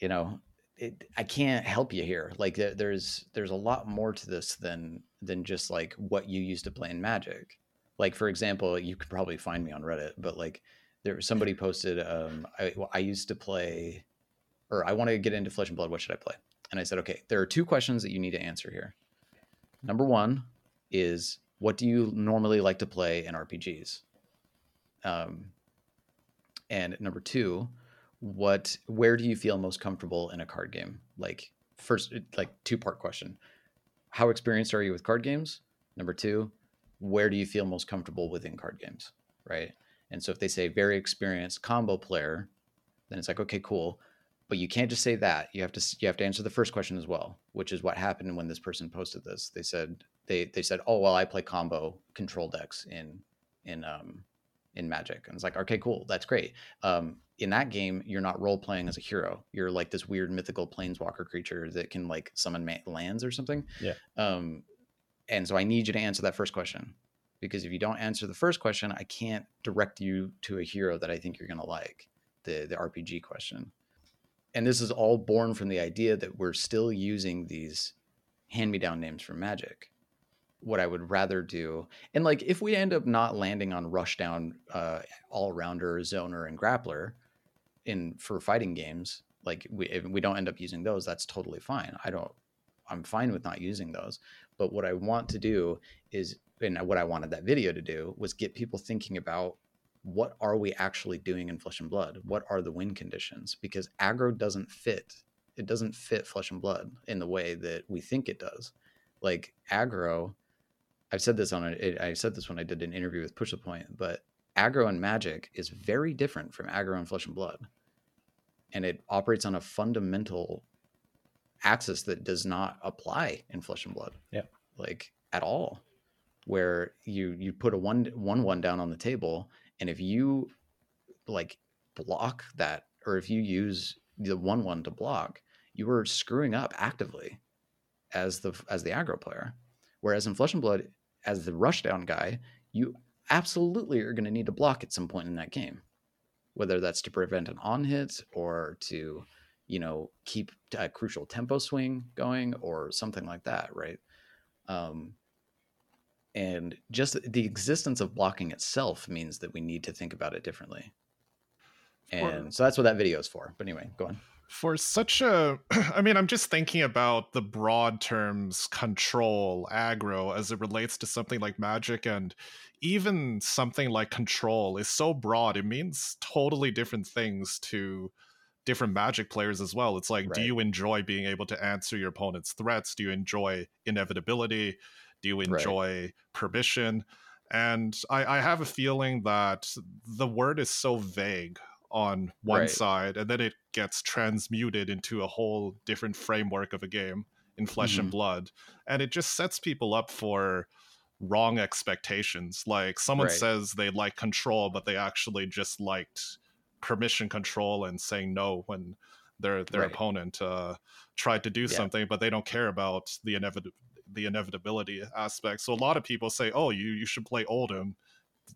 you 0.00 0.08
know, 0.08 0.38
it, 0.76 1.02
I 1.16 1.24
can't 1.24 1.66
help 1.66 1.92
you 1.92 2.04
here. 2.04 2.32
Like 2.38 2.54
there's 2.54 3.24
there's 3.34 3.50
a 3.50 3.56
lot 3.56 3.88
more 3.88 4.12
to 4.12 4.30
this 4.30 4.54
than 4.54 5.02
than 5.20 5.42
just 5.42 5.70
like 5.70 5.94
what 5.94 6.28
you 6.28 6.40
used 6.40 6.64
to 6.64 6.70
play 6.70 6.90
in 6.90 7.00
Magic. 7.00 7.58
Like 7.98 8.14
for 8.14 8.28
example, 8.28 8.78
you 8.78 8.94
could 8.94 9.10
probably 9.10 9.36
find 9.36 9.64
me 9.64 9.72
on 9.72 9.82
Reddit, 9.82 10.12
but 10.18 10.36
like 10.36 10.62
there 11.08 11.20
somebody 11.22 11.54
posted, 11.54 11.98
um, 12.06 12.46
I, 12.58 12.74
I 12.92 12.98
used 12.98 13.28
to 13.28 13.34
play, 13.34 14.04
or 14.70 14.86
I 14.86 14.92
want 14.92 15.08
to 15.08 15.18
get 15.18 15.32
into 15.32 15.50
Flesh 15.50 15.68
and 15.68 15.76
Blood. 15.76 15.90
What 15.90 16.00
should 16.00 16.12
I 16.12 16.16
play? 16.16 16.34
And 16.70 16.78
I 16.78 16.82
said, 16.82 16.98
okay, 16.98 17.22
there 17.28 17.40
are 17.40 17.46
two 17.46 17.64
questions 17.64 18.02
that 18.02 18.12
you 18.12 18.18
need 18.18 18.32
to 18.32 18.42
answer 18.42 18.70
here. 18.70 18.94
Number 19.82 20.04
one 20.04 20.44
is 20.90 21.38
what 21.60 21.78
do 21.78 21.86
you 21.86 22.12
normally 22.14 22.60
like 22.60 22.78
to 22.80 22.86
play 22.86 23.24
in 23.24 23.34
RPGs? 23.34 24.00
Um, 25.04 25.46
and 26.68 26.96
number 27.00 27.20
two, 27.20 27.68
what 28.20 28.76
where 28.86 29.16
do 29.16 29.24
you 29.24 29.36
feel 29.36 29.56
most 29.56 29.80
comfortable 29.80 30.28
in 30.30 30.40
a 30.40 30.46
card 30.46 30.72
game? 30.72 31.00
Like 31.16 31.50
first, 31.76 32.12
like 32.36 32.50
two 32.64 32.76
part 32.76 32.98
question: 32.98 33.38
How 34.10 34.28
experienced 34.28 34.74
are 34.74 34.82
you 34.82 34.92
with 34.92 35.04
card 35.04 35.22
games? 35.22 35.60
Number 35.96 36.12
two, 36.12 36.50
where 36.98 37.30
do 37.30 37.36
you 37.36 37.46
feel 37.46 37.64
most 37.64 37.86
comfortable 37.86 38.28
within 38.28 38.56
card 38.56 38.78
games? 38.80 39.12
Right. 39.48 39.72
And 40.10 40.22
so 40.22 40.32
if 40.32 40.38
they 40.38 40.48
say 40.48 40.68
very 40.68 40.96
experienced 40.96 41.62
combo 41.62 41.96
player, 41.96 42.48
then 43.08 43.18
it's 43.18 43.28
like 43.28 43.40
okay, 43.40 43.60
cool. 43.60 44.00
But 44.48 44.58
you 44.58 44.68
can't 44.68 44.88
just 44.88 45.02
say 45.02 45.14
that. 45.16 45.48
You 45.52 45.62
have 45.62 45.72
to 45.72 45.96
you 46.00 46.08
have 46.08 46.16
to 46.18 46.24
answer 46.24 46.42
the 46.42 46.50
first 46.50 46.72
question 46.72 46.96
as 46.96 47.06
well, 47.06 47.38
which 47.52 47.72
is 47.72 47.82
what 47.82 47.96
happened 47.96 48.36
when 48.36 48.48
this 48.48 48.58
person 48.58 48.88
posted 48.88 49.24
this. 49.24 49.50
They 49.54 49.62
said 49.62 50.04
they 50.26 50.46
they 50.46 50.62
said, 50.62 50.80
"Oh 50.86 50.98
well, 50.98 51.14
I 51.14 51.24
play 51.24 51.42
combo 51.42 51.98
control 52.14 52.48
decks 52.48 52.86
in 52.90 53.20
in 53.64 53.84
um 53.84 54.24
in 54.74 54.88
Magic," 54.88 55.26
and 55.26 55.34
it's 55.34 55.44
like, 55.44 55.56
okay, 55.56 55.78
cool, 55.78 56.06
that's 56.08 56.24
great. 56.24 56.54
Um, 56.82 57.16
in 57.38 57.50
that 57.50 57.70
game, 57.70 58.02
you're 58.06 58.20
not 58.20 58.40
role 58.40 58.58
playing 58.58 58.88
as 58.88 58.96
a 58.96 59.00
hero. 59.00 59.44
You're 59.52 59.70
like 59.70 59.90
this 59.90 60.08
weird 60.08 60.30
mythical 60.30 60.66
planeswalker 60.66 61.26
creature 61.26 61.70
that 61.70 61.90
can 61.90 62.08
like 62.08 62.32
summon 62.34 62.64
ma- 62.64 62.74
lands 62.86 63.22
or 63.22 63.30
something. 63.30 63.64
Yeah. 63.80 63.94
Um, 64.16 64.62
and 65.28 65.46
so 65.46 65.56
I 65.56 65.64
need 65.64 65.86
you 65.86 65.92
to 65.92 65.98
answer 65.98 66.22
that 66.22 66.34
first 66.34 66.52
question 66.52 66.94
because 67.40 67.64
if 67.64 67.72
you 67.72 67.78
don't 67.78 67.98
answer 67.98 68.26
the 68.26 68.34
first 68.34 68.60
question, 68.60 68.92
I 68.92 69.04
can't 69.04 69.46
direct 69.62 70.00
you 70.00 70.32
to 70.42 70.58
a 70.58 70.64
hero 70.64 70.98
that 70.98 71.10
I 71.10 71.18
think 71.18 71.38
you're 71.38 71.48
gonna 71.48 71.66
like. 71.66 72.08
The 72.44 72.66
the 72.68 72.76
RPG 72.76 73.22
question. 73.22 73.72
And 74.54 74.66
this 74.66 74.80
is 74.80 74.90
all 74.90 75.18
born 75.18 75.54
from 75.54 75.68
the 75.68 75.80
idea 75.80 76.16
that 76.16 76.38
we're 76.38 76.54
still 76.54 76.90
using 76.90 77.46
these 77.46 77.92
hand 78.48 78.70
me 78.70 78.78
down 78.78 79.00
names 79.00 79.22
from 79.22 79.38
magic. 79.40 79.90
What 80.60 80.80
i 80.80 80.86
would 80.88 81.08
rather 81.08 81.40
do 81.40 81.86
and 82.14 82.24
like 82.24 82.42
if 82.42 82.60
we 82.60 82.74
end 82.74 82.92
up 82.92 83.06
not 83.06 83.36
landing 83.36 83.72
on 83.72 83.92
rushdown 83.92 84.54
uh 84.74 85.02
all 85.30 85.52
rounder 85.52 86.00
zoner 86.00 86.48
and 86.48 86.58
grappler 86.58 87.12
in 87.84 88.16
for 88.18 88.40
fighting 88.40 88.74
games 88.74 89.22
like 89.44 89.66
we 89.70 89.86
if 89.86 90.04
we 90.04 90.20
don't 90.20 90.36
end 90.36 90.48
up 90.48 90.60
using 90.60 90.82
those 90.82 91.04
that's 91.04 91.24
totally 91.26 91.60
fine. 91.60 91.96
I 92.04 92.10
don't 92.10 92.30
i'm 92.90 93.02
fine 93.02 93.32
with 93.32 93.44
not 93.44 93.60
using 93.60 93.92
those. 93.92 94.20
But 94.56 94.72
what 94.72 94.84
i 94.84 94.92
want 94.92 95.28
to 95.30 95.38
do 95.38 95.78
is 96.10 96.38
and 96.62 96.78
what 96.86 96.98
i 96.98 97.04
wanted 97.04 97.30
that 97.30 97.44
video 97.44 97.72
to 97.72 97.82
do 97.82 98.14
was 98.16 98.32
get 98.32 98.54
people 98.54 98.78
thinking 98.78 99.16
about 99.16 99.56
what 100.02 100.36
are 100.40 100.56
we 100.56 100.72
actually 100.74 101.18
doing 101.18 101.48
in 101.48 101.58
flesh 101.58 101.80
and 101.80 101.90
blood? 101.90 102.18
What 102.24 102.44
are 102.50 102.62
the 102.62 102.72
win 102.72 102.94
conditions? 102.94 103.56
Because 103.60 103.90
aggro 104.00 104.36
doesn't 104.36 104.70
fit 104.70 105.14
it 105.56 105.66
doesn't 105.66 105.92
fit 105.92 106.24
flesh 106.24 106.52
and 106.52 106.62
blood 106.62 106.92
in 107.08 107.18
the 107.18 107.26
way 107.26 107.54
that 107.54 107.82
we 107.88 108.00
think 108.00 108.28
it 108.28 108.38
does. 108.38 108.72
Like 109.20 109.54
aggro 109.70 110.34
i've 111.10 111.22
said 111.22 111.36
this 111.36 111.52
on 111.52 111.64
a, 111.64 111.96
i 112.00 112.12
said 112.12 112.34
this 112.34 112.48
when 112.48 112.58
i 112.58 112.62
did 112.62 112.82
an 112.82 112.92
interview 112.92 113.22
with 113.22 113.34
push 113.34 113.50
the 113.50 113.56
point 113.56 113.96
but 113.96 114.24
aggro 114.56 114.88
and 114.88 115.00
magic 115.00 115.50
is 115.54 115.70
very 115.70 116.12
different 116.12 116.52
from 116.52 116.66
aggro 116.66 116.98
and 116.98 117.08
flesh 117.08 117.26
and 117.26 117.34
blood. 117.34 117.66
And 118.72 118.84
it 118.84 119.02
operates 119.08 119.46
on 119.46 119.54
a 119.54 119.60
fundamental 119.60 120.62
axis 121.64 122.02
that 122.02 122.24
does 122.24 122.44
not 122.44 122.78
apply 122.82 123.42
in 123.50 123.62
flesh 123.62 123.86
and 123.86 123.94
blood. 123.94 124.12
Yeah. 124.30 124.42
like 124.76 125.12
at 125.32 125.42
all 125.42 125.80
where 126.48 126.92
you 127.04 127.36
you 127.38 127.52
put 127.52 127.74
a 127.74 127.78
one 127.78 128.06
one 128.14 128.42
one 128.42 128.58
down 128.62 128.80
on 128.80 128.88
the 128.88 128.96
table 128.96 129.50
and 129.80 129.90
if 129.90 130.00
you 130.00 130.48
like 131.26 131.58
block 131.94 132.42
that 132.56 132.84
or 133.06 133.18
if 133.18 133.28
you 133.28 133.42
use 133.42 133.98
the 134.16 134.34
one 134.34 134.64
one 134.64 134.82
to 134.82 134.90
block 134.90 135.42
you 135.74 135.88
are 135.90 136.06
screwing 136.06 136.54
up 136.54 136.72
actively 136.78 137.38
as 138.14 138.40
the 138.40 138.58
as 138.70 138.82
the 138.82 138.90
aggro 138.90 139.20
player. 139.20 139.52
Whereas 140.00 140.26
in 140.26 140.34
flesh 140.34 140.54
and 140.54 140.62
blood 140.62 140.88
as 141.26 141.44
the 141.44 141.52
rushdown 141.52 142.06
guy 142.06 142.40
you 142.72 142.94
absolutely 143.28 144.00
are 144.00 144.14
going 144.14 144.24
to 144.24 144.30
need 144.30 144.46
to 144.46 144.52
block 144.52 144.82
at 144.82 144.92
some 144.92 145.06
point 145.06 145.28
in 145.28 145.36
that 145.36 145.50
game. 145.50 145.82
Whether 146.54 146.80
that's 146.80 147.02
to 147.02 147.10
prevent 147.10 147.48
an 147.48 147.58
on 147.62 147.84
hit 147.84 148.22
or 148.32 148.78
to 148.88 149.22
you 149.66 149.78
know 149.78 150.10
keep 150.24 150.50
a 150.78 150.88
crucial 150.88 151.26
tempo 151.26 151.58
swing 151.58 152.04
going 152.14 152.54
or 152.62 152.90
something 152.90 153.26
like 153.26 153.44
that 153.44 153.68
right? 153.76 153.98
Um 154.66 155.12
and 156.34 156.76
just 156.90 157.16
the 157.30 157.44
existence 157.44 158.00
of 158.00 158.14
blocking 158.14 158.50
itself 158.50 159.08
means 159.08 159.38
that 159.38 159.52
we 159.52 159.60
need 159.60 159.84
to 159.84 159.92
think 159.92 160.12
about 160.12 160.34
it 160.34 160.44
differently. 160.44 160.92
And 162.10 162.52
so 162.52 162.62
that's 162.62 162.78
what 162.78 162.84
that 162.84 162.96
video 162.96 163.18
is 163.18 163.28
for. 163.28 163.54
But 163.58 163.66
anyway 163.66 163.90
go 163.96 164.06
on. 164.06 164.16
For 164.48 164.76
such 164.78 165.20
a 165.20 165.58
i 165.94 166.00
mean 166.00 166.16
i'm 166.16 166.26
just 166.26 166.46
thinking 166.46 166.82
about 166.82 167.32
the 167.32 167.42
broad 167.42 168.00
terms 168.00 168.66
control 168.70 169.68
aggro 169.70 170.34
as 170.34 170.50
it 170.52 170.60
relates 170.60 170.96
to 170.98 171.06
something 171.06 171.38
like 171.38 171.58
magic 171.58 172.06
and 172.06 172.34
even 172.80 173.42
something 173.42 173.90
like 173.90 174.10
control 174.10 174.78
is 174.78 174.88
so 174.88 175.12
broad 175.12 175.58
it 175.58 175.66
means 175.66 176.16
totally 176.22 176.70
different 176.70 177.06
things 177.06 177.58
to 177.58 178.10
different 178.68 178.92
magic 178.92 179.30
players 179.30 179.62
as 179.62 179.74
well. 179.74 179.96
It's 179.96 180.10
like 180.10 180.30
do 180.34 180.42
you 180.42 180.58
enjoy 180.58 181.02
being 181.02 181.24
able 181.24 181.46
to 181.46 181.64
answer 181.64 181.96
your 181.96 182.10
opponent's 182.10 182.52
threats? 182.52 182.94
Do 182.94 183.02
you 183.02 183.10
enjoy 183.10 183.66
inevitability 183.86 184.76
do 185.22 185.28
you 185.28 185.36
Right. 185.38 185.48
enjoy 185.48 186.12
permission 186.32 187.04
and 187.50 187.98
I, 188.10 188.36
I 188.36 188.40
have 188.40 188.60
a 188.60 188.66
feeling 188.66 189.22
that 189.22 189.72
the 190.06 190.26
word 190.26 190.58
is 190.60 190.70
so 190.70 190.98
vague 190.98 191.58
on 191.90 192.32
one 192.42 192.60
Right. 192.60 192.70
side 192.70 193.16
and 193.16 193.28
then 193.30 193.40
it 193.40 193.54
gets 193.72 194.02
transmuted 194.02 194.90
into 194.90 195.22
a 195.22 195.26
whole 195.26 195.76
different 195.86 196.14
framework 196.16 196.72
of 196.74 196.82
a 196.82 196.88
game 196.88 197.24
in 197.56 197.66
flesh 197.66 197.98
and 197.98 198.08
Mhm. 198.08 198.12
blood 198.12 198.50
and 198.86 199.00
it 199.02 199.10
just 199.10 199.34
sets 199.34 199.58
people 199.58 199.94
up 199.94 200.10
for 200.10 200.68
wrong 201.20 201.58
expectations 201.58 202.62
like 202.66 203.00
someone 203.00 203.26
Right. 203.28 203.36
says 203.36 203.72
they 203.72 203.90
like 203.90 204.14
control 204.16 204.70
but 204.70 204.84
they 204.84 204.96
actually 204.96 205.46
just 205.46 205.80
liked 205.80 206.38
permission 206.80 207.28
control 207.28 207.86
and 207.86 208.00
saying 208.00 208.32
no 208.34 208.62
when 208.66 208.96
their 209.40 209.64
their 209.64 209.80
Right. 209.82 209.90
opponent 209.92 210.40
uh, 210.42 210.76
tried 211.16 211.42
to 211.44 211.50
do 211.50 211.62
Yeah. 211.62 211.66
something 211.68 212.06
but 212.08 212.20
they 212.20 212.30
don't 212.30 212.44
care 212.46 212.68
about 212.68 213.10
the 213.24 213.34
inevit- 213.34 213.72
the 214.12 214.26
inevitability 214.26 215.02
aspect 215.16 215.60
so 215.60 215.72
a 215.72 215.74
lot 215.74 215.96
of 215.96 216.04
people 216.04 216.30
say 216.30 216.50
oh 216.52 216.70
you 216.70 216.86
you 216.90 217.06
should 217.06 217.26
play 217.26 217.44
oldhim 217.44 217.94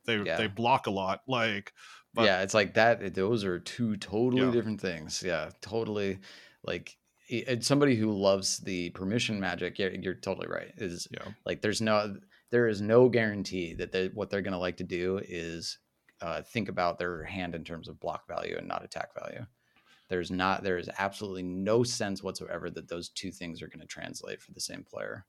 they 0.06 0.16
Yeah. 0.18 0.36
they 0.36 0.46
block 0.46 0.86
a 0.86 0.90
lot 0.90 1.20
like 1.28 1.72
but 2.14 2.24
yeah 2.24 2.42
it's 2.42 2.54
like 2.54 2.74
that 2.74 3.14
those 3.14 3.44
are 3.44 3.58
two 3.58 3.96
totally 3.96 4.46
Yeah. 4.46 4.50
different 4.50 4.80
things 4.80 5.22
yeah 5.24 5.50
totally 5.60 6.18
like 6.64 6.96
it's 7.28 7.66
somebody 7.66 7.96
who 7.96 8.12
loves 8.12 8.58
the 8.58 8.90
permission 8.90 9.40
magic. 9.40 9.78
You're, 9.78 9.92
you're 9.92 10.14
totally 10.14 10.48
right. 10.48 10.72
Is 10.76 11.08
Yeah. 11.10 11.28
like 11.46 11.62
there's 11.62 11.80
no 11.80 12.16
there 12.50 12.68
is 12.68 12.82
no 12.82 13.08
guarantee 13.08 13.72
that 13.74 13.92
they, 13.92 14.08
what 14.08 14.28
they're 14.28 14.42
going 14.42 14.52
to 14.52 14.58
like 14.58 14.76
to 14.78 14.84
do 14.84 15.18
is 15.26 15.78
uh, 16.20 16.42
think 16.42 16.68
about 16.68 16.98
their 16.98 17.24
hand 17.24 17.54
in 17.54 17.64
terms 17.64 17.88
of 17.88 17.98
block 18.00 18.28
value 18.28 18.56
and 18.58 18.68
not 18.68 18.84
attack 18.84 19.14
value. 19.18 19.46
There's 20.08 20.30
not 20.30 20.62
there 20.62 20.76
is 20.76 20.90
absolutely 20.98 21.44
no 21.44 21.82
sense 21.84 22.22
whatsoever 22.22 22.68
that 22.70 22.88
those 22.88 23.08
two 23.08 23.30
things 23.30 23.62
are 23.62 23.68
going 23.68 23.80
to 23.80 23.86
translate 23.86 24.42
for 24.42 24.52
the 24.52 24.60
same 24.60 24.84
player. 24.84 25.24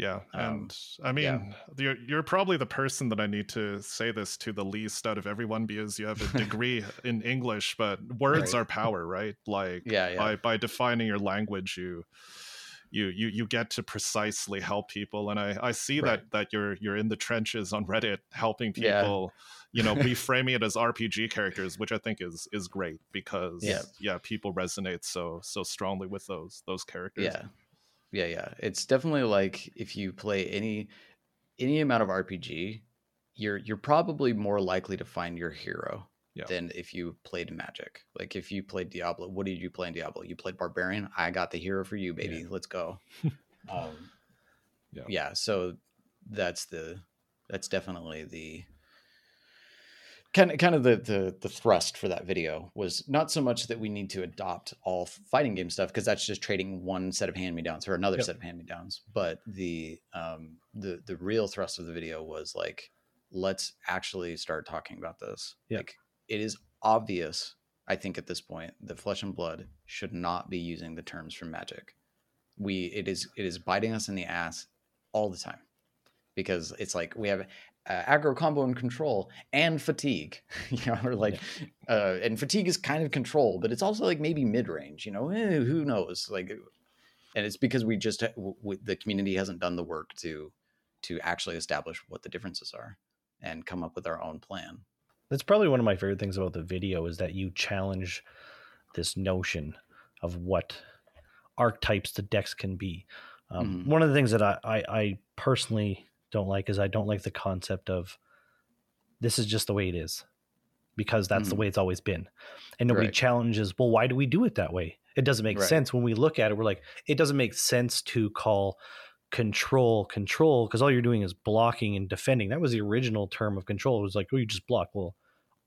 Yeah, 0.00 0.20
Um, 0.32 0.40
and 0.62 0.76
I 1.04 1.12
mean, 1.12 1.24
yeah. 1.24 1.52
you're 1.76 1.96
you're 2.08 2.22
probably 2.22 2.56
the 2.56 2.66
person 2.66 3.08
that 3.10 3.20
I 3.20 3.26
need 3.26 3.48
to 3.50 3.82
say 3.82 4.12
this 4.12 4.36
to 4.38 4.52
the 4.52 4.64
least 4.64 5.06
out 5.06 5.18
of 5.18 5.26
everyone 5.26 5.66
because 5.66 5.98
you 5.98 6.06
have 6.06 6.22
a 6.34 6.38
degree 6.44 6.84
in 7.04 7.20
English, 7.22 7.76
but 7.76 8.00
words 8.18 8.54
Right. 8.54 8.60
are 8.60 8.64
power, 8.64 9.06
right? 9.06 9.36
Like 9.46 9.82
Yeah, 9.84 10.08
yeah. 10.08 10.16
by 10.18 10.36
by 10.36 10.56
defining 10.56 11.06
your 11.06 11.18
language, 11.18 11.76
you 11.76 12.04
you 12.90 13.06
you 13.06 13.28
you 13.28 13.46
get 13.46 13.70
to 13.70 13.82
precisely 13.82 14.60
help 14.60 14.88
people, 14.88 15.30
and 15.30 15.38
I 15.38 15.56
I 15.62 15.72
see 15.72 16.00
Right. 16.00 16.20
that 16.20 16.30
that 16.32 16.52
you're 16.52 16.74
you're 16.80 16.96
in 16.96 17.08
the 17.08 17.16
trenches 17.16 17.72
on 17.72 17.84
Reddit 17.86 18.18
helping 18.32 18.72
people. 18.72 19.32
You 19.72 19.84
know, 19.84 19.94
reframing 20.10 20.56
it 20.56 20.62
as 20.64 20.74
RPG 20.74 21.30
characters, 21.30 21.78
which 21.78 21.92
I 21.92 21.98
think 21.98 22.18
is 22.20 22.48
is 22.52 22.66
great 22.68 23.00
because 23.12 23.62
Yeah. 23.62 23.82
yeah, 24.00 24.18
people 24.20 24.52
resonate 24.52 25.04
so 25.04 25.40
so 25.44 25.62
strongly 25.62 26.08
with 26.08 26.26
those 26.26 26.62
those 26.66 26.82
characters. 26.84 27.26
Yeah. 27.34 27.42
Yeah, 28.12 28.26
yeah. 28.26 28.48
It's 28.58 28.86
definitely 28.86 29.22
like 29.22 29.72
if 29.76 29.96
you 29.96 30.12
play 30.12 30.46
any 30.46 30.88
any 31.58 31.80
amount 31.80 32.02
of 32.02 32.08
RPG, 32.08 32.80
you're 33.34 33.58
you're 33.58 33.76
probably 33.76 34.32
more 34.32 34.60
likely 34.60 34.96
to 34.96 35.04
find 35.04 35.38
your 35.38 35.50
hero 35.50 36.08
Yeah. 36.34 36.44
than 36.48 36.72
if 36.74 36.92
you 36.94 37.16
played 37.24 37.52
Magic. 37.52 38.00
Like 38.18 38.34
if 38.36 38.50
you 38.50 38.62
played 38.62 38.90
Diablo, 38.90 39.28
what 39.28 39.46
did 39.46 39.58
you 39.58 39.70
play 39.70 39.88
in 39.88 39.94
Diablo? 39.94 40.22
You 40.22 40.36
played 40.36 40.56
Barbarian. 40.58 41.08
I 41.16 41.30
got 41.30 41.50
the 41.50 41.58
hero 41.58 41.84
for 41.84 41.96
you, 41.96 42.14
baby. 42.14 42.46
Let's 42.48 42.66
go. 42.66 42.98
um, 43.70 44.10
Yeah. 44.92 45.04
yeah. 45.08 45.32
So 45.34 45.76
that's 46.30 46.66
the 46.66 47.00
that's 47.48 47.68
definitely 47.68 48.24
the 48.24 48.64
kind 50.32 50.50
of 50.52 50.58
kind 50.58 50.74
of 50.74 50.82
the, 50.82 50.96
the 50.96 51.36
the 51.40 51.48
thrust 51.48 51.96
for 51.98 52.08
that 52.08 52.24
video 52.24 52.70
was 52.74 53.04
not 53.08 53.30
so 53.30 53.40
much 53.40 53.66
that 53.66 53.80
we 53.80 53.88
need 53.88 54.10
to 54.10 54.22
adopt 54.22 54.74
all 54.84 55.06
fighting 55.06 55.54
game 55.54 55.70
stuff 55.70 55.88
because 55.88 56.04
that's 56.04 56.24
just 56.26 56.40
trading 56.42 56.84
one 56.84 57.10
set 57.12 57.28
of 57.28 57.36
hand 57.36 57.54
me 57.56 57.62
downs 57.62 57.84
for 57.84 57.94
another 57.94 58.16
Yep. 58.18 58.26
set 58.26 58.36
of 58.36 58.42
hand 58.42 58.58
me 58.58 58.64
downs 58.64 59.02
but 59.12 59.40
the 59.46 59.98
um 60.14 60.56
the 60.74 61.02
the 61.06 61.16
real 61.16 61.48
thrust 61.48 61.78
of 61.78 61.86
the 61.86 61.92
video 61.92 62.22
was 62.22 62.54
like 62.54 62.90
let's 63.32 63.72
actually 63.88 64.36
start 64.36 64.66
talking 64.66 64.98
about 64.98 65.18
this 65.18 65.56
Yep. 65.68 65.78
like 65.80 65.94
it 66.28 66.40
is 66.40 66.56
obvious 66.82 67.56
i 67.88 67.96
think 67.96 68.16
at 68.16 68.26
this 68.26 68.40
point 68.40 68.72
that 68.82 69.00
flesh 69.00 69.22
and 69.24 69.34
blood 69.34 69.66
should 69.86 70.12
not 70.12 70.48
be 70.48 70.58
using 70.58 70.94
the 70.94 71.02
terms 71.02 71.34
from 71.34 71.50
magic 71.50 71.96
we 72.56 72.84
it 72.86 73.08
is 73.08 73.28
it 73.36 73.44
is 73.44 73.58
biting 73.58 73.92
us 73.92 74.08
in 74.08 74.14
the 74.14 74.24
ass 74.24 74.66
all 75.12 75.28
the 75.28 75.36
time 75.38 75.58
because 76.36 76.72
it's 76.78 76.94
like 76.94 77.14
we 77.16 77.28
have 77.28 77.46
uh, 77.88 78.02
aggro 78.04 78.36
combo 78.36 78.62
and 78.62 78.76
control 78.76 79.30
and 79.52 79.80
fatigue 79.80 80.40
you 80.70 80.84
know 80.86 80.98
or 81.04 81.14
like 81.14 81.40
uh 81.88 82.18
and 82.22 82.38
fatigue 82.38 82.68
is 82.68 82.76
kind 82.76 83.02
of 83.04 83.10
control 83.10 83.58
but 83.58 83.72
it's 83.72 83.82
also 83.82 84.04
like 84.04 84.20
maybe 84.20 84.44
mid-range 84.44 85.06
you 85.06 85.12
know 85.12 85.30
eh, 85.30 85.58
who 85.58 85.84
knows 85.84 86.28
like 86.30 86.50
and 87.36 87.46
it's 87.46 87.56
because 87.56 87.84
we 87.84 87.96
just 87.96 88.20
w- 88.20 88.54
w- 88.62 88.80
the 88.82 88.96
community 88.96 89.34
hasn't 89.34 89.60
done 89.60 89.76
the 89.76 89.84
work 89.84 90.12
to 90.14 90.52
to 91.02 91.18
actually 91.20 91.56
establish 91.56 92.02
what 92.08 92.22
the 92.22 92.28
differences 92.28 92.72
are 92.74 92.98
and 93.40 93.66
come 93.66 93.82
up 93.82 93.94
with 93.94 94.06
our 94.06 94.22
own 94.22 94.38
plan 94.38 94.80
That's 95.30 95.42
probably 95.42 95.68
one 95.68 95.80
of 95.80 95.84
my 95.84 95.96
favorite 95.96 96.18
things 96.18 96.36
about 96.36 96.52
the 96.52 96.62
video 96.62 97.06
is 97.06 97.16
that 97.18 97.34
you 97.34 97.50
challenge 97.50 98.22
this 98.94 99.16
notion 99.16 99.74
of 100.22 100.36
what 100.36 100.76
archetypes 101.56 102.12
the 102.12 102.22
decks 102.22 102.54
can 102.54 102.76
be. 102.76 103.06
Um, 103.50 103.84
Mhm. 103.84 103.86
One 103.86 104.02
of 104.02 104.08
the 104.08 104.14
things 104.14 104.30
that 104.32 104.42
I, 104.42 104.58
I, 104.64 104.84
I 104.88 105.18
personally 105.36 106.06
don't 106.30 106.48
like 106.48 106.68
is 106.70 106.78
I 106.78 106.88
don't 106.88 107.06
like 107.06 107.22
the 107.22 107.30
concept 107.30 107.90
of 107.90 108.18
this 109.20 109.38
is 109.38 109.46
just 109.46 109.66
the 109.66 109.74
way 109.74 109.88
it 109.88 109.94
is 109.94 110.24
because 110.96 111.28
that's 111.28 111.48
the 111.48 111.54
Mhm. 111.54 111.58
way 111.58 111.68
it's 111.68 111.78
always 111.78 112.00
been. 112.00 112.28
And 112.78 112.88
nobody 112.88 113.06
Right. 113.08 113.14
challenges, 113.14 113.78
well, 113.78 113.90
why 113.90 114.06
do 114.06 114.14
we 114.16 114.26
do 114.26 114.44
it 114.44 114.54
that 114.56 114.72
way? 114.72 114.98
It 115.16 115.24
doesn't 115.24 115.44
make 115.44 115.58
Right. 115.58 115.68
sense 115.68 115.92
when 115.92 116.02
we 116.02 116.14
look 116.14 116.38
at 116.38 116.50
it. 116.50 116.56
We're 116.56 116.64
like, 116.64 116.82
it 117.06 117.16
doesn't 117.16 117.36
make 117.36 117.54
sense 117.54 118.00
to 118.02 118.30
call 118.30 118.78
control 119.30 120.04
control 120.06 120.66
because 120.66 120.82
all 120.82 120.90
you're 120.90 121.00
doing 121.02 121.22
is 121.22 121.32
blocking 121.32 121.94
and 121.96 122.08
defending. 122.08 122.48
That 122.48 122.60
was 122.60 122.72
the 122.72 122.80
original 122.80 123.28
term 123.28 123.56
of 123.56 123.64
control. 123.64 124.00
It 124.00 124.02
was 124.02 124.14
like, 124.16 124.26
oh, 124.32 124.36
you 124.36 124.46
just 124.46 124.66
block. 124.66 124.88
Well, 124.92 125.14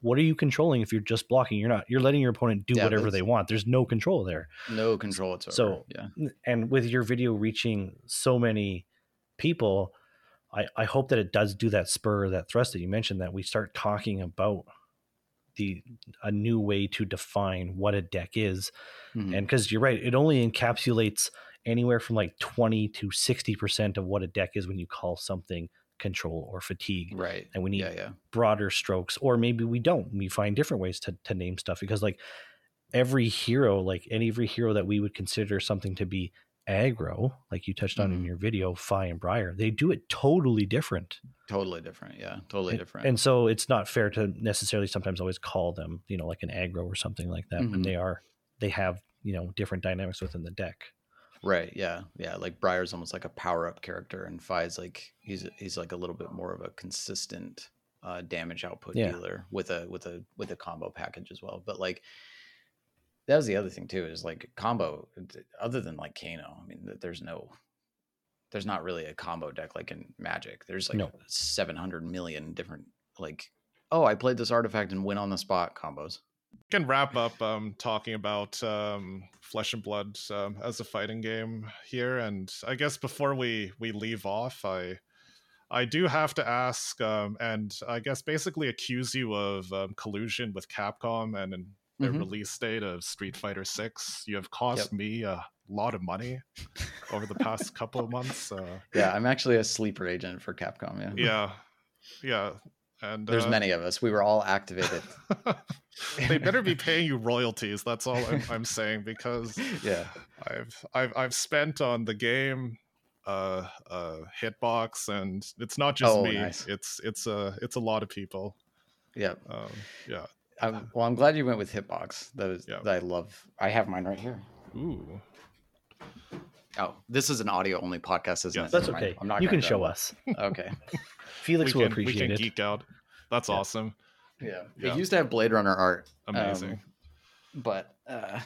what 0.02 0.18
are 0.18 0.22
you 0.22 0.36
controlling 0.36 0.82
if 0.82 0.92
you're 0.92 1.00
just 1.02 1.30
blocking? 1.30 1.58
You're 1.60 1.70
not. 1.70 1.86
You're 1.88 2.02
letting 2.02 2.20
your 2.20 2.32
opponent 2.32 2.66
do 2.66 2.74
Yeah, 2.76 2.84
whatever 2.84 3.10
they 3.10 3.22
want. 3.22 3.48
There's 3.48 3.66
no 3.66 3.86
control 3.86 4.26
there. 4.26 4.50
no 4.70 4.98
control 4.98 5.32
whatsoever 5.32 5.56
So- 5.56 5.86
yeah 5.96 6.08
And 6.46 6.70
with 6.70 6.86
your 6.88 7.04
video 7.04 7.32
reaching 7.34 8.00
so 8.06 8.38
many 8.38 8.86
people, 9.38 9.94
I, 10.54 10.68
I 10.78 10.86
hope 10.86 11.10
that 11.10 11.20
it 11.20 11.32
does 11.32 11.56
do 11.56 11.70
that 11.72 11.90
spur, 11.90 12.30
that 12.30 12.50
thrust 12.50 12.74
that 12.74 12.80
you 12.80 12.88
mentioned, 12.88 13.22
that 13.22 13.34
we 13.34 13.44
start 13.44 13.74
talking 13.74 14.22
about 14.22 14.66
the 15.56 15.84
a 16.24 16.32
new 16.32 16.60
way 16.60 16.88
to 16.88 17.06
define 17.06 17.78
what 17.78 17.94
a 17.94 18.02
deck 18.02 18.32
is. 18.36 18.72
Mhm. 19.16 19.38
and 19.38 19.46
because 19.48 19.72
you're 19.72 19.82
right 19.82 20.02
it 20.04 20.16
only 20.16 20.48
encapsulates 20.50 21.30
anywhere 21.66 22.00
from 22.00 22.16
like 22.16 22.38
20 22.40 22.88
to 22.90 23.12
60 23.12 23.56
percent 23.56 23.98
of 23.98 24.06
what 24.06 24.24
a 24.24 24.28
deck 24.28 24.52
is 24.56 24.68
when 24.68 24.80
you 24.80 24.88
call 24.88 25.16
something 25.16 25.70
control 26.00 26.50
or 26.52 26.60
fatigue. 26.60 27.14
Right. 27.14 27.48
And 27.54 27.64
we 27.64 27.70
need 27.70 27.82
yeah 27.82 27.94
yeah. 27.94 28.10
broader 28.32 28.70
strokes 28.72 29.18
or 29.18 29.38
maybe 29.38 29.64
we 29.64 29.80
don't. 29.80 30.12
We 30.14 30.28
find 30.28 30.56
different 30.56 30.82
ways 30.82 31.00
to, 31.02 31.16
to 31.26 31.34
name 31.36 31.58
stuff 31.60 31.80
because 31.80 32.02
like 32.02 32.20
every 32.94 33.28
hero 33.28 33.82
like 33.82 34.08
any 34.12 34.30
every 34.30 34.48
hero 34.48 34.74
that 34.74 34.88
we 34.88 35.00
would 35.00 35.14
consider 35.16 35.60
something 35.60 35.96
to 35.96 36.06
be 36.06 36.32
aggro 36.70 37.34
like 37.52 37.68
you 37.68 37.74
touched 37.74 38.00
on 38.00 38.12
in 38.14 38.22
Mhm. 38.22 38.26
your 38.26 38.38
video 38.38 38.74
fai 38.74 39.08
and 39.08 39.20
briar 39.20 39.54
they 39.54 39.70
do 39.70 39.92
it 39.92 40.08
totally 40.08 40.66
different 40.66 41.20
totally 41.50 41.82
different 41.82 42.18
yeah 42.18 42.38
totally 42.48 42.72
and, 42.72 42.80
different 42.80 43.06
and 43.08 43.20
so 43.20 43.48
it's 43.48 43.68
not 43.68 43.88
fair 43.90 44.10
to 44.12 44.28
necessarily 44.42 44.88
sometimes 44.88 45.20
always 45.20 45.38
call 45.38 45.74
them 45.74 46.04
you 46.08 46.16
know 46.18 46.26
like 46.26 46.42
an 46.42 46.50
aggro 46.50 46.86
or 46.86 46.96
something 46.96 47.30
like 47.30 47.46
that 47.52 47.60
when 47.62 47.82
Mhm. 47.82 47.84
they 47.84 47.96
are 47.96 48.24
they 48.60 48.70
have 48.70 49.02
you 49.24 49.34
know 49.34 49.52
different 49.58 49.84
dynamics 49.84 50.22
within 50.22 50.44
the 50.44 50.52
deck 50.52 50.86
Right. 51.46 51.74
Yeah. 51.76 52.04
Yeah. 52.16 52.38
Like 52.38 52.62
Briar's 52.62 52.94
almost 52.94 53.12
like 53.12 53.26
a 53.26 53.30
power 53.30 53.68
up 53.68 53.82
character, 53.82 54.24
and 54.24 54.42
Fai's 54.42 54.78
like 54.78 55.12
he's 55.20 55.46
he's 55.58 55.76
like 55.76 55.92
a 55.92 55.96
little 55.98 56.16
bit 56.16 56.32
more 56.32 56.54
of 56.54 56.62
a 56.62 56.70
consistent 56.70 57.68
uh, 58.02 58.22
damage 58.22 58.64
output 58.64 58.96
Yeah. 58.96 59.12
dealer 59.12 59.46
with 59.52 59.70
a 59.70 59.86
with 59.90 60.06
a 60.06 60.24
with 60.38 60.52
a 60.52 60.56
combo 60.56 60.90
package 60.90 61.34
as 61.34 61.42
well. 61.42 61.62
But 61.66 61.82
like 61.82 62.02
that 63.28 63.36
was 63.38 63.46
the 63.46 63.56
other 63.56 63.70
thing 63.70 63.88
too 63.88 64.06
is 64.06 64.24
like 64.24 64.50
combo 64.56 65.08
other 65.60 65.82
than 65.82 65.96
like 65.96 66.18
Kano. 66.20 66.58
I 66.62 66.68
mean, 66.68 66.88
there's 67.02 67.22
no 67.22 67.50
there's 68.52 68.66
not 68.66 68.84
really 68.84 69.06
a 69.06 69.14
combo 69.14 69.52
deck 69.52 69.76
like 69.76 69.92
in 69.92 70.06
Magic. 70.20 70.66
There's 70.66 70.90
like 70.90 70.98
No. 70.98 71.12
700 71.28 72.04
million 72.06 72.54
different 72.54 72.86
like 73.20 73.50
oh 73.92 74.06
I 74.06 74.16
played 74.16 74.38
this 74.38 74.52
artifact 74.52 74.92
and 74.92 75.04
win 75.06 75.18
on 75.18 75.30
the 75.30 75.38
spot 75.38 75.76
combos. 75.76 76.20
can 76.70 76.86
wrap 76.86 77.16
up 77.16 77.42
um, 77.42 77.76
talking 77.78 78.14
about 78.14 78.62
um, 78.64 79.24
Flesh 79.42 79.74
and 79.74 79.82
Blood 79.84 80.18
um, 80.32 80.58
as 80.64 80.80
a 80.80 80.84
fighting 80.84 81.22
game 81.22 81.66
here, 81.88 82.20
and 82.20 82.52
I 82.68 82.76
guess 82.76 82.98
before 82.98 83.34
we 83.36 83.72
we 83.80 83.92
leave 83.92 84.26
off, 84.26 84.66
I 84.66 85.00
I 85.72 85.86
do 85.86 86.06
have 86.08 86.36
to 86.36 86.48
ask, 86.48 87.02
um, 87.02 87.38
and 87.40 87.76
I 87.88 88.00
guess 88.00 88.22
basically 88.22 88.68
accuse 88.68 89.16
you 89.16 89.34
of 89.34 89.72
um, 89.74 89.94
collusion 89.96 90.52
with 90.54 90.68
Capcom 90.70 91.36
and 91.36 91.54
an, 91.54 91.68
the 92.04 92.10
Mhm. 92.10 92.20
release 92.20 92.58
date 92.58 92.84
of 92.84 93.04
Street 93.04 93.36
Fighter 93.38 93.64
Six. 93.66 94.24
You 94.28 94.36
have 94.36 94.50
cost 94.52 94.92
Yep. 94.92 94.94
me 94.94 95.24
a 95.24 95.46
lot 95.70 95.96
of 95.96 96.02
money 96.02 96.40
over 97.12 97.26
the 97.26 97.36
past 97.36 97.74
couple 97.76 98.02
of 98.02 98.10
months. 98.12 98.52
Uh, 98.52 98.80
Yeah, 98.94 99.14
I'm 99.14 99.26
actually 99.26 99.56
a 99.58 99.64
sleeper 99.64 100.08
agent 100.08 100.42
for 100.42 100.54
Capcom. 100.54 101.00
Yeah. 101.00 101.14
yeah, 101.16 101.52
yeah, 102.22 102.52
and 103.02 103.28
There's 103.28 103.46
uh, 103.46 103.50
many 103.50 103.72
of 103.72 103.82
us. 103.82 104.02
We 104.02 104.12
were 104.12 104.22
all 104.22 104.44
activated. 104.44 105.02
they 106.28 106.38
better 106.38 106.62
be 106.62 106.76
paying 106.76 107.06
you 107.06 107.18
royalties. 107.18 107.84
That's 107.84 108.08
all 108.08 108.18
I'm, 108.26 108.44
I'm 108.50 108.66
saying 108.66 109.04
because 109.04 109.58
yeah. 109.84 110.08
I've 110.48 110.86
I've 110.94 111.14
I've 111.16 111.34
spent 111.34 111.82
on 111.82 112.06
the 112.06 112.14
game, 112.14 112.78
uh, 113.26 113.68
uh, 113.90 114.18
hitbox, 114.42 115.08
and 115.10 115.46
it's 115.60 115.78
not 115.78 115.96
just 115.96 116.12
Oh, 116.14 116.24
me. 116.24 116.34
nice. 116.36 116.66
It's 116.68 117.00
it's 117.04 117.26
a 117.28 117.58
it's 117.62 117.76
a 117.76 117.80
lot 117.80 118.04
of 118.04 118.10
people. 118.10 118.56
Yeah. 119.16 119.36
Um, 119.50 119.72
yeah. 120.10 120.26
I'm, 120.68 120.90
well, 120.94 121.06
I'm 121.06 121.16
glad 121.16 121.36
you 121.38 121.46
went 121.46 121.58
with 121.58 121.72
Hitbox. 121.72 122.32
That 122.36 122.50
is 122.50 122.66
Yeah. 122.68 122.80
that 122.84 122.94
I 122.96 123.00
love. 123.00 123.46
I 123.60 123.70
have 123.70 123.88
mine 123.88 124.06
right 124.06 124.20
here. 124.20 124.42
Ooh. 124.76 125.22
Oh, 126.80 126.96
this 127.08 127.30
is 127.30 127.40
an 127.40 127.50
audio 127.50 127.80
only 127.82 128.00
podcast, 128.00 128.46
isn't 128.46 128.56
Yes. 128.56 128.70
it? 128.70 128.72
that's 128.72 128.88
Never 128.88 128.94
mind. 128.94 129.04
okay 129.06 129.18
I'm 129.22 129.28
not. 129.28 129.42
you 129.42 129.48
gonna 129.48 129.62
can 129.62 129.68
show 129.70 129.84
us 129.84 130.16
Okay. 130.40 130.72
felix 131.42 131.74
we 131.76 131.82
will 131.84 131.90
can 131.90 131.96
we 131.98 132.04
appreciate 132.04 132.26
can 132.28 132.32
it 132.32 132.38
geek 132.40 132.60
out. 132.60 132.84
That's 133.30 133.50
Yeah. 133.50 133.56
awesome. 133.56 133.96
Yeah. 134.42 134.64
Yeah. 134.78 134.94
It 134.94 134.98
used 134.98 135.12
to 135.12 135.18
have 135.18 135.30
Blade 135.30 135.52
Runner 135.52 135.76
art. 135.76 136.10
Amazing. 136.28 136.72
um, 136.74 136.80
but 137.62 137.96
uh, 138.08 138.40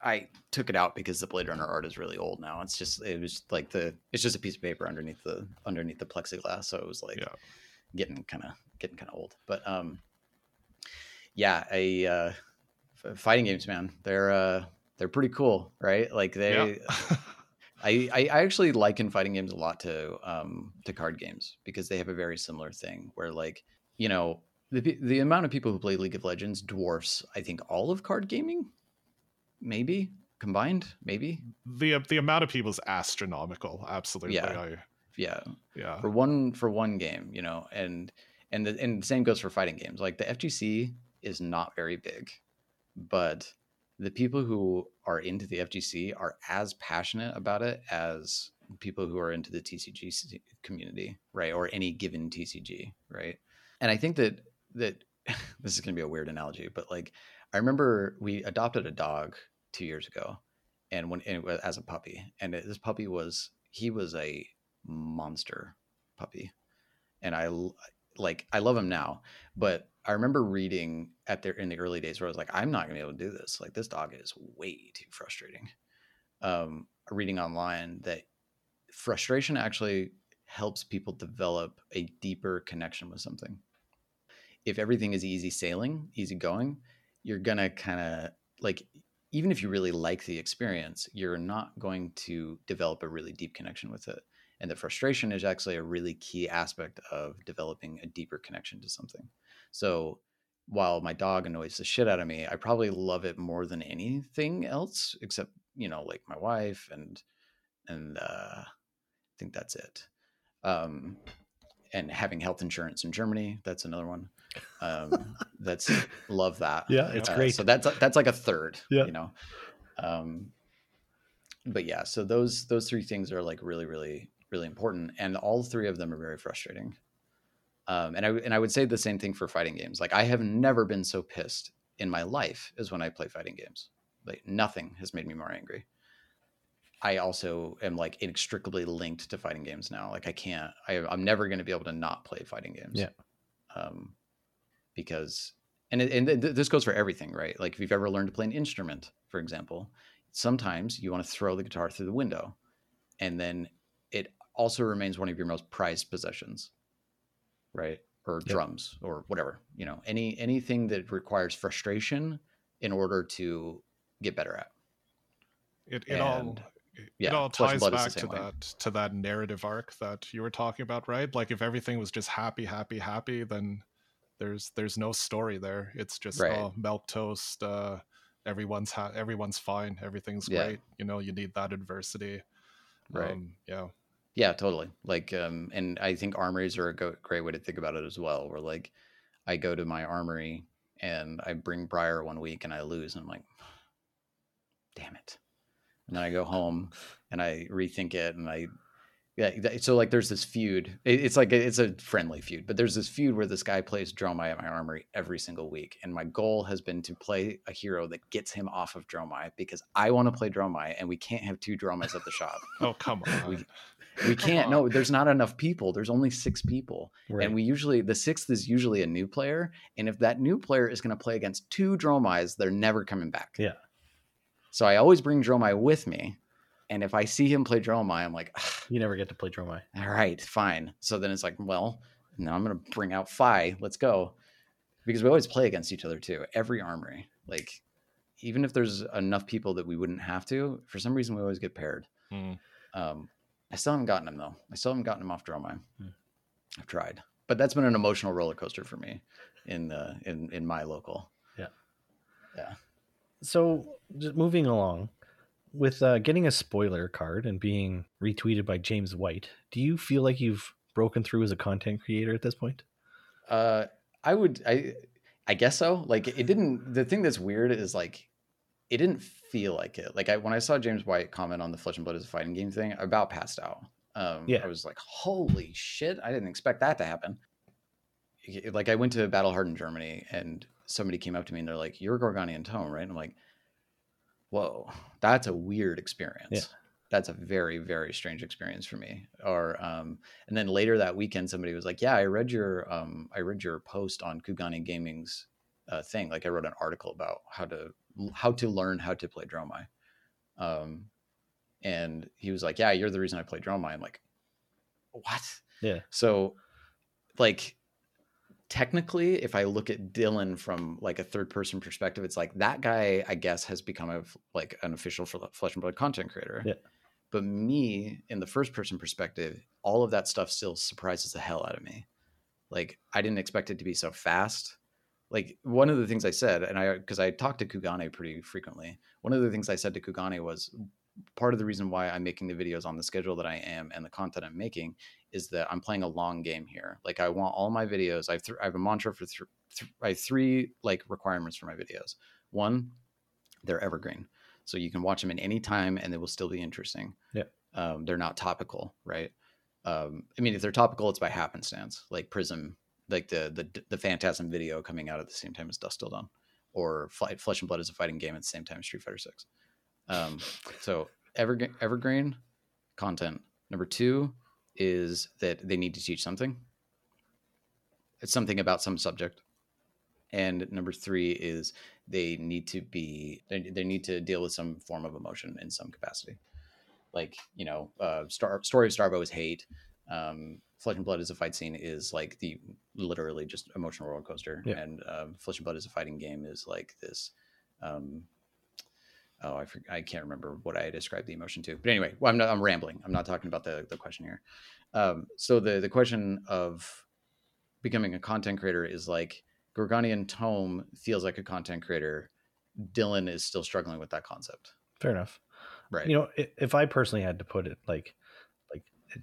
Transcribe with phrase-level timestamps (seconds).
[0.00, 2.62] I took it out because the Blade Runner art is really old now.
[2.62, 5.98] It's just it was like the it's just a piece of paper underneath the underneath
[5.98, 7.28] the plexiglass, so it was like Yeah.
[7.94, 9.34] getting kind of getting kind of old.
[9.46, 9.98] But um,
[11.36, 12.32] yeah, a uh,
[13.14, 14.64] fighting games, man, they're uh,
[14.98, 16.12] they're pretty cool, right?
[16.12, 16.80] Like they.
[16.80, 17.16] Yeah.
[17.84, 21.88] I, I I actually liken fighting games a lot to um to card games because
[21.88, 23.62] they have a very similar thing where like
[23.98, 24.40] you know
[24.72, 28.02] the the amount of people who play League of Legends dwarfs I think all of
[28.02, 28.70] card gaming,
[29.60, 33.84] maybe combined, maybe the the amount of people is astronomical.
[33.86, 34.36] Absolutely.
[34.36, 34.58] Yeah.
[34.58, 34.76] I,
[35.18, 35.40] yeah
[35.76, 36.00] yeah.
[36.00, 38.10] for one for one game, you know, and
[38.52, 40.00] and the and the same goes for fighting games.
[40.00, 42.30] Like the FGC is not very big,
[42.96, 43.52] but
[43.98, 49.18] the people who are into the FGC are as passionate about it as people who
[49.18, 51.52] are into the TCG community, right?
[51.52, 53.38] Or any given TCG, right?
[53.80, 54.40] And I think that
[54.74, 55.02] that
[55.60, 57.12] this is going to be a weird analogy, but like
[57.52, 59.36] I remember we adopted a dog
[59.72, 60.38] two years ago,
[60.90, 64.14] and when and it was- as a puppy, and it, this puppy was he was
[64.14, 64.46] a
[64.86, 65.76] monster
[66.18, 66.52] puppy,
[67.22, 67.48] and I
[68.18, 69.22] like I love him now,
[69.56, 72.70] but I remember reading at their in the early days where I was like, I'm
[72.70, 73.60] not gonna be able to do this.
[73.60, 75.68] Like this dog is way too frustrating.
[76.42, 78.22] Um, reading online that
[78.92, 80.10] frustration actually
[80.44, 83.58] helps people develop a deeper connection with something.
[84.64, 86.76] If everything is easy sailing, easy going,
[87.22, 88.30] you're gonna kind of
[88.60, 88.86] like
[89.32, 93.54] even if you really like the experience, you're not going to develop a really deep
[93.54, 94.20] connection with it.
[94.60, 98.88] And the frustration is actually a really key aspect of developing a deeper connection to
[98.88, 99.28] something.
[99.76, 100.20] So
[100.68, 103.82] while my dog annoys the shit out of me, I probably love it more than
[103.82, 107.22] anything else, except, you know, like my wife and
[107.86, 110.08] and uh I think that's it.
[110.64, 111.18] Um
[111.92, 114.30] and having health insurance in Germany, that's another one.
[114.80, 115.90] Um that's
[116.30, 116.86] love that.
[116.88, 117.54] Yeah, it's Uh, great.
[117.54, 119.04] So that's that's like a third, Yeah.
[119.04, 119.30] you know.
[119.98, 120.52] Um
[121.66, 125.62] but yeah, so those those three things are like really really really important and all
[125.62, 126.96] three of them are very frustrating.
[127.88, 130.00] Um and I and I would say the same thing for fighting games.
[130.00, 133.54] Like I have never been so pissed in my life as when I play fighting
[133.56, 133.90] games.
[134.26, 135.86] Like nothing has made me more angry.
[137.02, 140.10] I also am like inextricably linked to fighting games now.
[140.10, 142.98] Like I can't, I, I'm never going to be able to not play fighting games.
[142.98, 143.10] Yeah.
[143.74, 144.14] Um,
[144.94, 145.52] because,
[145.90, 147.58] and it, and th- this goes for everything, right?
[147.60, 149.90] Like if you've ever learned to play an instrument, for example,
[150.32, 152.56] sometimes you want to throw the guitar through the window,
[153.20, 153.68] and then
[154.10, 156.70] it also remains one of your most prized possessions,
[157.76, 158.00] right?
[158.26, 158.52] Or Yeah.
[158.52, 159.60] drums or whatever.
[159.76, 162.40] You know, any anything that requires frustration
[162.80, 163.82] in order to
[164.22, 164.72] get better at.
[165.86, 166.64] It it all And,
[167.18, 168.38] it all ties and Blood is the back to way.
[168.38, 171.32] that to that narrative arc that you were talking about, right?
[171.34, 173.82] Like if everything was just happy, happy, happy, then
[174.38, 175.92] there's there's no story there.
[175.94, 176.52] It's just Right.
[176.58, 177.62] oh, milk toast.
[177.62, 178.00] Uh,
[178.44, 179.98] everyone's ha- everyone's fine.
[180.02, 180.64] Everything's Yeah.
[180.64, 180.80] great.
[180.98, 182.42] You know, you need that adversity.
[183.10, 183.30] Right.
[183.30, 183.88] Um, yeah.
[184.36, 184.88] Yeah, totally.
[185.04, 188.04] Like, um, and I think armories are a go- great way to think about it
[188.04, 188.48] as well.
[188.48, 188.92] Where like,
[189.46, 190.64] I go to my armory
[191.00, 193.44] and I bring Briar one week and I lose, and I'm like,
[194.94, 195.38] damn it.
[196.08, 196.90] And then I go home
[197.30, 198.66] and I rethink it, and I,
[199.36, 199.76] yeah.
[199.80, 200.98] So like, there's this feud.
[201.04, 204.12] It- It's like it's a friendly feud, but there's this feud where this guy plays
[204.12, 207.72] Dromai at my armory every single week, and my goal has been to play a
[207.72, 211.16] hero that gets him off of Dromai because I want to play Dromai, and we
[211.16, 212.58] can't have two Dromais at the shop.
[212.80, 213.50] Oh come on.
[213.50, 213.64] We-
[214.26, 214.70] We can't.
[214.70, 215.92] No, there's not enough people.
[215.92, 217.12] There's only six people.
[217.28, 217.46] Right.
[217.46, 219.72] And we usually the sixth is usually a new player.
[219.96, 223.30] And if that new player is going to play against two Dromais, they're never coming
[223.30, 223.54] back.
[223.58, 223.74] Yeah.
[224.70, 226.36] So I always bring Dromai with me.
[226.88, 229.50] And if I see him play Dromai, I'm like, "Ah, you never get to play
[229.50, 229.80] Dromai.
[229.96, 230.92] all right, fine.
[231.00, 232.00] So then it's like, well,
[232.38, 233.76] now I'm going to bring out Fai.
[233.80, 234.34] Let's go.
[235.04, 236.44] Because we always play against each other too.
[236.54, 237.28] Every armory.
[237.48, 237.70] Like,
[238.40, 241.58] even if there's enough people that we wouldn't have to, for some reason we always
[241.58, 242.06] get paired.
[242.32, 242.58] Mm.
[242.94, 243.28] Um,
[243.72, 244.54] I still haven't gotten him though.
[244.70, 245.78] I still haven't gotten him off Dromai.
[246.00, 246.08] Hmm.
[246.78, 249.22] I've tried, but that's been an emotional roller coaster for me
[249.66, 251.30] in uh, in in my local.
[251.58, 251.68] Yeah,
[252.56, 252.74] yeah.
[253.42, 253.86] So,
[254.18, 255.10] just moving along
[255.72, 260.22] with uh, getting a spoiler card and being retweeted by James White, do you feel
[260.22, 262.82] like you've broken through as a content creator at this point?
[263.48, 263.86] Uh,
[264.24, 264.94] I would I
[265.46, 266.04] I guess so.
[266.06, 266.94] Like it didn't.
[266.94, 268.26] The thing that's weird is like
[268.90, 270.14] it didn't feel like it.
[270.14, 272.28] Like I when I saw James White comment on the Flesh and Blood is a
[272.28, 273.84] fighting game thing, I about passed out.
[274.14, 274.60] Um, Yeah.
[274.64, 276.18] I was like, holy shit!
[276.22, 277.38] I didn't expect that to happen.
[278.72, 281.76] Like I went to Battle Hardened Germany and somebody came up to me and they're
[281.76, 283.34] like, "You're Gorganian Tome, right?" And I'm like,
[284.50, 284.88] "Whoa,
[285.20, 286.60] that's a weird experience." Yeah.
[287.10, 289.26] That's a very very strange experience for me.
[289.44, 290.18] Or um,
[290.48, 293.62] and then later that weekend, somebody was like, "Yeah, I read your um, I read
[293.64, 295.46] your post on Kugane Gaming's
[295.88, 296.28] uh, thing.
[296.28, 297.88] Like I wrote an article about how to
[298.34, 299.86] how to learn how to play Dromai."
[300.58, 301.06] Um,
[301.82, 304.20] and he was like, "Yeah, you're the reason I play Dromai." I'm like,
[305.12, 305.42] "What?"
[305.82, 306.00] Yeah.
[306.10, 306.56] So,
[307.38, 307.76] like,
[308.68, 312.80] technically, if I look at Dylan from like a third person perspective, it's like that
[312.80, 314.22] guy, I guess, has become a
[314.54, 316.62] like an official flesh and blood content creator.
[316.64, 316.74] Yeah.
[317.30, 321.64] But me, in the first person perspective, all of that stuff still surprises the hell
[321.66, 322.06] out of me.
[322.70, 324.76] Like I didn't expect it to be so fast.
[325.30, 328.40] Like one of the things I said, and I because I talked to Kugane pretty
[328.42, 328.98] frequently.
[329.22, 330.70] One of the things I said to Kugane was
[331.34, 333.90] part of the reason why I'm making the videos on the schedule that I am
[333.94, 334.94] and the content I'm making
[335.32, 337.00] is that I'm playing a long game here.
[337.04, 338.28] Like I want all my videos.
[338.28, 341.66] I've th- I have a mantra for th- th- I have three like requirements for
[341.66, 342.14] my videos.
[342.50, 342.90] One,
[343.64, 344.26] they're evergreen,
[344.64, 347.14] so you can watch them at any time and they will still be interesting.
[347.34, 347.44] Yeah,
[347.74, 349.32] um, they're not topical, right?
[349.84, 352.76] Um, I mean, if they're topical, it's by happenstance, like Prism,
[353.08, 356.10] like the the the Phantasm video coming out at the same time as Dusk Till
[356.10, 356.28] Dawn,
[356.72, 359.18] or Flesh and Blood is a fighting game at the same time as Street Fighter
[359.18, 359.46] Six.
[360.08, 360.38] Um,
[360.80, 362.36] so evergreen, evergreen
[362.96, 363.40] content.
[363.70, 364.32] Number two
[364.76, 366.56] is that they need to teach something.
[368.20, 369.40] It's something about some subject.
[370.32, 371.72] And number three is
[372.08, 375.70] they need to be they, they need to deal with some form of emotion in
[375.70, 376.38] some capacity.
[377.12, 379.66] Like you know, uh, Star, story of Starvo is hate.
[380.10, 382.60] Um, Flesh and Blood is a fight scene is like the
[382.94, 384.78] literally just emotional roller coaster, yeah.
[384.78, 387.30] and um, Flesh and Blood is a fighting game is like this
[387.82, 388.22] um,
[389.42, 391.76] oh, I forget, I can't remember what I described the emotion to.
[391.76, 393.00] But anyway, well, I'm not, I'm rambling.
[393.04, 394.40] I'm not talking about the, the question here.
[394.94, 397.04] Um, so the, the question of
[397.82, 399.42] becoming a content creator is like
[399.76, 402.30] Gorganian Tome feels like a content creator.
[402.92, 404.72] Dylan is still struggling with that concept.
[405.00, 405.40] Fair enough.
[405.90, 406.08] Right.
[406.08, 408.14] You know, if I personally had to put it like,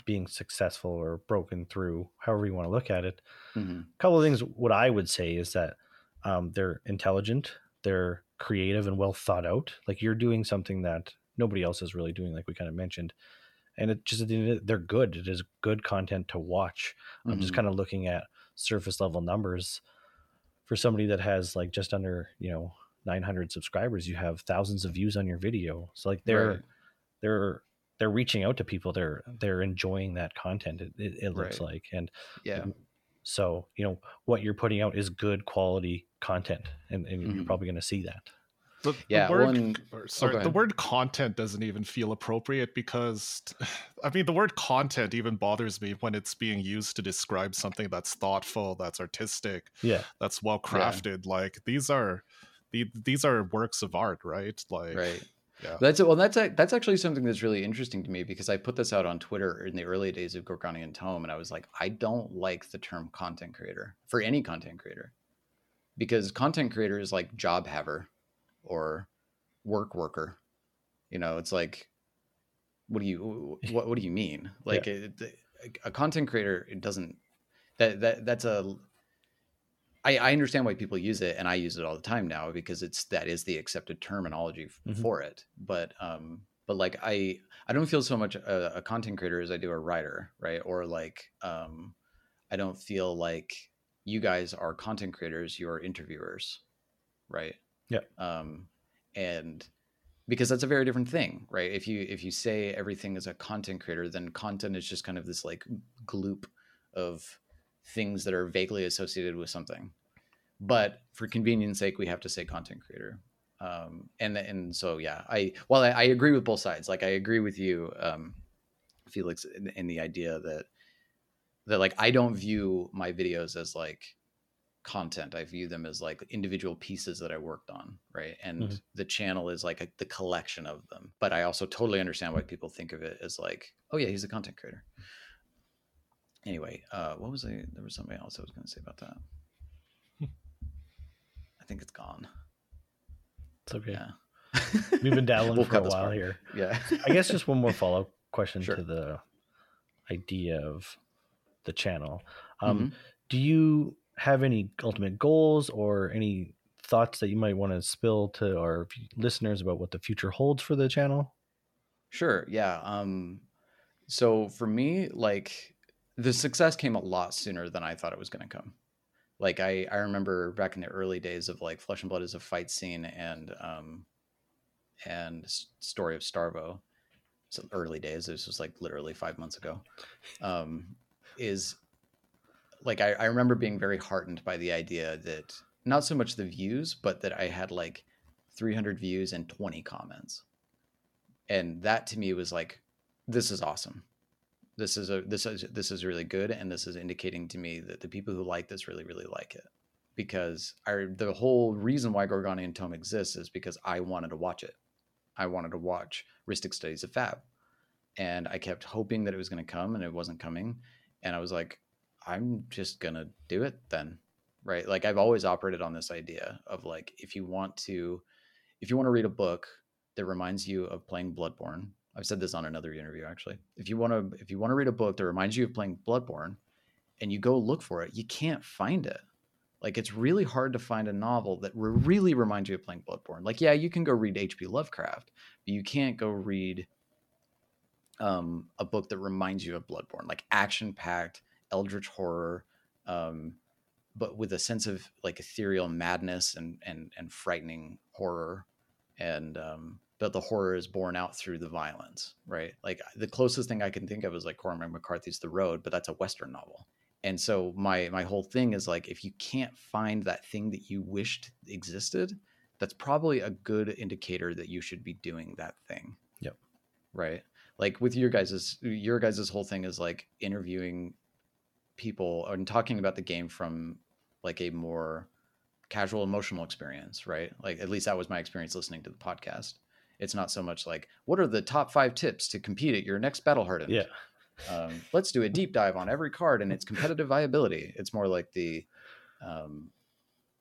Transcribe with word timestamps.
being 0.06 0.28
successful 0.28 0.92
or 0.92 1.18
broken 1.28 1.66
through, 1.66 2.10
however 2.18 2.46
you 2.46 2.54
want 2.54 2.68
to 2.68 2.72
look 2.72 2.90
at 2.90 3.06
it, 3.06 3.22
mm-hmm. 3.56 3.80
a 3.80 3.98
couple 4.00 4.18
of 4.18 4.24
things. 4.24 4.42
What 4.42 4.72
I 4.72 4.90
would 4.90 5.10
say 5.10 5.34
is 5.34 5.54
that 5.54 5.76
um, 6.24 6.52
they're 6.54 6.82
intelligent, 6.86 7.52
they're 7.84 8.24
creative 8.40 8.88
and 8.88 8.98
well 8.98 9.14
thought 9.14 9.46
out. 9.46 9.74
Like 9.88 10.02
you're 10.02 10.16
doing 10.16 10.44
something 10.44 10.82
that 10.84 11.14
nobody 11.38 11.64
else 11.64 11.82
is 11.82 11.96
really 11.96 12.12
doing, 12.12 12.34
like 12.34 12.48
we 12.48 12.54
kind 12.54 12.70
of 12.70 12.76
mentioned. 12.76 13.14
And 13.78 13.90
it 13.90 14.06
just 14.06 14.26
they're 14.28 14.78
good. 14.78 15.16
It 15.16 15.28
is 15.28 15.44
good 15.62 15.84
content 15.84 16.28
to 16.30 16.40
watch. 16.40 16.96
Mm-hmm. 17.22 17.32
I'm 17.32 17.40
just 17.40 17.56
kind 17.56 17.68
of 17.68 17.76
looking 17.76 18.08
at 18.08 18.24
surface 18.56 19.02
level 19.02 19.22
numbers 19.22 19.82
for 20.66 20.76
somebody 20.76 21.08
that 21.08 21.20
has 21.20 21.56
like 21.56 21.72
just 21.72 21.94
under 21.94 22.30
you 22.40 22.52
know 22.52 22.72
900 23.06 23.52
subscribers. 23.52 24.08
You 24.08 24.16
have 24.16 24.42
thousands 24.42 24.86
of 24.86 24.94
views 24.94 25.18
on 25.18 25.28
your 25.28 25.38
video. 25.38 25.90
So 25.94 26.10
like 26.10 26.24
they're 26.26 26.48
right. 26.48 26.60
they're 27.22 27.64
they're 28.00 28.10
reaching 28.10 28.44
out 28.44 28.58
to 28.58 28.64
people. 28.64 28.94
They're 28.94 29.24
they're 29.40 29.62
enjoying 29.62 30.16
that 30.16 30.36
content. 30.36 30.82
It, 30.82 30.94
it, 30.98 31.14
it 31.22 31.36
looks 31.36 31.60
right. 31.60 31.74
like 31.74 31.86
and 31.92 32.12
yeah. 32.44 32.66
So, 33.24 33.68
you 33.78 33.86
know, 33.86 34.00
what 34.26 34.44
you're 34.44 34.54
putting 34.54 34.82
out 34.82 34.98
is 34.98 35.10
good 35.10 35.46
quality 35.46 36.08
content, 36.20 36.68
and, 36.90 37.08
and 37.08 37.24
Mm-hmm. 37.24 37.36
you're 37.38 37.46
probably 37.46 37.68
going 37.68 37.76
to 37.76 37.82
see 37.82 38.04
that. 38.04 38.22
The, 38.84 38.94
yeah, 39.08 39.28
the 39.28 39.32
word, 39.32 39.46
one, 39.46 39.76
sorry, 40.08 40.36
oh, 40.36 40.40
the 40.42 40.50
word 40.50 40.76
content 40.76 41.38
doesn't 41.38 41.64
even 41.64 41.86
feel 41.86 42.12
appropriate 42.12 42.76
because, 42.76 43.42
I 44.04 44.10
mean, 44.14 44.26
the 44.26 44.34
word 44.34 44.56
content 44.58 45.14
even 45.14 45.38
bothers 45.38 45.82
me 45.82 45.96
when 46.02 46.14
it's 46.14 46.36
being 46.36 46.60
used 46.60 46.98
to 46.98 47.02
describe 47.02 47.56
something 47.56 47.88
that's 47.90 48.14
thoughtful, 48.14 48.76
that's 48.76 49.00
artistic, 49.00 49.68
yeah, 49.82 50.02
that's 50.20 50.44
well 50.44 50.60
crafted. 50.60 51.26
Yeah. 51.26 51.32
Like 51.32 51.60
these 51.66 51.90
are, 51.90 52.26
the, 52.74 52.92
these 52.94 53.24
are 53.24 53.44
works 53.54 53.84
of 53.84 53.96
art, 53.96 54.20
right? 54.26 54.62
Like, 54.70 54.98
right. 54.98 55.24
Yeah. 55.64 55.78
That's 55.80 56.02
well. 56.02 56.16
That's 56.16 56.36
that's 56.36 56.74
actually 56.74 56.98
something 56.98 57.24
that's 57.24 57.42
really 57.42 57.64
interesting 57.64 58.04
to 58.04 58.12
me 58.12 58.24
because 58.24 58.50
I 58.50 58.58
put 58.58 58.76
this 58.76 58.92
out 58.94 59.06
on 59.06 59.20
Twitter 59.20 59.66
in 59.66 59.76
the 59.76 59.86
early 59.86 60.12
days 60.12 60.36
of 60.36 60.44
Gorganian 60.44 60.94
Tome, 60.94 61.24
and 61.24 61.32
I 61.32 61.38
was 61.38 61.52
like, 61.52 61.68
I 61.80 61.90
don't 61.90 62.34
like 62.34 62.70
the 62.70 62.78
term 62.78 63.10
content 63.14 63.54
creator 63.54 63.96
for 64.08 64.22
any 64.22 64.42
content 64.42 64.80
creator, 64.80 65.14
because 65.98 66.32
content 66.32 66.74
creator 66.74 67.00
is 67.00 67.12
like 67.12 67.36
job 67.36 67.68
haver 67.68 68.10
or 68.64 69.08
work 69.64 69.96
worker. 69.96 70.38
You 71.10 71.20
know, 71.20 71.38
it's 71.38 71.52
like, 71.52 71.88
what 72.88 73.02
do 73.02 73.06
you 73.06 73.60
what 73.72 73.88
what 73.88 73.98
do 73.98 74.04
you 74.04 74.12
mean? 74.12 74.52
Like 74.66 74.86
yeah. 74.86 75.08
a, 75.22 75.72
a 75.86 75.92
content 75.92 76.28
creator, 76.28 76.68
it 76.70 76.82
doesn't 76.82 77.16
that 77.78 78.02
that 78.02 78.26
that's 78.26 78.46
a 78.46 78.76
I, 80.06 80.18
I, 80.18 80.32
understand 80.34 80.66
why 80.66 80.74
people 80.74 80.98
use 80.98 81.22
it 81.22 81.36
and 81.40 81.48
I 81.48 81.56
use 81.56 81.78
it 81.78 81.86
all 81.86 81.96
the 81.96 82.02
time 82.02 82.28
now 82.28 82.52
because 82.52 82.84
it's 82.84 83.06
that 83.06 83.28
is 83.28 83.44
the 83.44 83.58
accepted 83.58 84.02
terminology 84.02 84.70
Mm-hmm. 84.88 85.02
for 85.02 85.22
it. 85.22 85.46
But 85.58 85.94
um 86.00 86.42
but 86.68 86.78
like 86.78 86.98
I 87.02 87.40
I 87.68 87.74
don't 87.74 87.86
feel 87.86 88.02
so 88.02 88.18
much 88.18 88.36
a, 88.36 88.78
a, 88.78 88.82
content 88.82 89.18
creator 89.18 89.40
as 89.40 89.52
I 89.52 89.58
do 89.58 89.72
a 89.72 89.78
writer, 89.80 90.32
right? 90.40 90.62
Or 90.66 90.86
like 90.86 91.24
um 91.42 91.94
I 92.52 92.56
don't 92.56 92.78
feel 92.78 93.16
like 93.16 93.54
you 94.06 94.20
guys 94.20 94.54
are 94.54 94.74
content 94.74 95.14
creators, 95.14 95.60
you're 95.60 95.80
interviewers, 95.80 96.60
right? 97.30 97.56
Yeah. 97.90 98.02
Um 98.18 98.68
and 99.16 99.66
because 100.28 100.50
that's 100.50 100.64
a 100.64 100.68
very 100.68 100.86
different 100.86 101.10
thing, 101.10 101.48
right? 101.50 101.72
If 101.72 101.88
you 101.88 102.06
if 102.08 102.24
you 102.24 102.32
say 102.32 102.74
everything 102.74 103.16
is 103.18 103.28
a 103.28 103.34
content 103.34 103.82
creator, 103.82 104.10
then 104.10 104.30
content 104.30 104.76
is 104.76 104.88
just 104.88 105.04
kind 105.04 105.18
of 105.18 105.26
this 105.26 105.44
like 105.46 105.64
gloop 106.06 106.46
of 106.94 107.40
things 107.86 108.24
that 108.24 108.34
are 108.34 108.48
vaguely 108.48 108.86
associated 108.86 109.36
with 109.36 109.50
something. 109.50 109.92
But 110.60 111.02
for 111.14 111.28
convenience 111.28 111.80
sake, 111.80 111.98
we 111.98 112.08
have 112.08 112.22
to 112.22 112.30
say 112.30 112.46
content 112.46 112.82
creator. 112.86 113.20
Um, 113.60 114.10
and 114.20 114.38
and 114.38 114.76
so 114.76 114.98
yeah, 114.98 115.22
I 115.30 115.54
well 115.70 115.84
I, 115.84 115.90
I, 115.90 116.04
agree 116.04 116.32
with 116.32 116.44
both 116.44 116.60
sides. 116.60 116.90
Like 116.90 117.02
I 117.02 117.10
agree 117.10 117.40
with 117.40 117.58
you, 117.58 117.94
um, 117.98 118.34
Felix, 119.10 119.46
in, 119.46 119.70
in 119.76 119.88
the 119.88 120.02
idea 120.02 120.40
that 120.40 120.66
that 121.68 121.80
like 121.80 121.94
I 121.98 122.12
don't 122.12 122.36
view 122.36 122.90
my 122.94 123.14
videos 123.14 123.56
as 123.56 123.74
like 123.74 124.02
content. 124.84 125.34
I 125.34 125.46
view 125.46 125.70
them 125.70 125.86
as 125.86 126.02
like 126.02 126.22
individual 126.30 126.76
pieces 126.76 127.20
that 127.20 127.32
I 127.32 127.38
worked 127.38 127.70
on, 127.70 127.98
right? 128.14 128.36
And 128.44 128.64
Mhm. 128.64 128.82
the 128.96 129.06
channel 129.06 129.50
is 129.50 129.64
like 129.64 129.80
a, 129.80 129.88
the 129.98 130.06
collection 130.06 130.66
of 130.66 130.86
them. 130.90 131.14
But 131.22 131.32
I 131.32 131.44
also 131.44 131.66
totally 131.66 132.02
understand 132.02 132.34
why 132.34 132.42
people 132.42 132.70
think 132.70 132.92
of 132.92 133.02
it 133.02 133.18
as 133.22 133.40
like, 133.40 133.74
oh 133.92 133.98
yeah, 133.98 134.10
he's 134.10 134.26
a 134.26 134.28
content 134.28 134.58
creator 134.58 134.84
anyway, 136.46 136.84
uh, 136.92 137.16
what 137.16 137.32
was 137.32 137.46
I? 137.46 137.64
There 137.74 137.84
was 137.84 137.96
something 137.96 138.18
else 138.18 138.38
I 138.40 138.42
was 138.44 138.52
going 138.52 138.64
to 138.66 138.70
say 138.70 138.82
about 138.82 138.98
that. 138.98 139.16
I 141.62 141.66
think 141.66 141.82
it's 141.82 141.92
gone. 141.92 142.28
It's 143.66 143.76
okay. 143.76 143.92
Yeah, 143.94 144.10
We've 145.02 145.14
been 145.16 145.26
dabbling 145.26 145.56
We'll 145.58 145.66
for 145.66 145.78
a 145.78 145.82
while 145.82 145.92
part. 146.06 146.14
here. 146.16 146.38
Yeah, 146.56 146.78
I 147.06 147.12
guess 147.14 147.30
just 147.30 147.48
one 147.48 147.60
more 147.60 147.72
follow 147.74 148.02
up 148.02 148.12
question 148.32 148.62
Sure. 148.62 148.76
to 148.76 148.84
the 148.84 149.20
idea 150.12 150.60
of 150.60 150.98
the 151.66 151.74
channel. 151.74 152.22
Um, 152.62 152.80
Mhm. 152.80 152.94
Do 153.30 153.38
you 153.40 153.96
have 154.18 154.44
any 154.44 154.70
ultimate 154.84 155.18
goals 155.18 155.70
or 155.70 156.12
any 156.12 156.54
thoughts 156.84 157.20
that 157.20 157.30
you 157.30 157.38
might 157.38 157.58
want 157.58 157.72
to 157.72 157.82
spill 157.82 158.28
to 158.30 158.60
our 158.60 158.88
listeners 159.16 159.62
about 159.62 159.80
what 159.80 159.90
the 159.92 159.98
future 160.00 160.30
holds 160.30 160.62
for 160.62 160.76
the 160.76 160.88
channel? 160.90 161.34
Sure. 162.10 162.46
Yeah. 162.48 162.80
Um, 162.84 163.40
so 164.08 164.50
for 164.50 164.68
me, 164.68 165.08
like 165.12 165.73
the 166.18 166.34
success 166.34 166.76
came 166.76 166.96
a 166.96 167.00
lot 167.00 167.34
sooner 167.34 167.70
than 167.70 167.84
I 167.84 167.96
thought 167.96 168.14
it 168.14 168.20
was 168.20 168.30
going 168.30 168.48
to 168.48 168.58
come. 168.58 168.74
Like 169.40 169.60
I, 169.60 169.88
I 169.92 169.98
remember 169.98 170.52
back 170.52 170.76
in 170.76 170.82
the 170.82 170.88
early 170.88 171.20
days 171.20 171.50
of 171.50 171.62
like 171.62 171.80
Flesh 171.80 172.04
and 172.04 172.10
Blood 172.10 172.22
as 172.22 172.36
a 172.36 172.40
fight 172.40 172.70
scene 172.70 173.06
and 173.06 173.54
um, 173.60 174.06
and 175.06 175.44
Story 175.80 176.16
of 176.16 176.22
Starvo. 176.22 176.80
So 177.50 177.64
early 177.72 178.00
days. 178.00 178.26
This 178.26 178.48
was 178.48 178.60
like 178.60 178.74
literally 178.80 179.14
five 179.14 179.38
months 179.38 179.58
ago. 179.58 179.82
Um, 180.42 180.96
is 181.38 181.76
like 182.84 183.02
I, 183.02 183.14
I 183.14 183.26
remember 183.26 183.56
being 183.56 183.80
very 183.80 183.98
heartened 183.98 184.44
by 184.44 184.58
the 184.58 184.72
idea 184.72 185.18
that 185.18 185.54
not 185.86 186.04
so 186.04 186.16
much 186.16 186.36
the 186.36 186.46
views, 186.46 186.96
but 186.96 187.22
that 187.22 187.40
I 187.40 187.48
had 187.48 187.70
like 187.70 188.04
300 188.56 189.00
views 189.00 189.34
and 189.34 189.50
20 189.50 189.82
comments 189.82 190.44
and 191.50 191.82
that 191.82 192.08
to 192.08 192.20
me 192.20 192.34
was 192.34 192.52
like 192.52 192.80
this 193.28 193.52
is 193.52 193.62
awesome 193.62 194.04
This 194.76 194.98
is 194.98 195.10
a 195.10 195.22
this 195.22 195.46
is 195.46 195.66
this 195.72 195.92
is 195.92 196.04
really 196.04 196.24
good, 196.24 196.52
and 196.52 196.72
this 196.72 196.88
is 196.88 196.96
indicating 196.96 197.48
to 197.50 197.58
me 197.58 197.80
that 197.82 198.02
the 198.02 198.08
people 198.08 198.34
who 198.34 198.44
like 198.44 198.68
this 198.68 198.88
really 198.88 199.04
really 199.04 199.26
like 199.32 199.56
it 199.56 199.66
because 200.16 200.74
I 200.86 201.08
the 201.16 201.34
whole 201.34 201.74
reason 201.74 202.14
why 202.14 202.28
Gorganian 202.28 202.74
Tome 202.74 202.94
exists 202.94 203.36
is 203.36 203.50
because 203.50 203.78
I 203.84 204.00
wanted 204.00 204.30
to 204.30 204.36
watch 204.36 204.64
it. 204.64 204.76
I 205.38 205.48
wanted 205.48 205.72
to 205.72 205.78
watch 205.78 206.26
Rhystic 206.48 206.74
Studies 206.74 207.04
of 207.04 207.12
Fab, 207.12 207.40
and 208.18 208.48
I 208.48 208.58
kept 208.58 208.84
hoping 208.84 209.24
that 209.24 209.34
it 209.34 209.38
was 209.38 209.50
going 209.50 209.64
to 209.64 209.72
come, 209.72 209.96
and 209.96 210.04
it 210.04 210.14
wasn't 210.14 210.40
coming, 210.40 210.78
and 211.24 211.36
I 211.36 211.40
was 211.40 211.52
like, 211.52 211.80
I'm 212.26 212.66
just 212.70 213.00
gonna 213.00 213.30
do 213.48 213.64
it 213.64 213.80
then, 213.90 214.18
right? 214.64 214.88
Like 214.88 215.06
I've 215.06 215.18
always 215.18 215.46
operated 215.46 215.82
on 215.82 215.94
this 215.94 216.12
idea 216.12 216.60
of 216.68 216.86
like 216.86 217.14
if 217.18 217.36
you 217.36 217.46
want 217.46 217.76
to, 217.78 218.22
if 218.82 218.90
you 218.90 218.98
want 218.98 219.08
to 219.08 219.12
read 219.12 219.26
a 219.26 219.30
book 219.30 219.68
that 220.16 220.26
reminds 220.26 220.68
you 220.68 220.86
of 220.86 221.08
playing 221.08 221.34
Bloodborne. 221.34 221.88
I've 222.16 222.26
said 222.26 222.40
this 222.40 222.54
on 222.54 222.66
another 222.66 222.94
interview 222.94 223.26
actually. 223.26 223.58
If 223.78 223.90
you 223.90 223.98
want 223.98 224.14
to, 224.14 224.38
if 224.40 224.52
you 224.52 224.60
want 224.60 224.72
to 224.72 224.76
read 224.76 224.88
a 224.88 224.92
book 224.92 225.18
that 225.18 225.26
reminds 225.26 225.58
you 225.58 225.66
of 225.66 225.74
playing 225.74 226.00
Bloodborne, 226.08 226.58
and 227.22 227.32
you 227.32 227.40
go 227.40 227.58
look 227.58 227.82
for 227.82 228.02
it, 228.02 228.16
you 228.16 228.26
can't 228.26 228.64
find 228.64 229.06
it 229.06 229.22
like 229.84 229.98
it's 229.98 230.14
really 230.14 230.46
hard 230.46 230.74
to 230.74 230.80
find 230.80 231.10
a 231.10 231.14
novel 231.14 231.60
that 231.60 231.74
really 231.76 232.34
reminds 232.34 232.70
you 232.70 232.76
of 232.76 232.84
playing 232.84 233.04
Bloodborne. 233.08 233.44
Like, 233.44 233.60
yeah, 233.60 233.74
you 233.74 233.90
can 233.90 234.06
go 234.06 234.14
read 234.14 234.38
H.P. 234.38 234.66
Lovecraft, 234.66 235.30
but 235.66 235.74
you 235.74 235.84
can't 235.84 236.16
go 236.16 236.30
read 236.30 236.88
um, 238.22 238.70
a 238.80 238.86
book 238.86 239.10
that 239.10 239.18
reminds 239.18 239.66
you 239.66 239.76
of 239.76 239.86
Bloodborne, 239.86 240.28
like 240.28 240.46
action 240.52 240.94
packed, 240.94 241.42
eldritch 241.70 242.08
horror, 242.08 242.64
um, 243.06 243.56
but 244.16 244.38
with 244.38 244.54
a 244.54 244.60
sense 244.60 244.88
of 244.88 245.12
like 245.24 245.40
ethereal 245.42 245.90
madness 245.90 246.56
and 246.56 246.78
and 246.86 247.12
and 247.18 247.34
frightening 247.34 247.98
horror, 248.12 248.66
and 249.20 249.58
um, 249.58 250.00
but 250.24 250.32
the 250.32 250.40
horror 250.40 250.74
is 250.74 250.88
borne 250.88 251.18
out 251.18 251.38
through 251.38 251.58
the 251.58 251.68
violence, 251.68 252.36
right? 252.48 252.72
Like 252.82 253.02
the 253.18 253.28
closest 253.28 253.68
thing 253.68 253.82
I 253.82 253.90
can 253.90 254.08
think 254.08 254.24
of 254.24 254.34
is 254.34 254.46
like 254.46 254.56
Cormac 254.56 254.90
McCarthy's 254.90 255.38
The 255.38 255.50
Road, 255.50 255.84
but 255.84 255.92
that's 255.92 256.08
a 256.08 256.14
Western 256.14 256.54
novel. 256.54 256.88
And 257.26 257.38
so 257.38 257.74
my 257.76 258.08
my 258.08 258.24
whole 258.24 258.44
thing 258.44 258.72
is 258.72 258.88
like 258.88 259.10
if 259.10 259.26
you 259.26 259.34
can't 259.38 259.78
find 259.78 260.24
that 260.24 260.46
thing 260.46 260.72
that 260.72 260.90
you 260.90 261.04
wished 261.06 261.52
existed 261.68 262.40
that's 262.80 262.94
probably 262.94 263.42
a 263.42 263.50
good 263.50 263.90
indicator 263.98 264.56
that 264.56 264.70
you 264.70 264.80
should 264.80 265.04
be 265.04 265.16
doing 265.16 265.56
that 265.58 265.76
thing. 265.90 266.16
Yep. 266.40 266.56
Right? 267.14 267.44
Like 267.78 268.00
with 268.00 268.16
your 268.16 268.30
guys's 268.30 268.78
your 268.82 269.20
guys's 269.20 269.50
whole 269.50 269.66
thing 269.66 269.84
is 269.84 270.00
like 270.00 270.28
interviewing 270.40 271.16
people 271.98 272.48
and 272.48 272.66
talking 272.66 272.98
about 272.98 273.18
the 273.18 273.22
game 273.22 273.50
from 273.50 273.98
like 274.42 274.62
a 274.62 274.70
more 274.70 275.28
casual 275.90 276.24
emotional 276.24 276.64
experience 276.64 277.28
right? 277.28 277.52
Like 277.62 277.82
at 277.82 277.90
least 277.90 278.06
that 278.06 278.18
was 278.18 278.30
my 278.30 278.40
experience 278.40 278.74
listening 278.74 279.04
to 279.04 279.10
the 279.10 279.18
podcast 279.18 279.74
it's 280.20 280.36
not 280.36 280.52
so 280.52 280.64
much 280.64 280.86
like 280.88 281.08
what 281.26 281.40
are 281.40 281.48
the 281.48 281.62
top 281.62 281.92
five 281.92 282.16
tips 282.16 282.48
to 282.48 282.60
compete 282.60 282.96
at 282.96 283.04
your 283.04 283.20
next 283.20 283.42
battle 283.42 283.66
hardened 283.66 283.92
yeah 283.92 284.04
um, 284.70 285.02
let's 285.14 285.32
do 285.32 285.44
a 285.44 285.50
deep 285.50 285.74
dive 285.74 285.96
on 285.96 286.10
every 286.10 286.30
card 286.30 286.62
and 286.62 286.72
its 286.72 286.86
competitive 286.86 287.28
viability. 287.28 287.94
It's 287.98 288.14
more 288.14 288.28
like 288.28 288.52
the 288.54 288.86
um, 289.46 289.90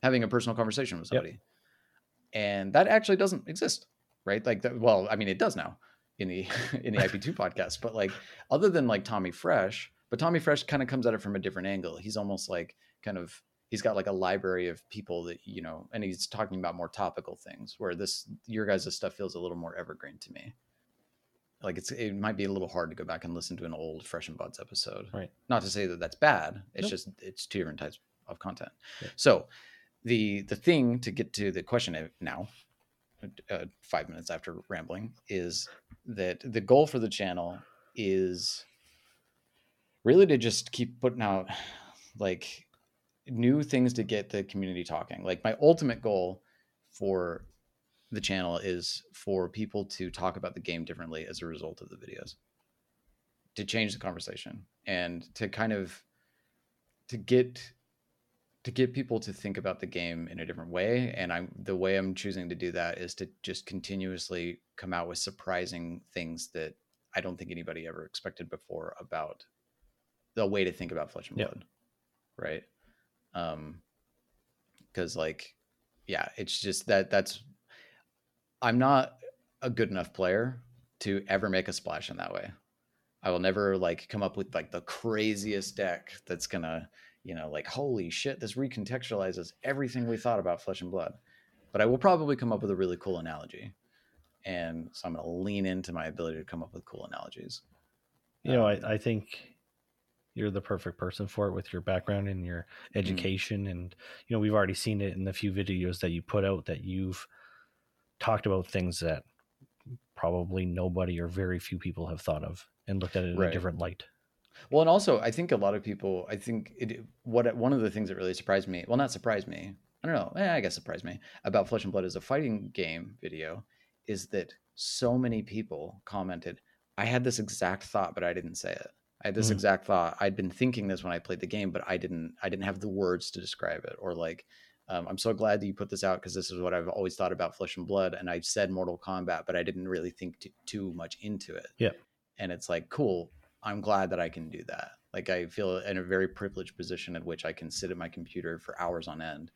having 0.02 0.22
a 0.22 0.28
personal 0.28 0.56
conversation 0.56 0.98
with 0.98 1.08
somebody, 1.08 1.30
yep. 1.30 1.38
and 2.32 2.72
that 2.72 2.88
actually 2.88 3.16
doesn't 3.16 3.48
exist, 3.48 3.86
right? 4.24 4.44
Like, 4.44 4.62
that, 4.62 4.78
well, 4.78 5.06
I 5.10 5.16
mean, 5.16 5.28
it 5.28 5.38
does 5.38 5.56
now 5.56 5.78
in 6.18 6.28
the 6.28 6.46
in 6.82 6.94
the 6.94 7.00
IP2 7.00 7.34
podcast, 7.36 7.80
but 7.80 7.94
like, 7.94 8.10
other 8.50 8.68
than 8.68 8.86
like 8.86 9.04
Tommy 9.04 9.30
Fresh, 9.30 9.92
but 10.10 10.18
Tommy 10.18 10.40
Fresh 10.40 10.64
kind 10.64 10.82
of 10.82 10.88
comes 10.88 11.06
at 11.06 11.14
it 11.14 11.22
from 11.22 11.36
a 11.36 11.40
different 11.40 11.68
angle. 11.68 11.96
He's 11.96 12.16
almost 12.16 12.48
like 12.48 12.74
kind 13.04 13.18
of 13.18 13.40
he's 13.72 13.82
got 13.82 13.96
like 13.96 14.06
a 14.06 14.12
library 14.12 14.68
of 14.68 14.86
people 14.90 15.24
that 15.24 15.40
you 15.44 15.62
know, 15.62 15.88
and 15.92 16.04
he's 16.04 16.28
talking 16.28 16.58
about 16.58 16.76
more 16.76 16.88
topical 16.88 17.36
things. 17.36 17.76
Where 17.78 17.94
this 17.94 18.28
your 18.46 18.66
guys' 18.66 18.94
stuff 18.94 19.14
feels 19.14 19.34
a 19.34 19.40
little 19.40 19.56
more 19.56 19.74
evergreen 19.74 20.18
to 20.18 20.32
me 20.32 20.52
like 21.62 21.78
it's 21.78 21.90
it 21.90 22.14
might 22.14 22.36
be 22.36 22.44
a 22.44 22.52
little 22.52 22.68
hard 22.68 22.90
to 22.90 22.96
go 22.96 23.04
back 23.04 23.24
and 23.24 23.34
listen 23.34 23.56
to 23.56 23.64
an 23.64 23.72
old 23.72 24.06
fresh 24.06 24.28
and 24.28 24.36
buds 24.36 24.58
episode 24.60 25.06
right 25.12 25.30
not 25.48 25.62
to 25.62 25.70
say 25.70 25.86
that 25.86 26.00
that's 26.00 26.16
bad 26.16 26.62
it's 26.74 26.82
nope. 26.82 26.90
just 26.90 27.08
it's 27.20 27.46
two 27.46 27.58
different 27.58 27.78
types 27.78 27.98
of 28.28 28.38
content 28.38 28.70
yeah. 29.00 29.08
so 29.16 29.46
the 30.04 30.42
the 30.42 30.56
thing 30.56 30.98
to 30.98 31.10
get 31.10 31.32
to 31.32 31.50
the 31.52 31.62
question 31.62 32.10
now 32.20 32.48
uh, 33.50 33.64
five 33.82 34.08
minutes 34.08 34.30
after 34.30 34.56
rambling 34.68 35.12
is 35.28 35.68
that 36.04 36.40
the 36.44 36.60
goal 36.60 36.86
for 36.86 36.98
the 36.98 37.08
channel 37.08 37.56
is 37.94 38.64
really 40.02 40.26
to 40.26 40.36
just 40.36 40.72
keep 40.72 41.00
putting 41.00 41.22
out 41.22 41.46
like 42.18 42.66
new 43.26 43.62
things 43.62 43.92
to 43.94 44.02
get 44.02 44.30
the 44.30 44.42
community 44.44 44.84
talking. 44.84 45.22
Like 45.22 45.44
my 45.44 45.56
ultimate 45.60 46.02
goal 46.02 46.42
for 46.90 47.46
the 48.10 48.20
channel 48.20 48.58
is 48.58 49.02
for 49.14 49.48
people 49.48 49.84
to 49.86 50.10
talk 50.10 50.36
about 50.36 50.54
the 50.54 50.60
game 50.60 50.84
differently 50.84 51.26
as 51.26 51.40
a 51.40 51.46
result 51.46 51.80
of 51.80 51.88
the 51.88 51.96
videos. 51.96 52.34
To 53.56 53.64
change 53.64 53.92
the 53.92 53.98
conversation 53.98 54.64
and 54.86 55.22
to 55.34 55.48
kind 55.48 55.72
of 55.72 56.02
to 57.08 57.16
get 57.16 57.60
to 58.64 58.70
get 58.70 58.94
people 58.94 59.18
to 59.18 59.32
think 59.32 59.58
about 59.58 59.80
the 59.80 59.86
game 59.86 60.28
in 60.28 60.40
a 60.40 60.46
different 60.46 60.70
way. 60.70 61.12
And 61.16 61.32
i'm 61.32 61.52
the 61.62 61.76
way 61.76 61.96
i'm 61.96 62.14
choosing 62.14 62.48
to 62.48 62.54
do 62.54 62.72
that 62.72 62.98
is 62.98 63.14
to 63.16 63.28
just 63.42 63.66
continuously 63.66 64.60
come 64.76 64.92
out 64.92 65.08
with 65.08 65.18
surprising 65.18 66.00
things 66.14 66.48
that 66.54 66.74
i 67.14 67.20
don't 67.20 67.36
think 67.36 67.50
anybody 67.50 67.86
ever 67.86 68.04
expected 68.04 68.48
before 68.48 68.94
about 68.98 69.44
the 70.34 70.46
way 70.46 70.64
to 70.64 70.72
think 70.72 70.92
about 70.92 71.12
flesh 71.12 71.28
and 71.28 71.36
blood. 71.36 71.64
Yeah. 72.38 72.44
right 72.44 72.62
um 73.34 73.80
because 74.92 75.16
like 75.16 75.54
yeah 76.06 76.28
it's 76.36 76.60
just 76.60 76.86
that 76.86 77.10
that's 77.10 77.42
I'm 78.60 78.78
not 78.78 79.14
a 79.60 79.70
good 79.70 79.90
enough 79.90 80.12
player 80.12 80.62
to 81.00 81.24
ever 81.28 81.48
make 81.48 81.66
a 81.66 81.72
splash 81.72 82.10
in 82.10 82.16
that 82.18 82.32
way. 82.32 82.50
I 83.22 83.30
will 83.30 83.40
never 83.40 83.76
like 83.76 84.08
come 84.08 84.22
up 84.22 84.36
with 84.36 84.54
like 84.54 84.70
the 84.70 84.80
craziest 84.82 85.76
deck 85.76 86.12
that's 86.26 86.46
gonna, 86.46 86.88
you 87.24 87.34
know, 87.34 87.50
like 87.50 87.66
holy 87.66 88.08
shit, 88.10 88.40
this 88.40 88.54
recontextualizes 88.54 89.52
everything 89.64 90.06
we 90.06 90.16
thought 90.16 90.38
about 90.38 90.62
Flesh 90.62 90.80
and 90.80 90.90
Blood. 90.90 91.12
But 91.72 91.80
I 91.80 91.86
will 91.86 91.98
probably 91.98 92.36
come 92.36 92.52
up 92.52 92.62
with 92.62 92.70
a 92.70 92.76
really 92.76 92.98
cool 92.98 93.18
analogy, 93.18 93.72
and 94.44 94.90
so 94.92 95.08
I'm 95.08 95.14
gonna 95.14 95.26
lean 95.26 95.66
into 95.66 95.92
my 95.92 96.06
ability 96.06 96.38
to 96.38 96.44
come 96.44 96.62
up 96.62 96.74
with 96.74 96.84
cool 96.84 97.06
analogies. 97.06 97.62
You 98.44 98.52
know, 98.52 98.68
um, 98.68 98.80
I, 98.84 98.94
I 98.94 98.98
think 98.98 99.51
you're 100.34 100.50
the 100.50 100.60
perfect 100.60 100.98
person 100.98 101.26
for 101.26 101.48
it 101.48 101.52
with 101.52 101.72
your 101.72 101.82
background 101.82 102.28
and 102.28 102.44
your 102.44 102.60
mm-hmm. 102.60 102.98
education, 102.98 103.62
mm-hmm. 103.62 103.70
and 103.70 103.96
you 104.26 104.36
know 104.36 104.40
we've 104.40 104.54
already 104.54 104.74
seen 104.74 105.00
it 105.00 105.14
in 105.14 105.24
the 105.24 105.32
few 105.32 105.52
videos 105.52 106.00
that 106.00 106.10
you 106.10 106.22
put 106.22 106.44
out 106.44 106.66
that 106.66 106.84
you've 106.84 107.26
talked 108.20 108.46
about 108.46 108.66
things 108.66 109.00
that 109.00 109.24
probably 110.16 110.64
nobody 110.64 111.18
or 111.20 111.26
very 111.26 111.58
few 111.58 111.78
people 111.78 112.06
have 112.06 112.20
thought 112.20 112.44
of 112.44 112.66
and 112.86 113.00
looked 113.00 113.16
at 113.16 113.24
it 113.24 113.30
in 113.30 113.36
right. 113.36 113.48
a 113.48 113.52
different 113.52 113.78
light. 113.78 114.04
Well, 114.70 114.82
and 114.82 114.88
also 114.88 115.18
I 115.20 115.30
think 115.30 115.52
a 115.52 115.56
lot 115.56 115.74
of 115.74 115.82
people, 115.82 116.26
I 116.30 116.36
think 116.36 116.72
it, 116.76 117.04
what 117.24 117.54
one 117.56 117.72
of 117.72 117.80
the 117.80 117.90
things 117.90 118.08
that 118.08 118.16
really 118.16 118.34
surprised 118.34 118.68
me, 118.68 118.84
well, 118.86 118.96
not 118.96 119.10
surprised 119.10 119.48
me, 119.48 119.74
I 120.02 120.06
don't 120.06 120.16
know, 120.16 120.32
eh, 120.36 120.54
I 120.54 120.60
guess 120.60 120.74
surprised 120.74 121.04
me 121.04 121.18
about 121.44 121.68
Flesh 121.68 121.84
and 121.84 121.92
Blood 121.92 122.04
as 122.04 122.16
a 122.16 122.20
fighting 122.20 122.70
game 122.72 123.16
video 123.20 123.64
is 124.06 124.26
that 124.28 124.52
so 124.74 125.16
many 125.18 125.42
people 125.42 126.00
commented, 126.04 126.60
I 126.98 127.04
had 127.04 127.24
this 127.24 127.38
exact 127.38 127.84
thought, 127.84 128.14
but 128.14 128.24
I 128.24 128.32
didn't 128.32 128.56
say 128.56 128.72
it. 128.72 128.88
I 129.22 129.28
had 129.28 129.34
this 129.34 129.46
mm-hmm. 129.46 129.54
exact 129.54 129.86
thought. 129.86 130.16
I'd 130.20 130.36
been 130.36 130.50
thinking 130.50 130.88
this 130.88 131.04
when 131.04 131.12
I 131.12 131.18
played 131.18 131.40
the 131.40 131.46
game, 131.46 131.70
but 131.70 131.84
I 131.86 131.96
didn't. 131.96 132.34
I 132.42 132.48
didn't 132.48 132.64
have 132.64 132.80
the 132.80 132.88
words 132.88 133.30
to 133.32 133.40
describe 133.40 133.84
it, 133.84 133.96
or 133.98 134.14
like 134.14 134.44
um, 134.88 135.06
I'm 135.08 135.18
so 135.18 135.32
glad 135.32 135.60
that 135.60 135.66
you 135.66 135.74
put 135.74 135.90
this 135.90 136.04
out 136.04 136.20
because 136.20 136.34
this 136.34 136.50
is 136.50 136.60
what 136.60 136.74
I've 136.74 136.88
always 136.88 137.14
thought 137.14 137.32
about 137.32 137.56
Flesh 137.56 137.76
and 137.76 137.86
Blood, 137.86 138.14
and 138.14 138.28
I've 138.28 138.44
said 138.44 138.70
Mortal 138.70 138.98
Kombat, 138.98 139.44
but 139.46 139.56
I 139.56 139.62
didn't 139.62 139.88
really 139.88 140.10
think 140.10 140.38
t- 140.38 140.52
too 140.66 140.92
much 140.94 141.18
into 141.22 141.54
it. 141.54 141.68
Yeah, 141.78 141.92
and 142.38 142.50
it's 142.50 142.68
like 142.68 142.88
cool. 142.88 143.30
I'm 143.62 143.80
glad 143.80 144.10
that 144.10 144.20
I 144.20 144.28
can 144.28 144.48
do 144.48 144.62
that. 144.68 144.92
Like 145.14 145.30
I 145.30 145.46
feel 145.46 145.78
in 145.78 145.98
a 145.98 146.02
very 146.02 146.26
privileged 146.26 146.76
position 146.76 147.14
in 147.14 147.24
which 147.24 147.44
I 147.44 147.52
can 147.52 147.70
sit 147.70 147.90
at 147.90 147.96
my 147.96 148.08
computer 148.08 148.58
for 148.58 148.80
hours 148.80 149.06
on 149.06 149.22
end 149.22 149.52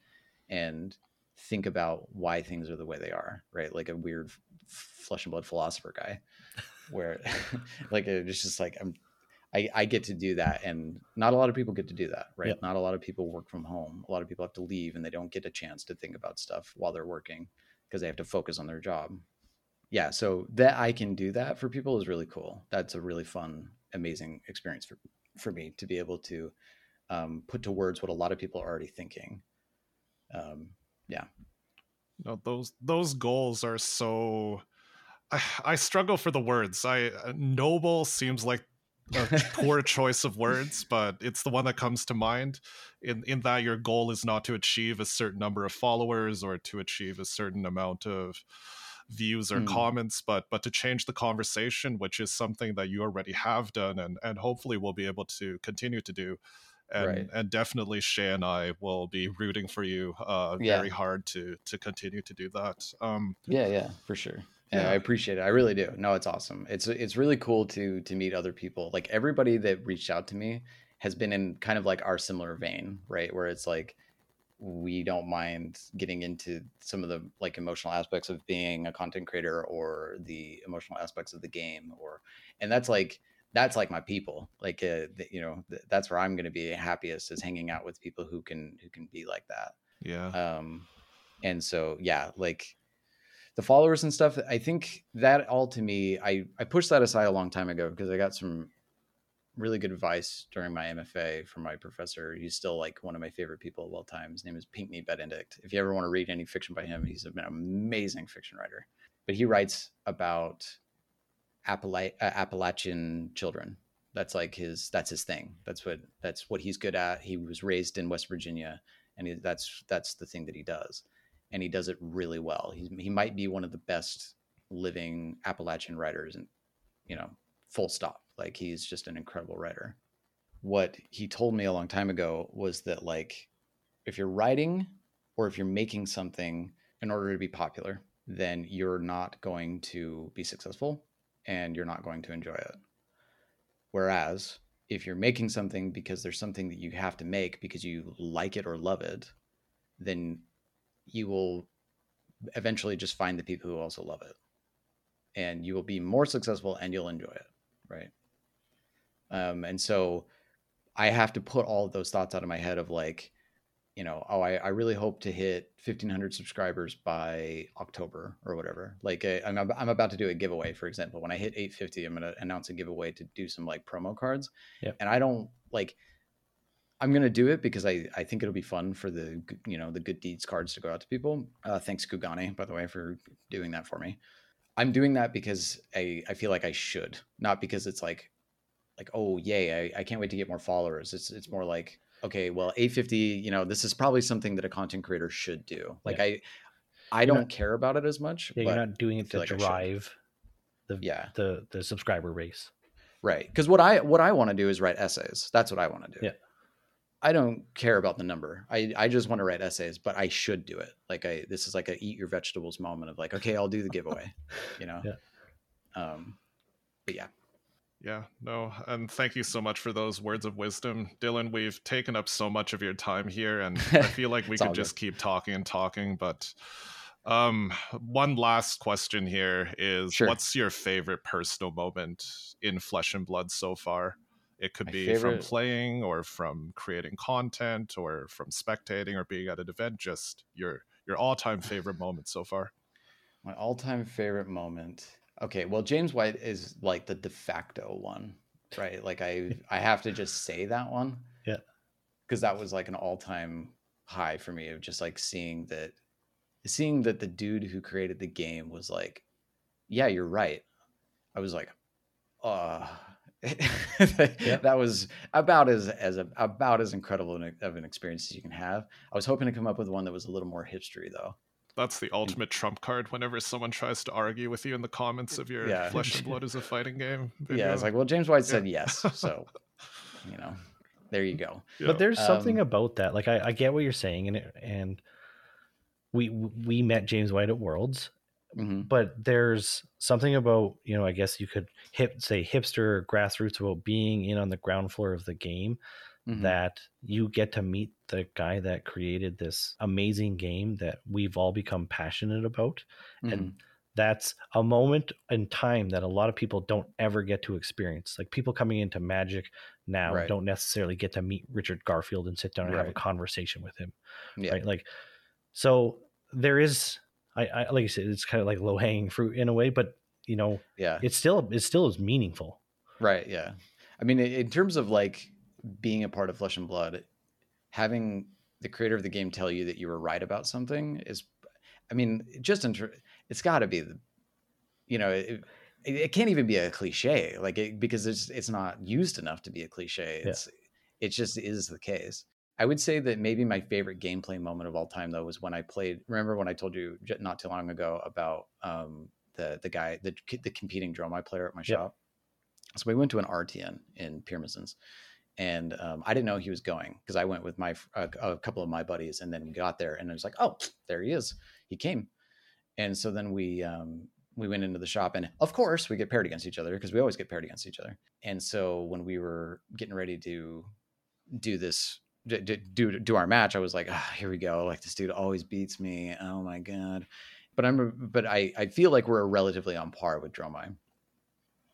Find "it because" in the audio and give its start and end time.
177.49-177.85, 337.59-338.07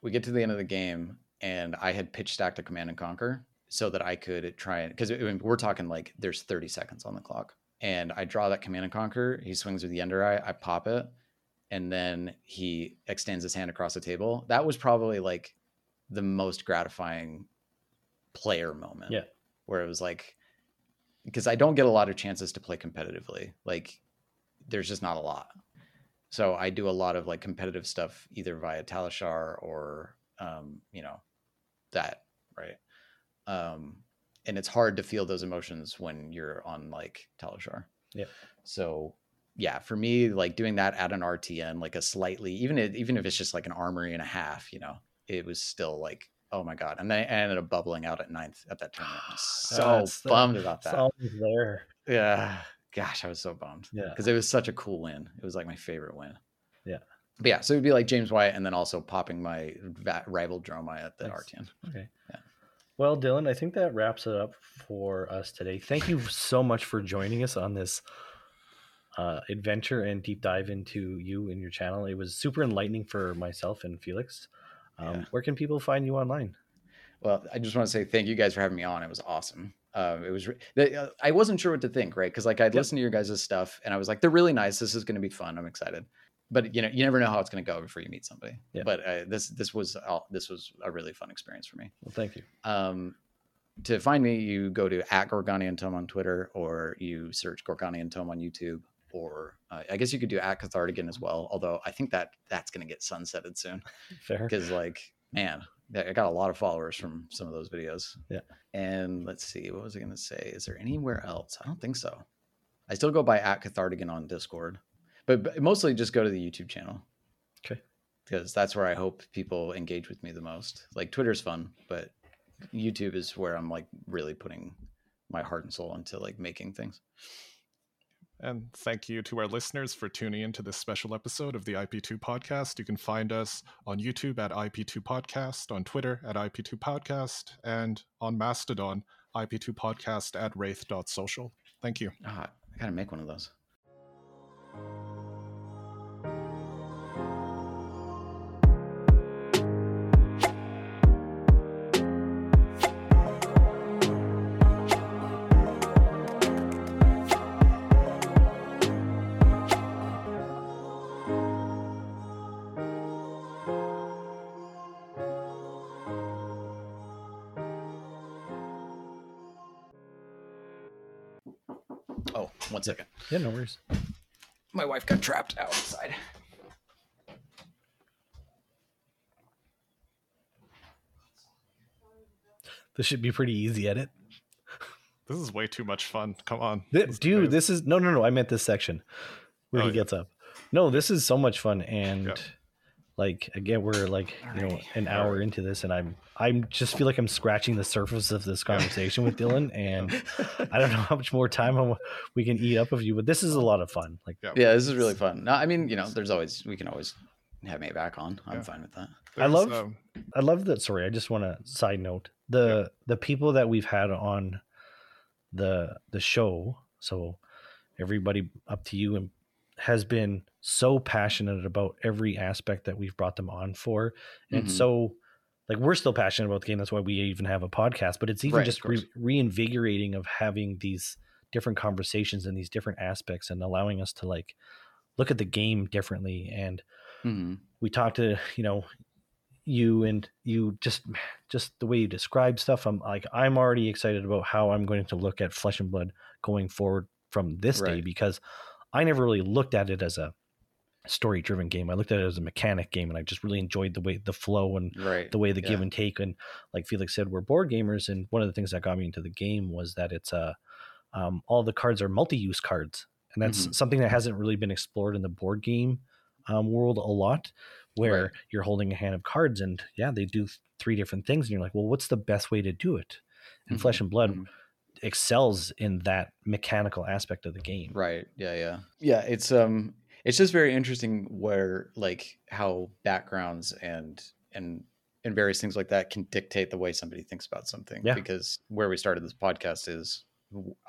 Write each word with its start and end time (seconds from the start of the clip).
We 0.02 0.10
get 0.10 0.24
to 0.24 0.32
the 0.32 0.42
end 0.42 0.52
of 0.52 0.58
the 0.58 0.64
game, 0.64 1.18
and 1.40 1.76
I 1.80 1.92
had 1.92 2.12
pitch 2.12 2.34
stacked 2.34 2.58
a 2.58 2.62
command 2.62 2.90
and 2.90 2.98
conquer 2.98 3.44
so 3.68 3.88
that 3.90 4.04
I 4.04 4.16
could 4.16 4.56
try 4.56 4.80
and 4.80 4.94
because 4.94 5.10
we're 5.10 5.56
talking 5.56 5.88
like 5.88 6.12
there's 6.18 6.42
30 6.42 6.68
seconds 6.68 7.04
on 7.04 7.14
the 7.14 7.20
clock, 7.20 7.54
and 7.80 8.12
I 8.12 8.24
draw 8.24 8.48
that 8.48 8.62
command 8.62 8.84
and 8.84 8.92
conquer. 8.92 9.40
He 9.44 9.54
swings 9.54 9.82
with 9.82 9.90
the 9.90 10.00
ender 10.00 10.24
eye. 10.24 10.40
I 10.44 10.52
pop 10.52 10.86
it, 10.86 11.06
and 11.70 11.90
then 11.90 12.34
he 12.44 12.96
extends 13.06 13.42
his 13.42 13.54
hand 13.54 13.70
across 13.70 13.94
the 13.94 14.00
table. 14.00 14.44
That 14.48 14.64
was 14.64 14.76
probably 14.76 15.20
like 15.20 15.54
the 16.10 16.22
most 16.22 16.64
gratifying 16.64 17.46
player 18.34 18.74
moment. 18.74 19.10
Yeah. 19.10 19.24
Where 19.66 19.82
it 19.82 19.88
was 19.88 20.00
like, 20.00 20.36
because 21.24 21.46
I 21.46 21.54
don't 21.54 21.74
get 21.74 21.86
a 21.86 21.90
lot 21.90 22.08
of 22.08 22.16
chances 22.16 22.52
to 22.52 22.60
play 22.60 22.76
competitively. 22.76 23.52
Like, 23.64 24.00
there's 24.68 24.88
just 24.88 25.02
not 25.02 25.16
a 25.16 25.20
lot. 25.20 25.48
So 26.30 26.54
I 26.54 26.70
do 26.70 26.88
a 26.88 26.90
lot 26.90 27.16
of 27.16 27.26
like 27.26 27.42
competitive 27.42 27.86
stuff 27.86 28.26
either 28.32 28.56
via 28.56 28.82
Talishar 28.82 29.62
or, 29.62 30.16
um, 30.38 30.80
you 30.90 31.02
know, 31.02 31.20
that, 31.92 32.22
right? 32.56 32.76
Um, 33.46 33.96
and 34.46 34.56
it's 34.56 34.68
hard 34.68 34.96
to 34.96 35.02
feel 35.02 35.26
those 35.26 35.42
emotions 35.42 36.00
when 36.00 36.32
you're 36.32 36.66
on 36.66 36.90
like 36.90 37.28
Talishar. 37.40 37.84
Yeah. 38.14 38.24
So 38.64 39.14
yeah, 39.56 39.78
for 39.78 39.94
me, 39.94 40.30
like 40.30 40.56
doing 40.56 40.76
that 40.76 40.94
at 40.94 41.12
an 41.12 41.20
RTN, 41.20 41.80
like 41.82 41.96
a 41.96 42.02
slightly, 42.02 42.54
even 42.54 42.78
if, 42.78 42.94
even 42.94 43.18
if 43.18 43.26
it's 43.26 43.36
just 43.36 43.52
like 43.52 43.66
an 43.66 43.72
armory 43.72 44.14
and 44.14 44.22
a 44.22 44.26
half, 44.26 44.72
you 44.72 44.78
know, 44.78 44.96
it 45.28 45.44
was 45.44 45.60
still 45.60 46.00
like, 46.00 46.30
oh 46.52 46.62
my 46.62 46.74
god! 46.74 46.96
And 46.98 47.10
then 47.10 47.18
I 47.20 47.22
ended 47.24 47.58
up 47.58 47.68
bubbling 47.68 48.04
out 48.04 48.20
at 48.20 48.30
ninth 48.30 48.64
at 48.70 48.78
that 48.80 48.92
tournament. 48.92 49.22
So 49.38 50.04
the- 50.22 50.28
bummed 50.28 50.56
about 50.56 50.82
that. 50.82 50.94
always 50.94 51.32
there. 51.40 51.82
Yeah, 52.08 52.58
gosh, 52.94 53.24
I 53.24 53.28
was 53.28 53.40
so 53.40 53.54
bummed. 53.54 53.88
Yeah. 53.92 54.08
because 54.10 54.26
it 54.26 54.32
was 54.34 54.48
such 54.48 54.68
a 54.68 54.72
cool 54.72 55.00
win. 55.00 55.28
It 55.38 55.44
was 55.44 55.54
like 55.54 55.66
my 55.66 55.76
favorite 55.76 56.16
win. 56.16 56.34
Yeah. 56.84 56.98
but 57.38 57.46
yeah. 57.46 57.60
So 57.60 57.74
it'd 57.74 57.84
be 57.84 57.92
like 57.92 58.06
James 58.06 58.30
White, 58.32 58.54
and 58.54 58.64
then 58.66 58.74
also 58.74 59.00
popping 59.00 59.42
my 59.42 59.74
va- 59.82 60.24
rival 60.26 60.60
Dromai 60.60 61.04
at 61.04 61.16
the. 61.18 61.24
RTN. 61.28 61.68
Okay. 61.88 62.08
Yeah. 62.30 62.36
Well, 62.98 63.16
Dylan, 63.16 63.48
I 63.48 63.54
think 63.54 63.74
that 63.74 63.94
wraps 63.94 64.26
it 64.26 64.36
up 64.36 64.52
for 64.86 65.30
us 65.32 65.50
today. 65.50 65.78
Thank 65.78 66.08
you 66.08 66.20
so 66.20 66.62
much 66.62 66.84
for 66.84 67.00
joining 67.00 67.42
us 67.42 67.56
on 67.56 67.74
this 67.74 68.02
uh, 69.18 69.40
adventure 69.50 70.02
and 70.02 70.22
deep 70.22 70.40
dive 70.40 70.68
into 70.70 71.18
you 71.18 71.50
and 71.50 71.60
your 71.60 71.70
channel. 71.70 72.04
It 72.06 72.14
was 72.14 72.34
super 72.36 72.62
enlightening 72.62 73.04
for 73.04 73.34
myself 73.34 73.84
and 73.84 74.00
Felix. 74.00 74.48
Um, 74.98 75.14
Yeah. 75.20 75.24
Where 75.30 75.42
can 75.42 75.54
people 75.54 75.80
find 75.80 76.04
you 76.06 76.16
online? 76.16 76.54
Well, 77.20 77.44
I 77.52 77.58
just 77.58 77.76
want 77.76 77.86
to 77.86 77.92
say 77.92 78.04
thank 78.04 78.26
you 78.26 78.34
guys 78.34 78.54
for 78.54 78.60
having 78.60 78.76
me 78.76 78.82
on. 78.84 79.02
It 79.02 79.08
was 79.08 79.20
awesome. 79.24 79.74
Um, 79.94 80.24
it 80.24 80.30
was. 80.30 80.48
re- 80.48 80.94
uh, 80.96 81.08
I 81.22 81.30
wasn't 81.30 81.60
sure 81.60 81.70
what 81.72 81.80
to 81.82 81.88
think, 81.88 82.16
right? 82.16 82.30
Because 82.32 82.46
like 82.46 82.60
I'd 82.60 82.66
Yep. 82.66 82.74
listened 82.74 82.96
to 82.98 83.00
your 83.02 83.10
guys' 83.10 83.42
stuff, 83.42 83.80
and 83.84 83.92
I 83.94 83.96
was 83.96 84.08
like, 84.08 84.20
they're 84.20 84.30
really 84.30 84.52
nice. 84.52 84.78
This 84.78 84.94
is 84.94 85.04
going 85.04 85.14
to 85.16 85.20
be 85.20 85.28
fun. 85.28 85.58
I'm 85.58 85.66
excited. 85.66 86.04
But 86.50 86.74
you 86.74 86.82
know, 86.82 86.88
you 86.92 87.04
never 87.04 87.20
know 87.20 87.26
how 87.26 87.38
it's 87.40 87.48
going 87.50 87.64
to 87.64 87.70
go 87.70 87.80
before 87.80 88.02
you 88.02 88.08
meet 88.10 88.24
somebody. 88.24 88.58
Yeah. 88.72 88.82
But 88.84 89.06
uh, 89.06 89.24
this 89.28 89.48
this 89.50 89.72
was 89.74 89.96
all- 89.96 90.26
this 90.30 90.48
was 90.48 90.72
a 90.82 90.90
really 90.90 91.12
fun 91.12 91.30
experience 91.30 91.66
for 91.66 91.76
me. 91.76 91.90
Well, 92.02 92.12
thank 92.12 92.36
you. 92.36 92.42
Um, 92.64 93.14
to 93.84 93.98
find 94.00 94.22
me, 94.22 94.36
you 94.36 94.70
go 94.70 94.88
to 94.88 95.00
at 95.14 95.28
Gorganian 95.30 95.76
Tome 95.78 95.94
on 95.94 96.06
Twitter, 96.06 96.50
or 96.54 96.96
you 96.98 97.32
search 97.32 97.62
Gorganian 97.64 98.10
Tome 98.10 98.30
on 98.30 98.38
YouTube, 98.38 98.80
or 99.12 99.56
uh, 99.70 99.82
I 99.90 99.96
guess 99.96 100.12
you 100.12 100.18
could 100.18 100.28
do 100.28 100.38
at 100.38 100.60
Cathartigan 100.60 101.08
as 101.08 101.20
well. 101.20 101.48
Although 101.50 101.80
I 101.86 101.90
think 101.90 102.10
that 102.10 102.30
that's 102.50 102.70
going 102.70 102.86
to 102.86 102.92
get 102.92 103.00
sunsetted 103.00 103.56
soon 103.58 103.82
Fair. 104.22 104.38
because, 104.38 104.70
like, 104.70 104.98
man, 105.32 105.62
I 105.96 106.12
got 106.12 106.26
a 106.26 106.30
lot 106.30 106.50
of 106.50 106.56
followers 106.58 106.96
from 106.96 107.26
some 107.30 107.46
of 107.46 107.52
those 107.52 107.68
videos. 107.68 108.16
Yeah. 108.30 108.40
And 108.74 109.24
let's 109.24 109.44
see, 109.44 109.70
what 109.70 109.82
was 109.84 109.94
I 109.96 110.00
going 110.00 110.10
to 110.10 110.16
say? 110.16 110.52
Is 110.54 110.64
there 110.64 110.78
anywhere 110.78 111.24
else? 111.26 111.58
I 111.62 111.66
don't 111.66 111.80
think 111.80 111.96
so. 111.96 112.16
I 112.88 112.94
still 112.94 113.10
go 113.10 113.22
by 113.22 113.38
at 113.38 113.62
Cathartigan 113.62 114.10
on 114.10 114.26
Discord, 114.26 114.78
but, 115.26 115.42
but 115.42 115.62
mostly 115.62 115.94
just 115.94 116.12
go 116.12 116.24
to 116.24 116.30
the 116.30 116.38
YouTube 116.50 116.68
channel 116.68 117.00
Okay. 117.64 117.80
because 118.24 118.52
that's 118.52 118.74
where 118.74 118.86
I 118.86 118.94
hope 118.94 119.22
people 119.32 119.72
engage 119.72 120.08
with 120.08 120.22
me 120.22 120.32
the 120.32 120.40
most. 120.40 120.86
Like 120.94 121.10
Twitter's 121.12 121.40
fun, 121.40 121.70
but 121.88 122.10
YouTube 122.74 123.14
is 123.14 123.36
where 123.36 123.54
I'm 123.56 123.68
like 123.70 123.86
really 124.06 124.34
putting 124.34 124.74
my 125.30 125.42
heart 125.42 125.64
and 125.64 125.72
soul 125.72 125.94
into 125.94 126.18
like 126.18 126.38
making 126.38 126.72
things. 126.72 127.00
And 128.42 128.72
thank 128.72 129.08
you 129.08 129.22
to 129.22 129.38
our 129.38 129.46
listeners 129.46 129.94
for 129.94 130.08
tuning 130.08 130.42
into 130.42 130.62
this 130.62 130.76
special 130.76 131.14
episode 131.14 131.54
of 131.54 131.64
the 131.64 131.74
IP2 131.74 132.18
podcast. 132.18 132.78
You 132.78 132.84
can 132.84 132.96
find 132.96 133.32
us 133.32 133.62
on 133.86 134.00
YouTube 134.00 134.38
at 134.38 134.50
IP2 134.50 135.00
Podcast, 135.00 135.70
on 135.70 135.84
Twitter 135.84 136.20
at 136.26 136.34
IP2 136.34 136.78
Podcast, 136.78 137.52
and 137.62 138.02
on 138.20 138.36
Mastodon, 138.36 139.04
IP2 139.36 139.74
Podcast 139.74 140.40
at 140.40 140.52
rathe.social. 140.54 141.52
Thank 141.80 142.00
you. 142.00 142.10
Ah, 142.26 142.48
I 142.74 142.78
gotta 142.80 142.92
make 142.92 143.12
one 143.12 143.20
of 143.20 143.28
those. 143.28 143.50
One 172.86 172.96
second. 172.96 173.06
Yeah, 173.30 173.38
no 173.38 173.50
worries. 173.50 173.78
My 174.72 174.84
wife 174.84 175.06
got 175.06 175.20
trapped 175.22 175.56
outside. 175.58 176.14
This 182.96 183.06
should 183.06 183.22
be 183.22 183.32
pretty 183.32 183.56
easy 183.56 183.88
edit. 183.88 184.10
This 185.28 185.38
is 185.38 185.52
way 185.52 185.66
too 185.66 185.84
much 185.84 186.06
fun. 186.06 186.34
Come 186.44 186.60
on. 186.60 186.82
Th- 186.92 187.06
Let's 187.06 187.18
do 187.18 187.42
dude, 187.42 187.50
this 187.50 187.70
is 187.70 187.84
no, 187.86 187.98
no, 187.98 188.10
no. 188.10 188.24
I 188.24 188.30
meant 188.30 188.48
this 188.48 188.62
section 188.62 189.02
where 189.70 189.82
Oh, 189.82 189.86
he 189.86 189.90
yeah. 189.92 190.00
gets 190.02 190.12
up. 190.12 190.28
No, 190.72 190.90
this 190.90 191.10
is 191.10 191.24
so 191.24 191.38
much 191.38 191.58
fun, 191.60 191.80
and 191.82 192.26
Yeah. 192.26 192.34
Like 193.16 193.50
again, 193.54 193.82
we're 193.82 194.06
like 194.06 194.34
you 194.54 194.62
know 194.62 194.68
Alrighty. 194.68 194.84
an 194.96 195.08
hour 195.08 195.40
into 195.42 195.60
this, 195.62 195.84
and 195.84 195.92
I'm 195.92 196.16
I'm 196.36 196.66
just 196.70 196.96
feel 196.96 197.06
like 197.06 197.18
I'm 197.18 197.28
scratching 197.28 197.76
the 197.76 197.84
surface 197.84 198.30
of 198.32 198.44
this 198.44 198.64
conversation 198.64 199.22
with 199.24 199.36
Dylan, 199.36 199.70
and 199.74 200.10
I 200.72 200.78
don't 200.78 200.90
know 200.90 200.96
how 200.96 201.16
much 201.16 201.32
more 201.32 201.48
time 201.48 201.76
I 201.78 201.82
wa- 201.82 201.98
we 202.34 202.44
can 202.44 202.58
eat 202.58 202.78
up 202.78 202.92
of 202.92 203.02
you, 203.02 203.14
but 203.14 203.26
this 203.26 203.42
is 203.42 203.54
a 203.54 203.60
lot 203.60 203.80
of 203.82 203.90
fun. 203.90 204.18
Like, 204.26 204.36
Yeah. 204.42 204.52
Yeah, 204.56 204.72
this 204.74 204.86
is 204.88 204.94
really 204.94 205.14
fun. 205.14 205.44
No, 205.44 205.52
I 205.52 205.66
mean, 205.66 205.88
you 205.88 205.96
know, 205.96 206.08
there's 206.08 206.30
always 206.30 206.64
we 206.64 206.76
can 206.76 206.88
always 206.88 207.14
have 207.66 207.80
me 207.80 207.90
back 207.90 208.18
on. 208.18 208.40
I'm 208.46 208.56
Yeah. 208.56 208.62
fine 208.62 208.82
with 208.82 208.92
that. 208.94 209.08
I 209.36 209.46
love- 209.46 209.72
um, 209.72 209.96
I 210.34 210.40
love 210.40 210.64
that. 210.66 210.82
Sorry, 210.82 211.04
I 211.06 211.10
just 211.10 211.30
want 211.30 211.44
to 211.44 211.58
side 211.64 212.00
note 212.00 212.30
the 212.48 212.90
the 213.06 213.16
people 213.16 213.52
that 213.52 213.68
we've 213.68 213.84
had 213.86 214.10
on 214.10 214.60
the 215.52 215.96
the 216.10 216.20
show. 216.20 216.78
So 217.00 217.36
everybody 218.00 218.48
up 218.68 218.84
to 218.86 218.96
you 218.96 219.16
and 219.16 219.30
has 219.86 220.04
been 220.04 220.42
so 220.60 220.98
passionate 220.98 221.66
about 221.66 221.96
every 222.04 222.38
aspect 222.38 222.84
that 222.84 222.96
we've 222.98 223.16
brought 223.16 223.36
them 223.36 223.50
on 223.50 223.74
for, 223.74 224.14
and 224.50 224.66
Mhm. 224.66 224.70
so 224.70 225.14
like 225.68 225.78
we're 225.78 225.94
still 225.94 226.12
passionate 226.12 226.48
about 226.48 226.60
the 226.62 226.66
game. 226.66 226.78
That's 226.78 226.92
why 226.92 227.00
we 227.00 227.14
even 227.14 227.46
have 227.46 227.62
a 227.62 227.68
podcast. 227.68 228.18
But 228.20 228.30
it's 228.30 228.44
even 228.44 228.58
Right, 228.58 228.64
just 228.66 228.84
re- 228.84 229.08
reinvigorating 229.16 230.14
of 230.14 230.26
having 230.26 230.78
these 230.78 231.16
different 231.52 231.78
conversations 231.78 232.46
and 232.46 232.56
these 232.56 232.68
different 232.70 232.98
aspects, 232.98 233.50
and 233.50 233.62
allowing 233.62 234.00
us 234.00 234.12
to 234.14 234.26
like 234.26 234.54
look 235.18 235.30
at 235.30 235.38
the 235.38 235.44
game 235.44 235.86
differently 235.86 236.48
and 236.52 236.82
Mhm. 237.24 237.58
we 237.80 237.90
talked 237.90 238.16
to 238.16 238.38
you 238.56 238.62
know 238.64 238.84
you 239.64 240.04
and 240.04 240.28
you 240.42 240.76
just 240.80 241.02
just 241.48 241.78
the 241.78 241.86
way 241.86 241.98
you 241.98 242.08
describe 242.08 242.58
stuff 242.58 242.84
i'm 242.86 242.98
like 242.98 243.24
i'm 243.32 243.56
already 243.58 243.88
excited 243.88 244.24
about 244.24 244.44
how 244.44 244.70
i'm 244.72 244.84
going 244.86 245.04
to 245.04 245.14
look 245.16 245.40
at 245.40 245.52
flesh 245.52 245.78
and 245.80 245.90
blood 245.90 246.12
going 246.42 246.68
forward 246.68 247.06
from 247.30 247.60
this 247.60 247.80
day 247.80 248.00
because 248.00 248.40
i 248.92 249.04
never 249.04 249.24
really 249.24 249.42
looked 249.42 249.74
at 249.74 249.90
it 249.90 250.02
as 250.02 250.18
a 250.18 250.34
story 251.06 251.42
driven 251.42 251.68
game 251.68 251.90
i 251.90 251.94
looked 251.94 252.12
at 252.12 252.20
it 252.20 252.24
as 252.26 252.38
a 252.38 252.42
mechanic 252.42 252.92
game 252.92 253.10
and 253.10 253.18
i 253.18 253.22
just 253.22 253.42
really 253.44 253.58
enjoyed 253.58 253.94
the 253.94 254.00
way 254.00 254.18
the 254.18 254.32
flow 254.32 254.76
and 254.76 254.94
Right. 254.94 255.32
the 255.32 255.38
way 255.38 255.52
the 255.52 255.62
give 255.62 255.80
and 255.80 255.92
take 255.92 256.20
and 256.20 256.36
like 256.74 256.86
felix 256.86 257.14
said 257.14 257.28
we're 257.28 257.40
board 257.40 257.70
gamers 257.70 258.08
and 258.08 258.26
one 258.30 258.42
of 258.42 258.48
the 258.48 258.52
things 258.52 258.70
that 258.70 258.82
got 258.82 258.98
me 258.98 259.06
into 259.06 259.20
the 259.22 259.30
game 259.30 259.70
was 259.72 259.94
that 259.94 260.12
it's 260.12 260.32
a 260.32 260.56
um, 261.14 261.42
all 261.46 261.62
the 261.62 261.72
cards 261.72 262.02
are 262.02 262.08
multi-use 262.08 262.60
cards, 262.60 263.06
and 263.34 263.42
that's 263.42 263.68
Mhm. 263.68 263.76
something 263.76 264.00
that 264.00 264.10
hasn't 264.10 264.36
really 264.38 264.56
been 264.56 264.70
explored 264.70 265.16
in 265.16 265.22
the 265.22 265.28
board 265.28 265.62
game 265.62 266.00
um, 266.48 266.70
world 266.72 266.98
a 266.98 267.00
lot, 267.02 267.52
where 267.94 268.30
Right. 268.30 268.32
you're 268.52 268.62
holding 268.62 268.92
a 268.92 268.96
hand 268.96 269.14
of 269.14 269.22
cards, 269.22 269.60
and 269.60 269.82
yeah, 269.96 270.10
they 270.10 270.24
do 270.24 270.40
th- 270.46 270.58
three 270.78 270.96
different 270.96 271.26
things, 271.26 271.46
and 271.46 271.52
you're 271.52 271.60
like, 271.60 271.74
well, 271.74 271.86
what's 271.86 272.08
the 272.08 272.16
best 272.16 272.50
way 272.50 272.62
to 272.62 272.72
do 272.72 272.96
it? 272.96 273.18
And 273.70 273.80
Mhm. 273.80 273.80
Flesh 273.80 274.00
and 274.00 274.10
Blood 274.10 274.36
Mhm. 274.36 274.48
Excels 275.02 275.72
in 275.78 275.98
that 276.00 276.32
mechanical 276.46 277.04
aspect 277.06 277.46
of 277.46 277.54
the 277.54 277.60
game. 277.60 277.90
Right. 277.94 278.26
Yeah, 278.36 278.54
yeah. 278.54 278.78
Yeah, 279.00 279.20
it's 279.22 279.50
um 279.52 279.94
it's 280.24 280.38
just 280.38 280.52
very 280.52 280.74
interesting 280.74 281.26
where 281.30 281.90
like 281.96 282.38
how 282.48 282.90
backgrounds 283.04 283.72
and 283.82 284.22
and 284.52 284.84
and 285.24 285.34
various 285.34 285.60
things 285.60 285.76
like 285.76 285.88
that 285.88 286.10
can 286.10 286.24
dictate 286.30 286.70
the 286.70 286.78
way 286.78 286.92
somebody 286.92 287.22
thinks 287.22 287.46
about 287.46 287.68
something 287.68 288.02
Yeah. 288.04 288.14
because 288.14 288.58
where 288.68 288.88
we 288.88 288.96
started 288.96 289.22
this 289.24 289.34
podcast 289.34 289.88
is 289.88 290.24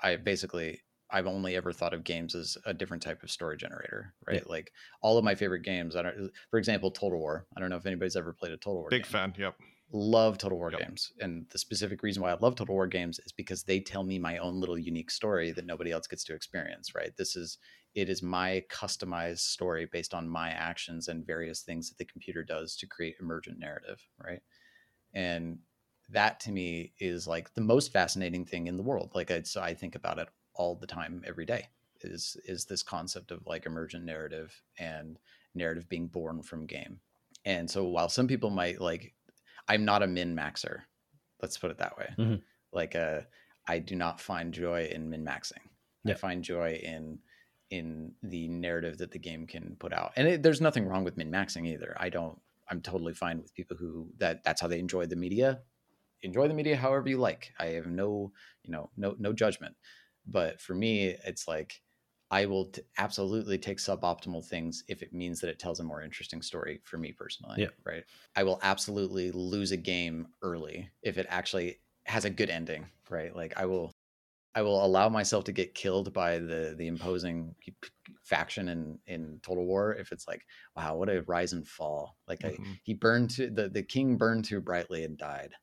I 0.02 0.15
basically 0.18 0.81
I've 1.11 1.27
only 1.27 1.56
ever 1.56 1.72
thought 1.72 1.94
of 1.94 2.03
games 2.03 2.34
as 2.34 2.57
a 2.65 2.73
different 2.73 3.03
type 3.03 3.22
of 3.22 3.30
story 3.30 3.56
generator, 3.56 4.15
right? 4.27 4.48
Like 4.49 4.72
all 5.03 5.18
of 5.19 5.23
my 5.23 5.35
favorite 5.35 5.61
games, 5.61 5.95
I 5.95 6.02
don't 6.02 6.31
for 6.49 6.57
example, 6.57 6.90
Total 6.90 7.19
War. 7.19 7.45
I 7.56 7.60
don't 7.60 7.69
know 7.69 7.76
if 7.77 7.85
anybody's 7.85 8.15
ever 8.15 8.34
played 8.34 8.52
a 8.52 8.57
Total 8.57 8.80
War 8.81 8.90
Big 8.90 9.03
game 9.03 9.11
fan. 9.11 9.34
Yep. 9.38 9.56
Love 9.93 10.37
Total 10.37 10.57
War 10.57 10.71
Yep. 10.71 10.81
games. 10.81 11.11
And 11.19 11.47
the 11.51 11.57
specific 11.57 12.03
reason 12.03 12.23
why 12.23 12.31
I 12.31 12.37
love 12.39 12.55
Total 12.55 12.73
War 12.75 12.87
games 12.87 13.19
is 13.19 13.31
because 13.31 13.63
they 13.63 13.79
tell 13.79 14.03
me 14.03 14.19
my 14.19 14.37
own 14.39 14.59
little 14.59 14.77
unique 14.77 15.11
story 15.11 15.51
that 15.51 15.65
nobody 15.65 15.91
else 15.91 16.07
gets 16.07 16.23
to 16.25 16.35
experience, 16.35 16.95
right? 16.95 17.15
This 17.17 17.35
is 17.35 17.57
it 17.95 18.09
is 18.09 18.23
my 18.23 18.63
customized 18.71 19.39
story 19.39 19.85
based 19.85 20.15
on 20.15 20.27
my 20.27 20.49
actions 20.49 21.07
and 21.07 21.25
various 21.25 21.61
things 21.61 21.89
that 21.89 21.97
the 21.99 22.05
computer 22.05 22.43
does 22.43 22.75
to 22.77 22.87
create 22.87 23.15
emergent 23.21 23.59
narrative, 23.59 24.07
right? 24.17 24.41
And 25.13 25.59
that 26.09 26.39
to 26.41 26.51
me 26.51 26.93
is 26.99 27.27
like 27.27 27.53
the 27.53 27.61
most 27.61 27.91
fascinating 27.91 28.45
thing 28.45 28.67
in 28.67 28.77
the 28.77 28.83
world. 28.83 29.11
Like 29.13 29.31
I 29.31 29.41
so 29.43 29.61
I 29.61 29.73
think 29.73 29.95
about 29.95 30.19
it 30.19 30.29
all 30.55 30.75
the 30.75 30.87
time 30.87 31.23
every 31.25 31.45
day 31.45 31.67
is 32.01 32.35
is 32.45 32.65
this 32.65 32.83
concept 32.83 33.31
of 33.31 33.45
like 33.47 33.65
emergent 33.65 34.05
narrative 34.05 34.61
and 34.77 35.19
narrative 35.55 35.87
being 35.89 36.07
born 36.07 36.41
from 36.43 36.65
game. 36.65 36.99
And 37.45 37.69
so 37.69 37.85
while 37.85 38.09
some 38.09 38.27
people 38.27 38.49
might 38.49 38.81
like 38.81 39.13
I'm 39.68 39.85
not 39.85 40.03
a 40.03 40.07
min 40.07 40.35
maxer. 40.35 40.81
Let's 41.41 41.57
put 41.57 41.72
it 41.72 41.77
that 41.77 41.98
way. 41.98 42.10
Mhm. 42.18 42.41
Like 42.72 42.95
uh 42.95 43.22
I 43.68 43.80
do 43.80 43.95
not 43.95 44.19
find 44.19 44.53
joy 44.53 44.90
in 44.91 45.10
min 45.10 45.23
maxing. 45.26 45.64
I 46.06 46.15
find 46.15 46.44
joy 46.44 46.73
in 46.84 47.19
in 47.69 48.14
the 48.22 48.48
narrative 48.49 48.98
that 48.98 49.11
the 49.11 49.19
game 49.19 49.48
can 49.48 49.76
put 49.80 49.94
out. 49.94 50.11
And 50.15 50.27
it, 50.27 50.44
there's 50.44 50.61
nothing 50.61 50.85
wrong 50.85 51.03
with 51.03 51.18
min 51.18 51.31
maxing 51.31 51.65
either. 51.68 51.95
I 51.99 52.10
don't 52.10 52.40
I'm 52.69 52.81
totally 52.81 53.14
fine 53.14 53.41
with 53.41 53.53
people 53.53 53.77
who 53.77 54.10
that 54.18 54.44
that's 54.44 54.61
how 54.61 54.68
they 54.68 54.80
enjoy 54.80 55.06
the 55.06 55.15
media. 55.15 55.61
Enjoy 56.22 56.48
the 56.48 56.53
media 56.53 56.76
however 56.76 57.10
you 57.10 57.18
like. 57.18 57.53
I 57.60 57.68
have 57.68 57.88
no, 57.88 58.31
you 58.64 58.72
know, 58.72 58.90
no 58.98 59.15
no 59.19 59.34
judgment. 59.34 59.76
But 60.26 60.61
for 60.61 60.73
me, 60.73 61.15
it's 61.26 61.48
like 61.48 61.81
I 62.31 62.45
will 62.45 62.65
t- 62.65 62.81
absolutely 62.97 63.57
take 63.57 63.77
suboptimal 63.77 64.45
things 64.45 64.83
if 64.87 65.01
it 65.03 65.13
means 65.13 65.39
that 65.41 65.49
it 65.49 65.59
tells 65.59 65.79
a 65.79 65.83
more 65.83 66.01
interesting 66.01 66.41
story 66.41 66.81
for 66.83 66.97
me 66.97 67.11
personally. 67.11 67.61
Yeah. 67.61 67.69
Right. 67.85 68.03
I 68.35 68.43
will 68.43 68.59
absolutely 68.63 69.31
lose 69.31 69.71
a 69.71 69.77
game 69.77 70.27
early 70.41 70.89
if 71.03 71.17
it 71.17 71.27
actually 71.29 71.81
has 72.05 72.25
a 72.25 72.29
good 72.29 72.49
ending. 72.49 72.87
Right. 73.09 73.35
Like 73.35 73.53
I 73.57 73.65
will, 73.65 73.91
I 74.55 74.61
will 74.63 74.85
allow 74.85 75.09
myself 75.09 75.43
to 75.45 75.51
get 75.51 75.75
killed 75.75 76.13
by 76.13 76.39
the 76.39 76.75
the 76.77 76.87
imposing 76.87 77.55
faction 78.23 78.69
in 78.69 78.99
in 79.07 79.39
Total 79.43 79.65
War 79.65 79.93
if 79.95 80.11
it's 80.11 80.27
like, 80.27 80.45
wow, 80.75 80.95
what 80.95 81.09
a 81.09 81.23
rise 81.23 81.53
and 81.53 81.67
fall. 81.67 82.17
Like 82.27 82.43
I, 82.45 82.51
Mhm. 82.51 82.79
he 82.83 82.93
burned 82.93 83.29
to 83.31 83.49
the 83.49 83.69
the 83.69 83.83
king 83.83 84.17
burned 84.17 84.45
too 84.45 84.61
brightly 84.61 85.03
and 85.03 85.17
died. 85.17 85.53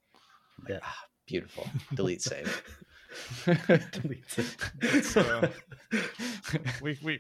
Like, 0.65 0.75
Yeah. 0.75 0.81
ah, 0.83 1.05
beautiful. 1.27 1.69
Delete 1.95 2.23
save. 2.23 2.63
Deletes 3.45 4.39
it. 4.39 5.17
Uh, 5.17 5.49
we, 6.83 6.97
we 7.03 7.19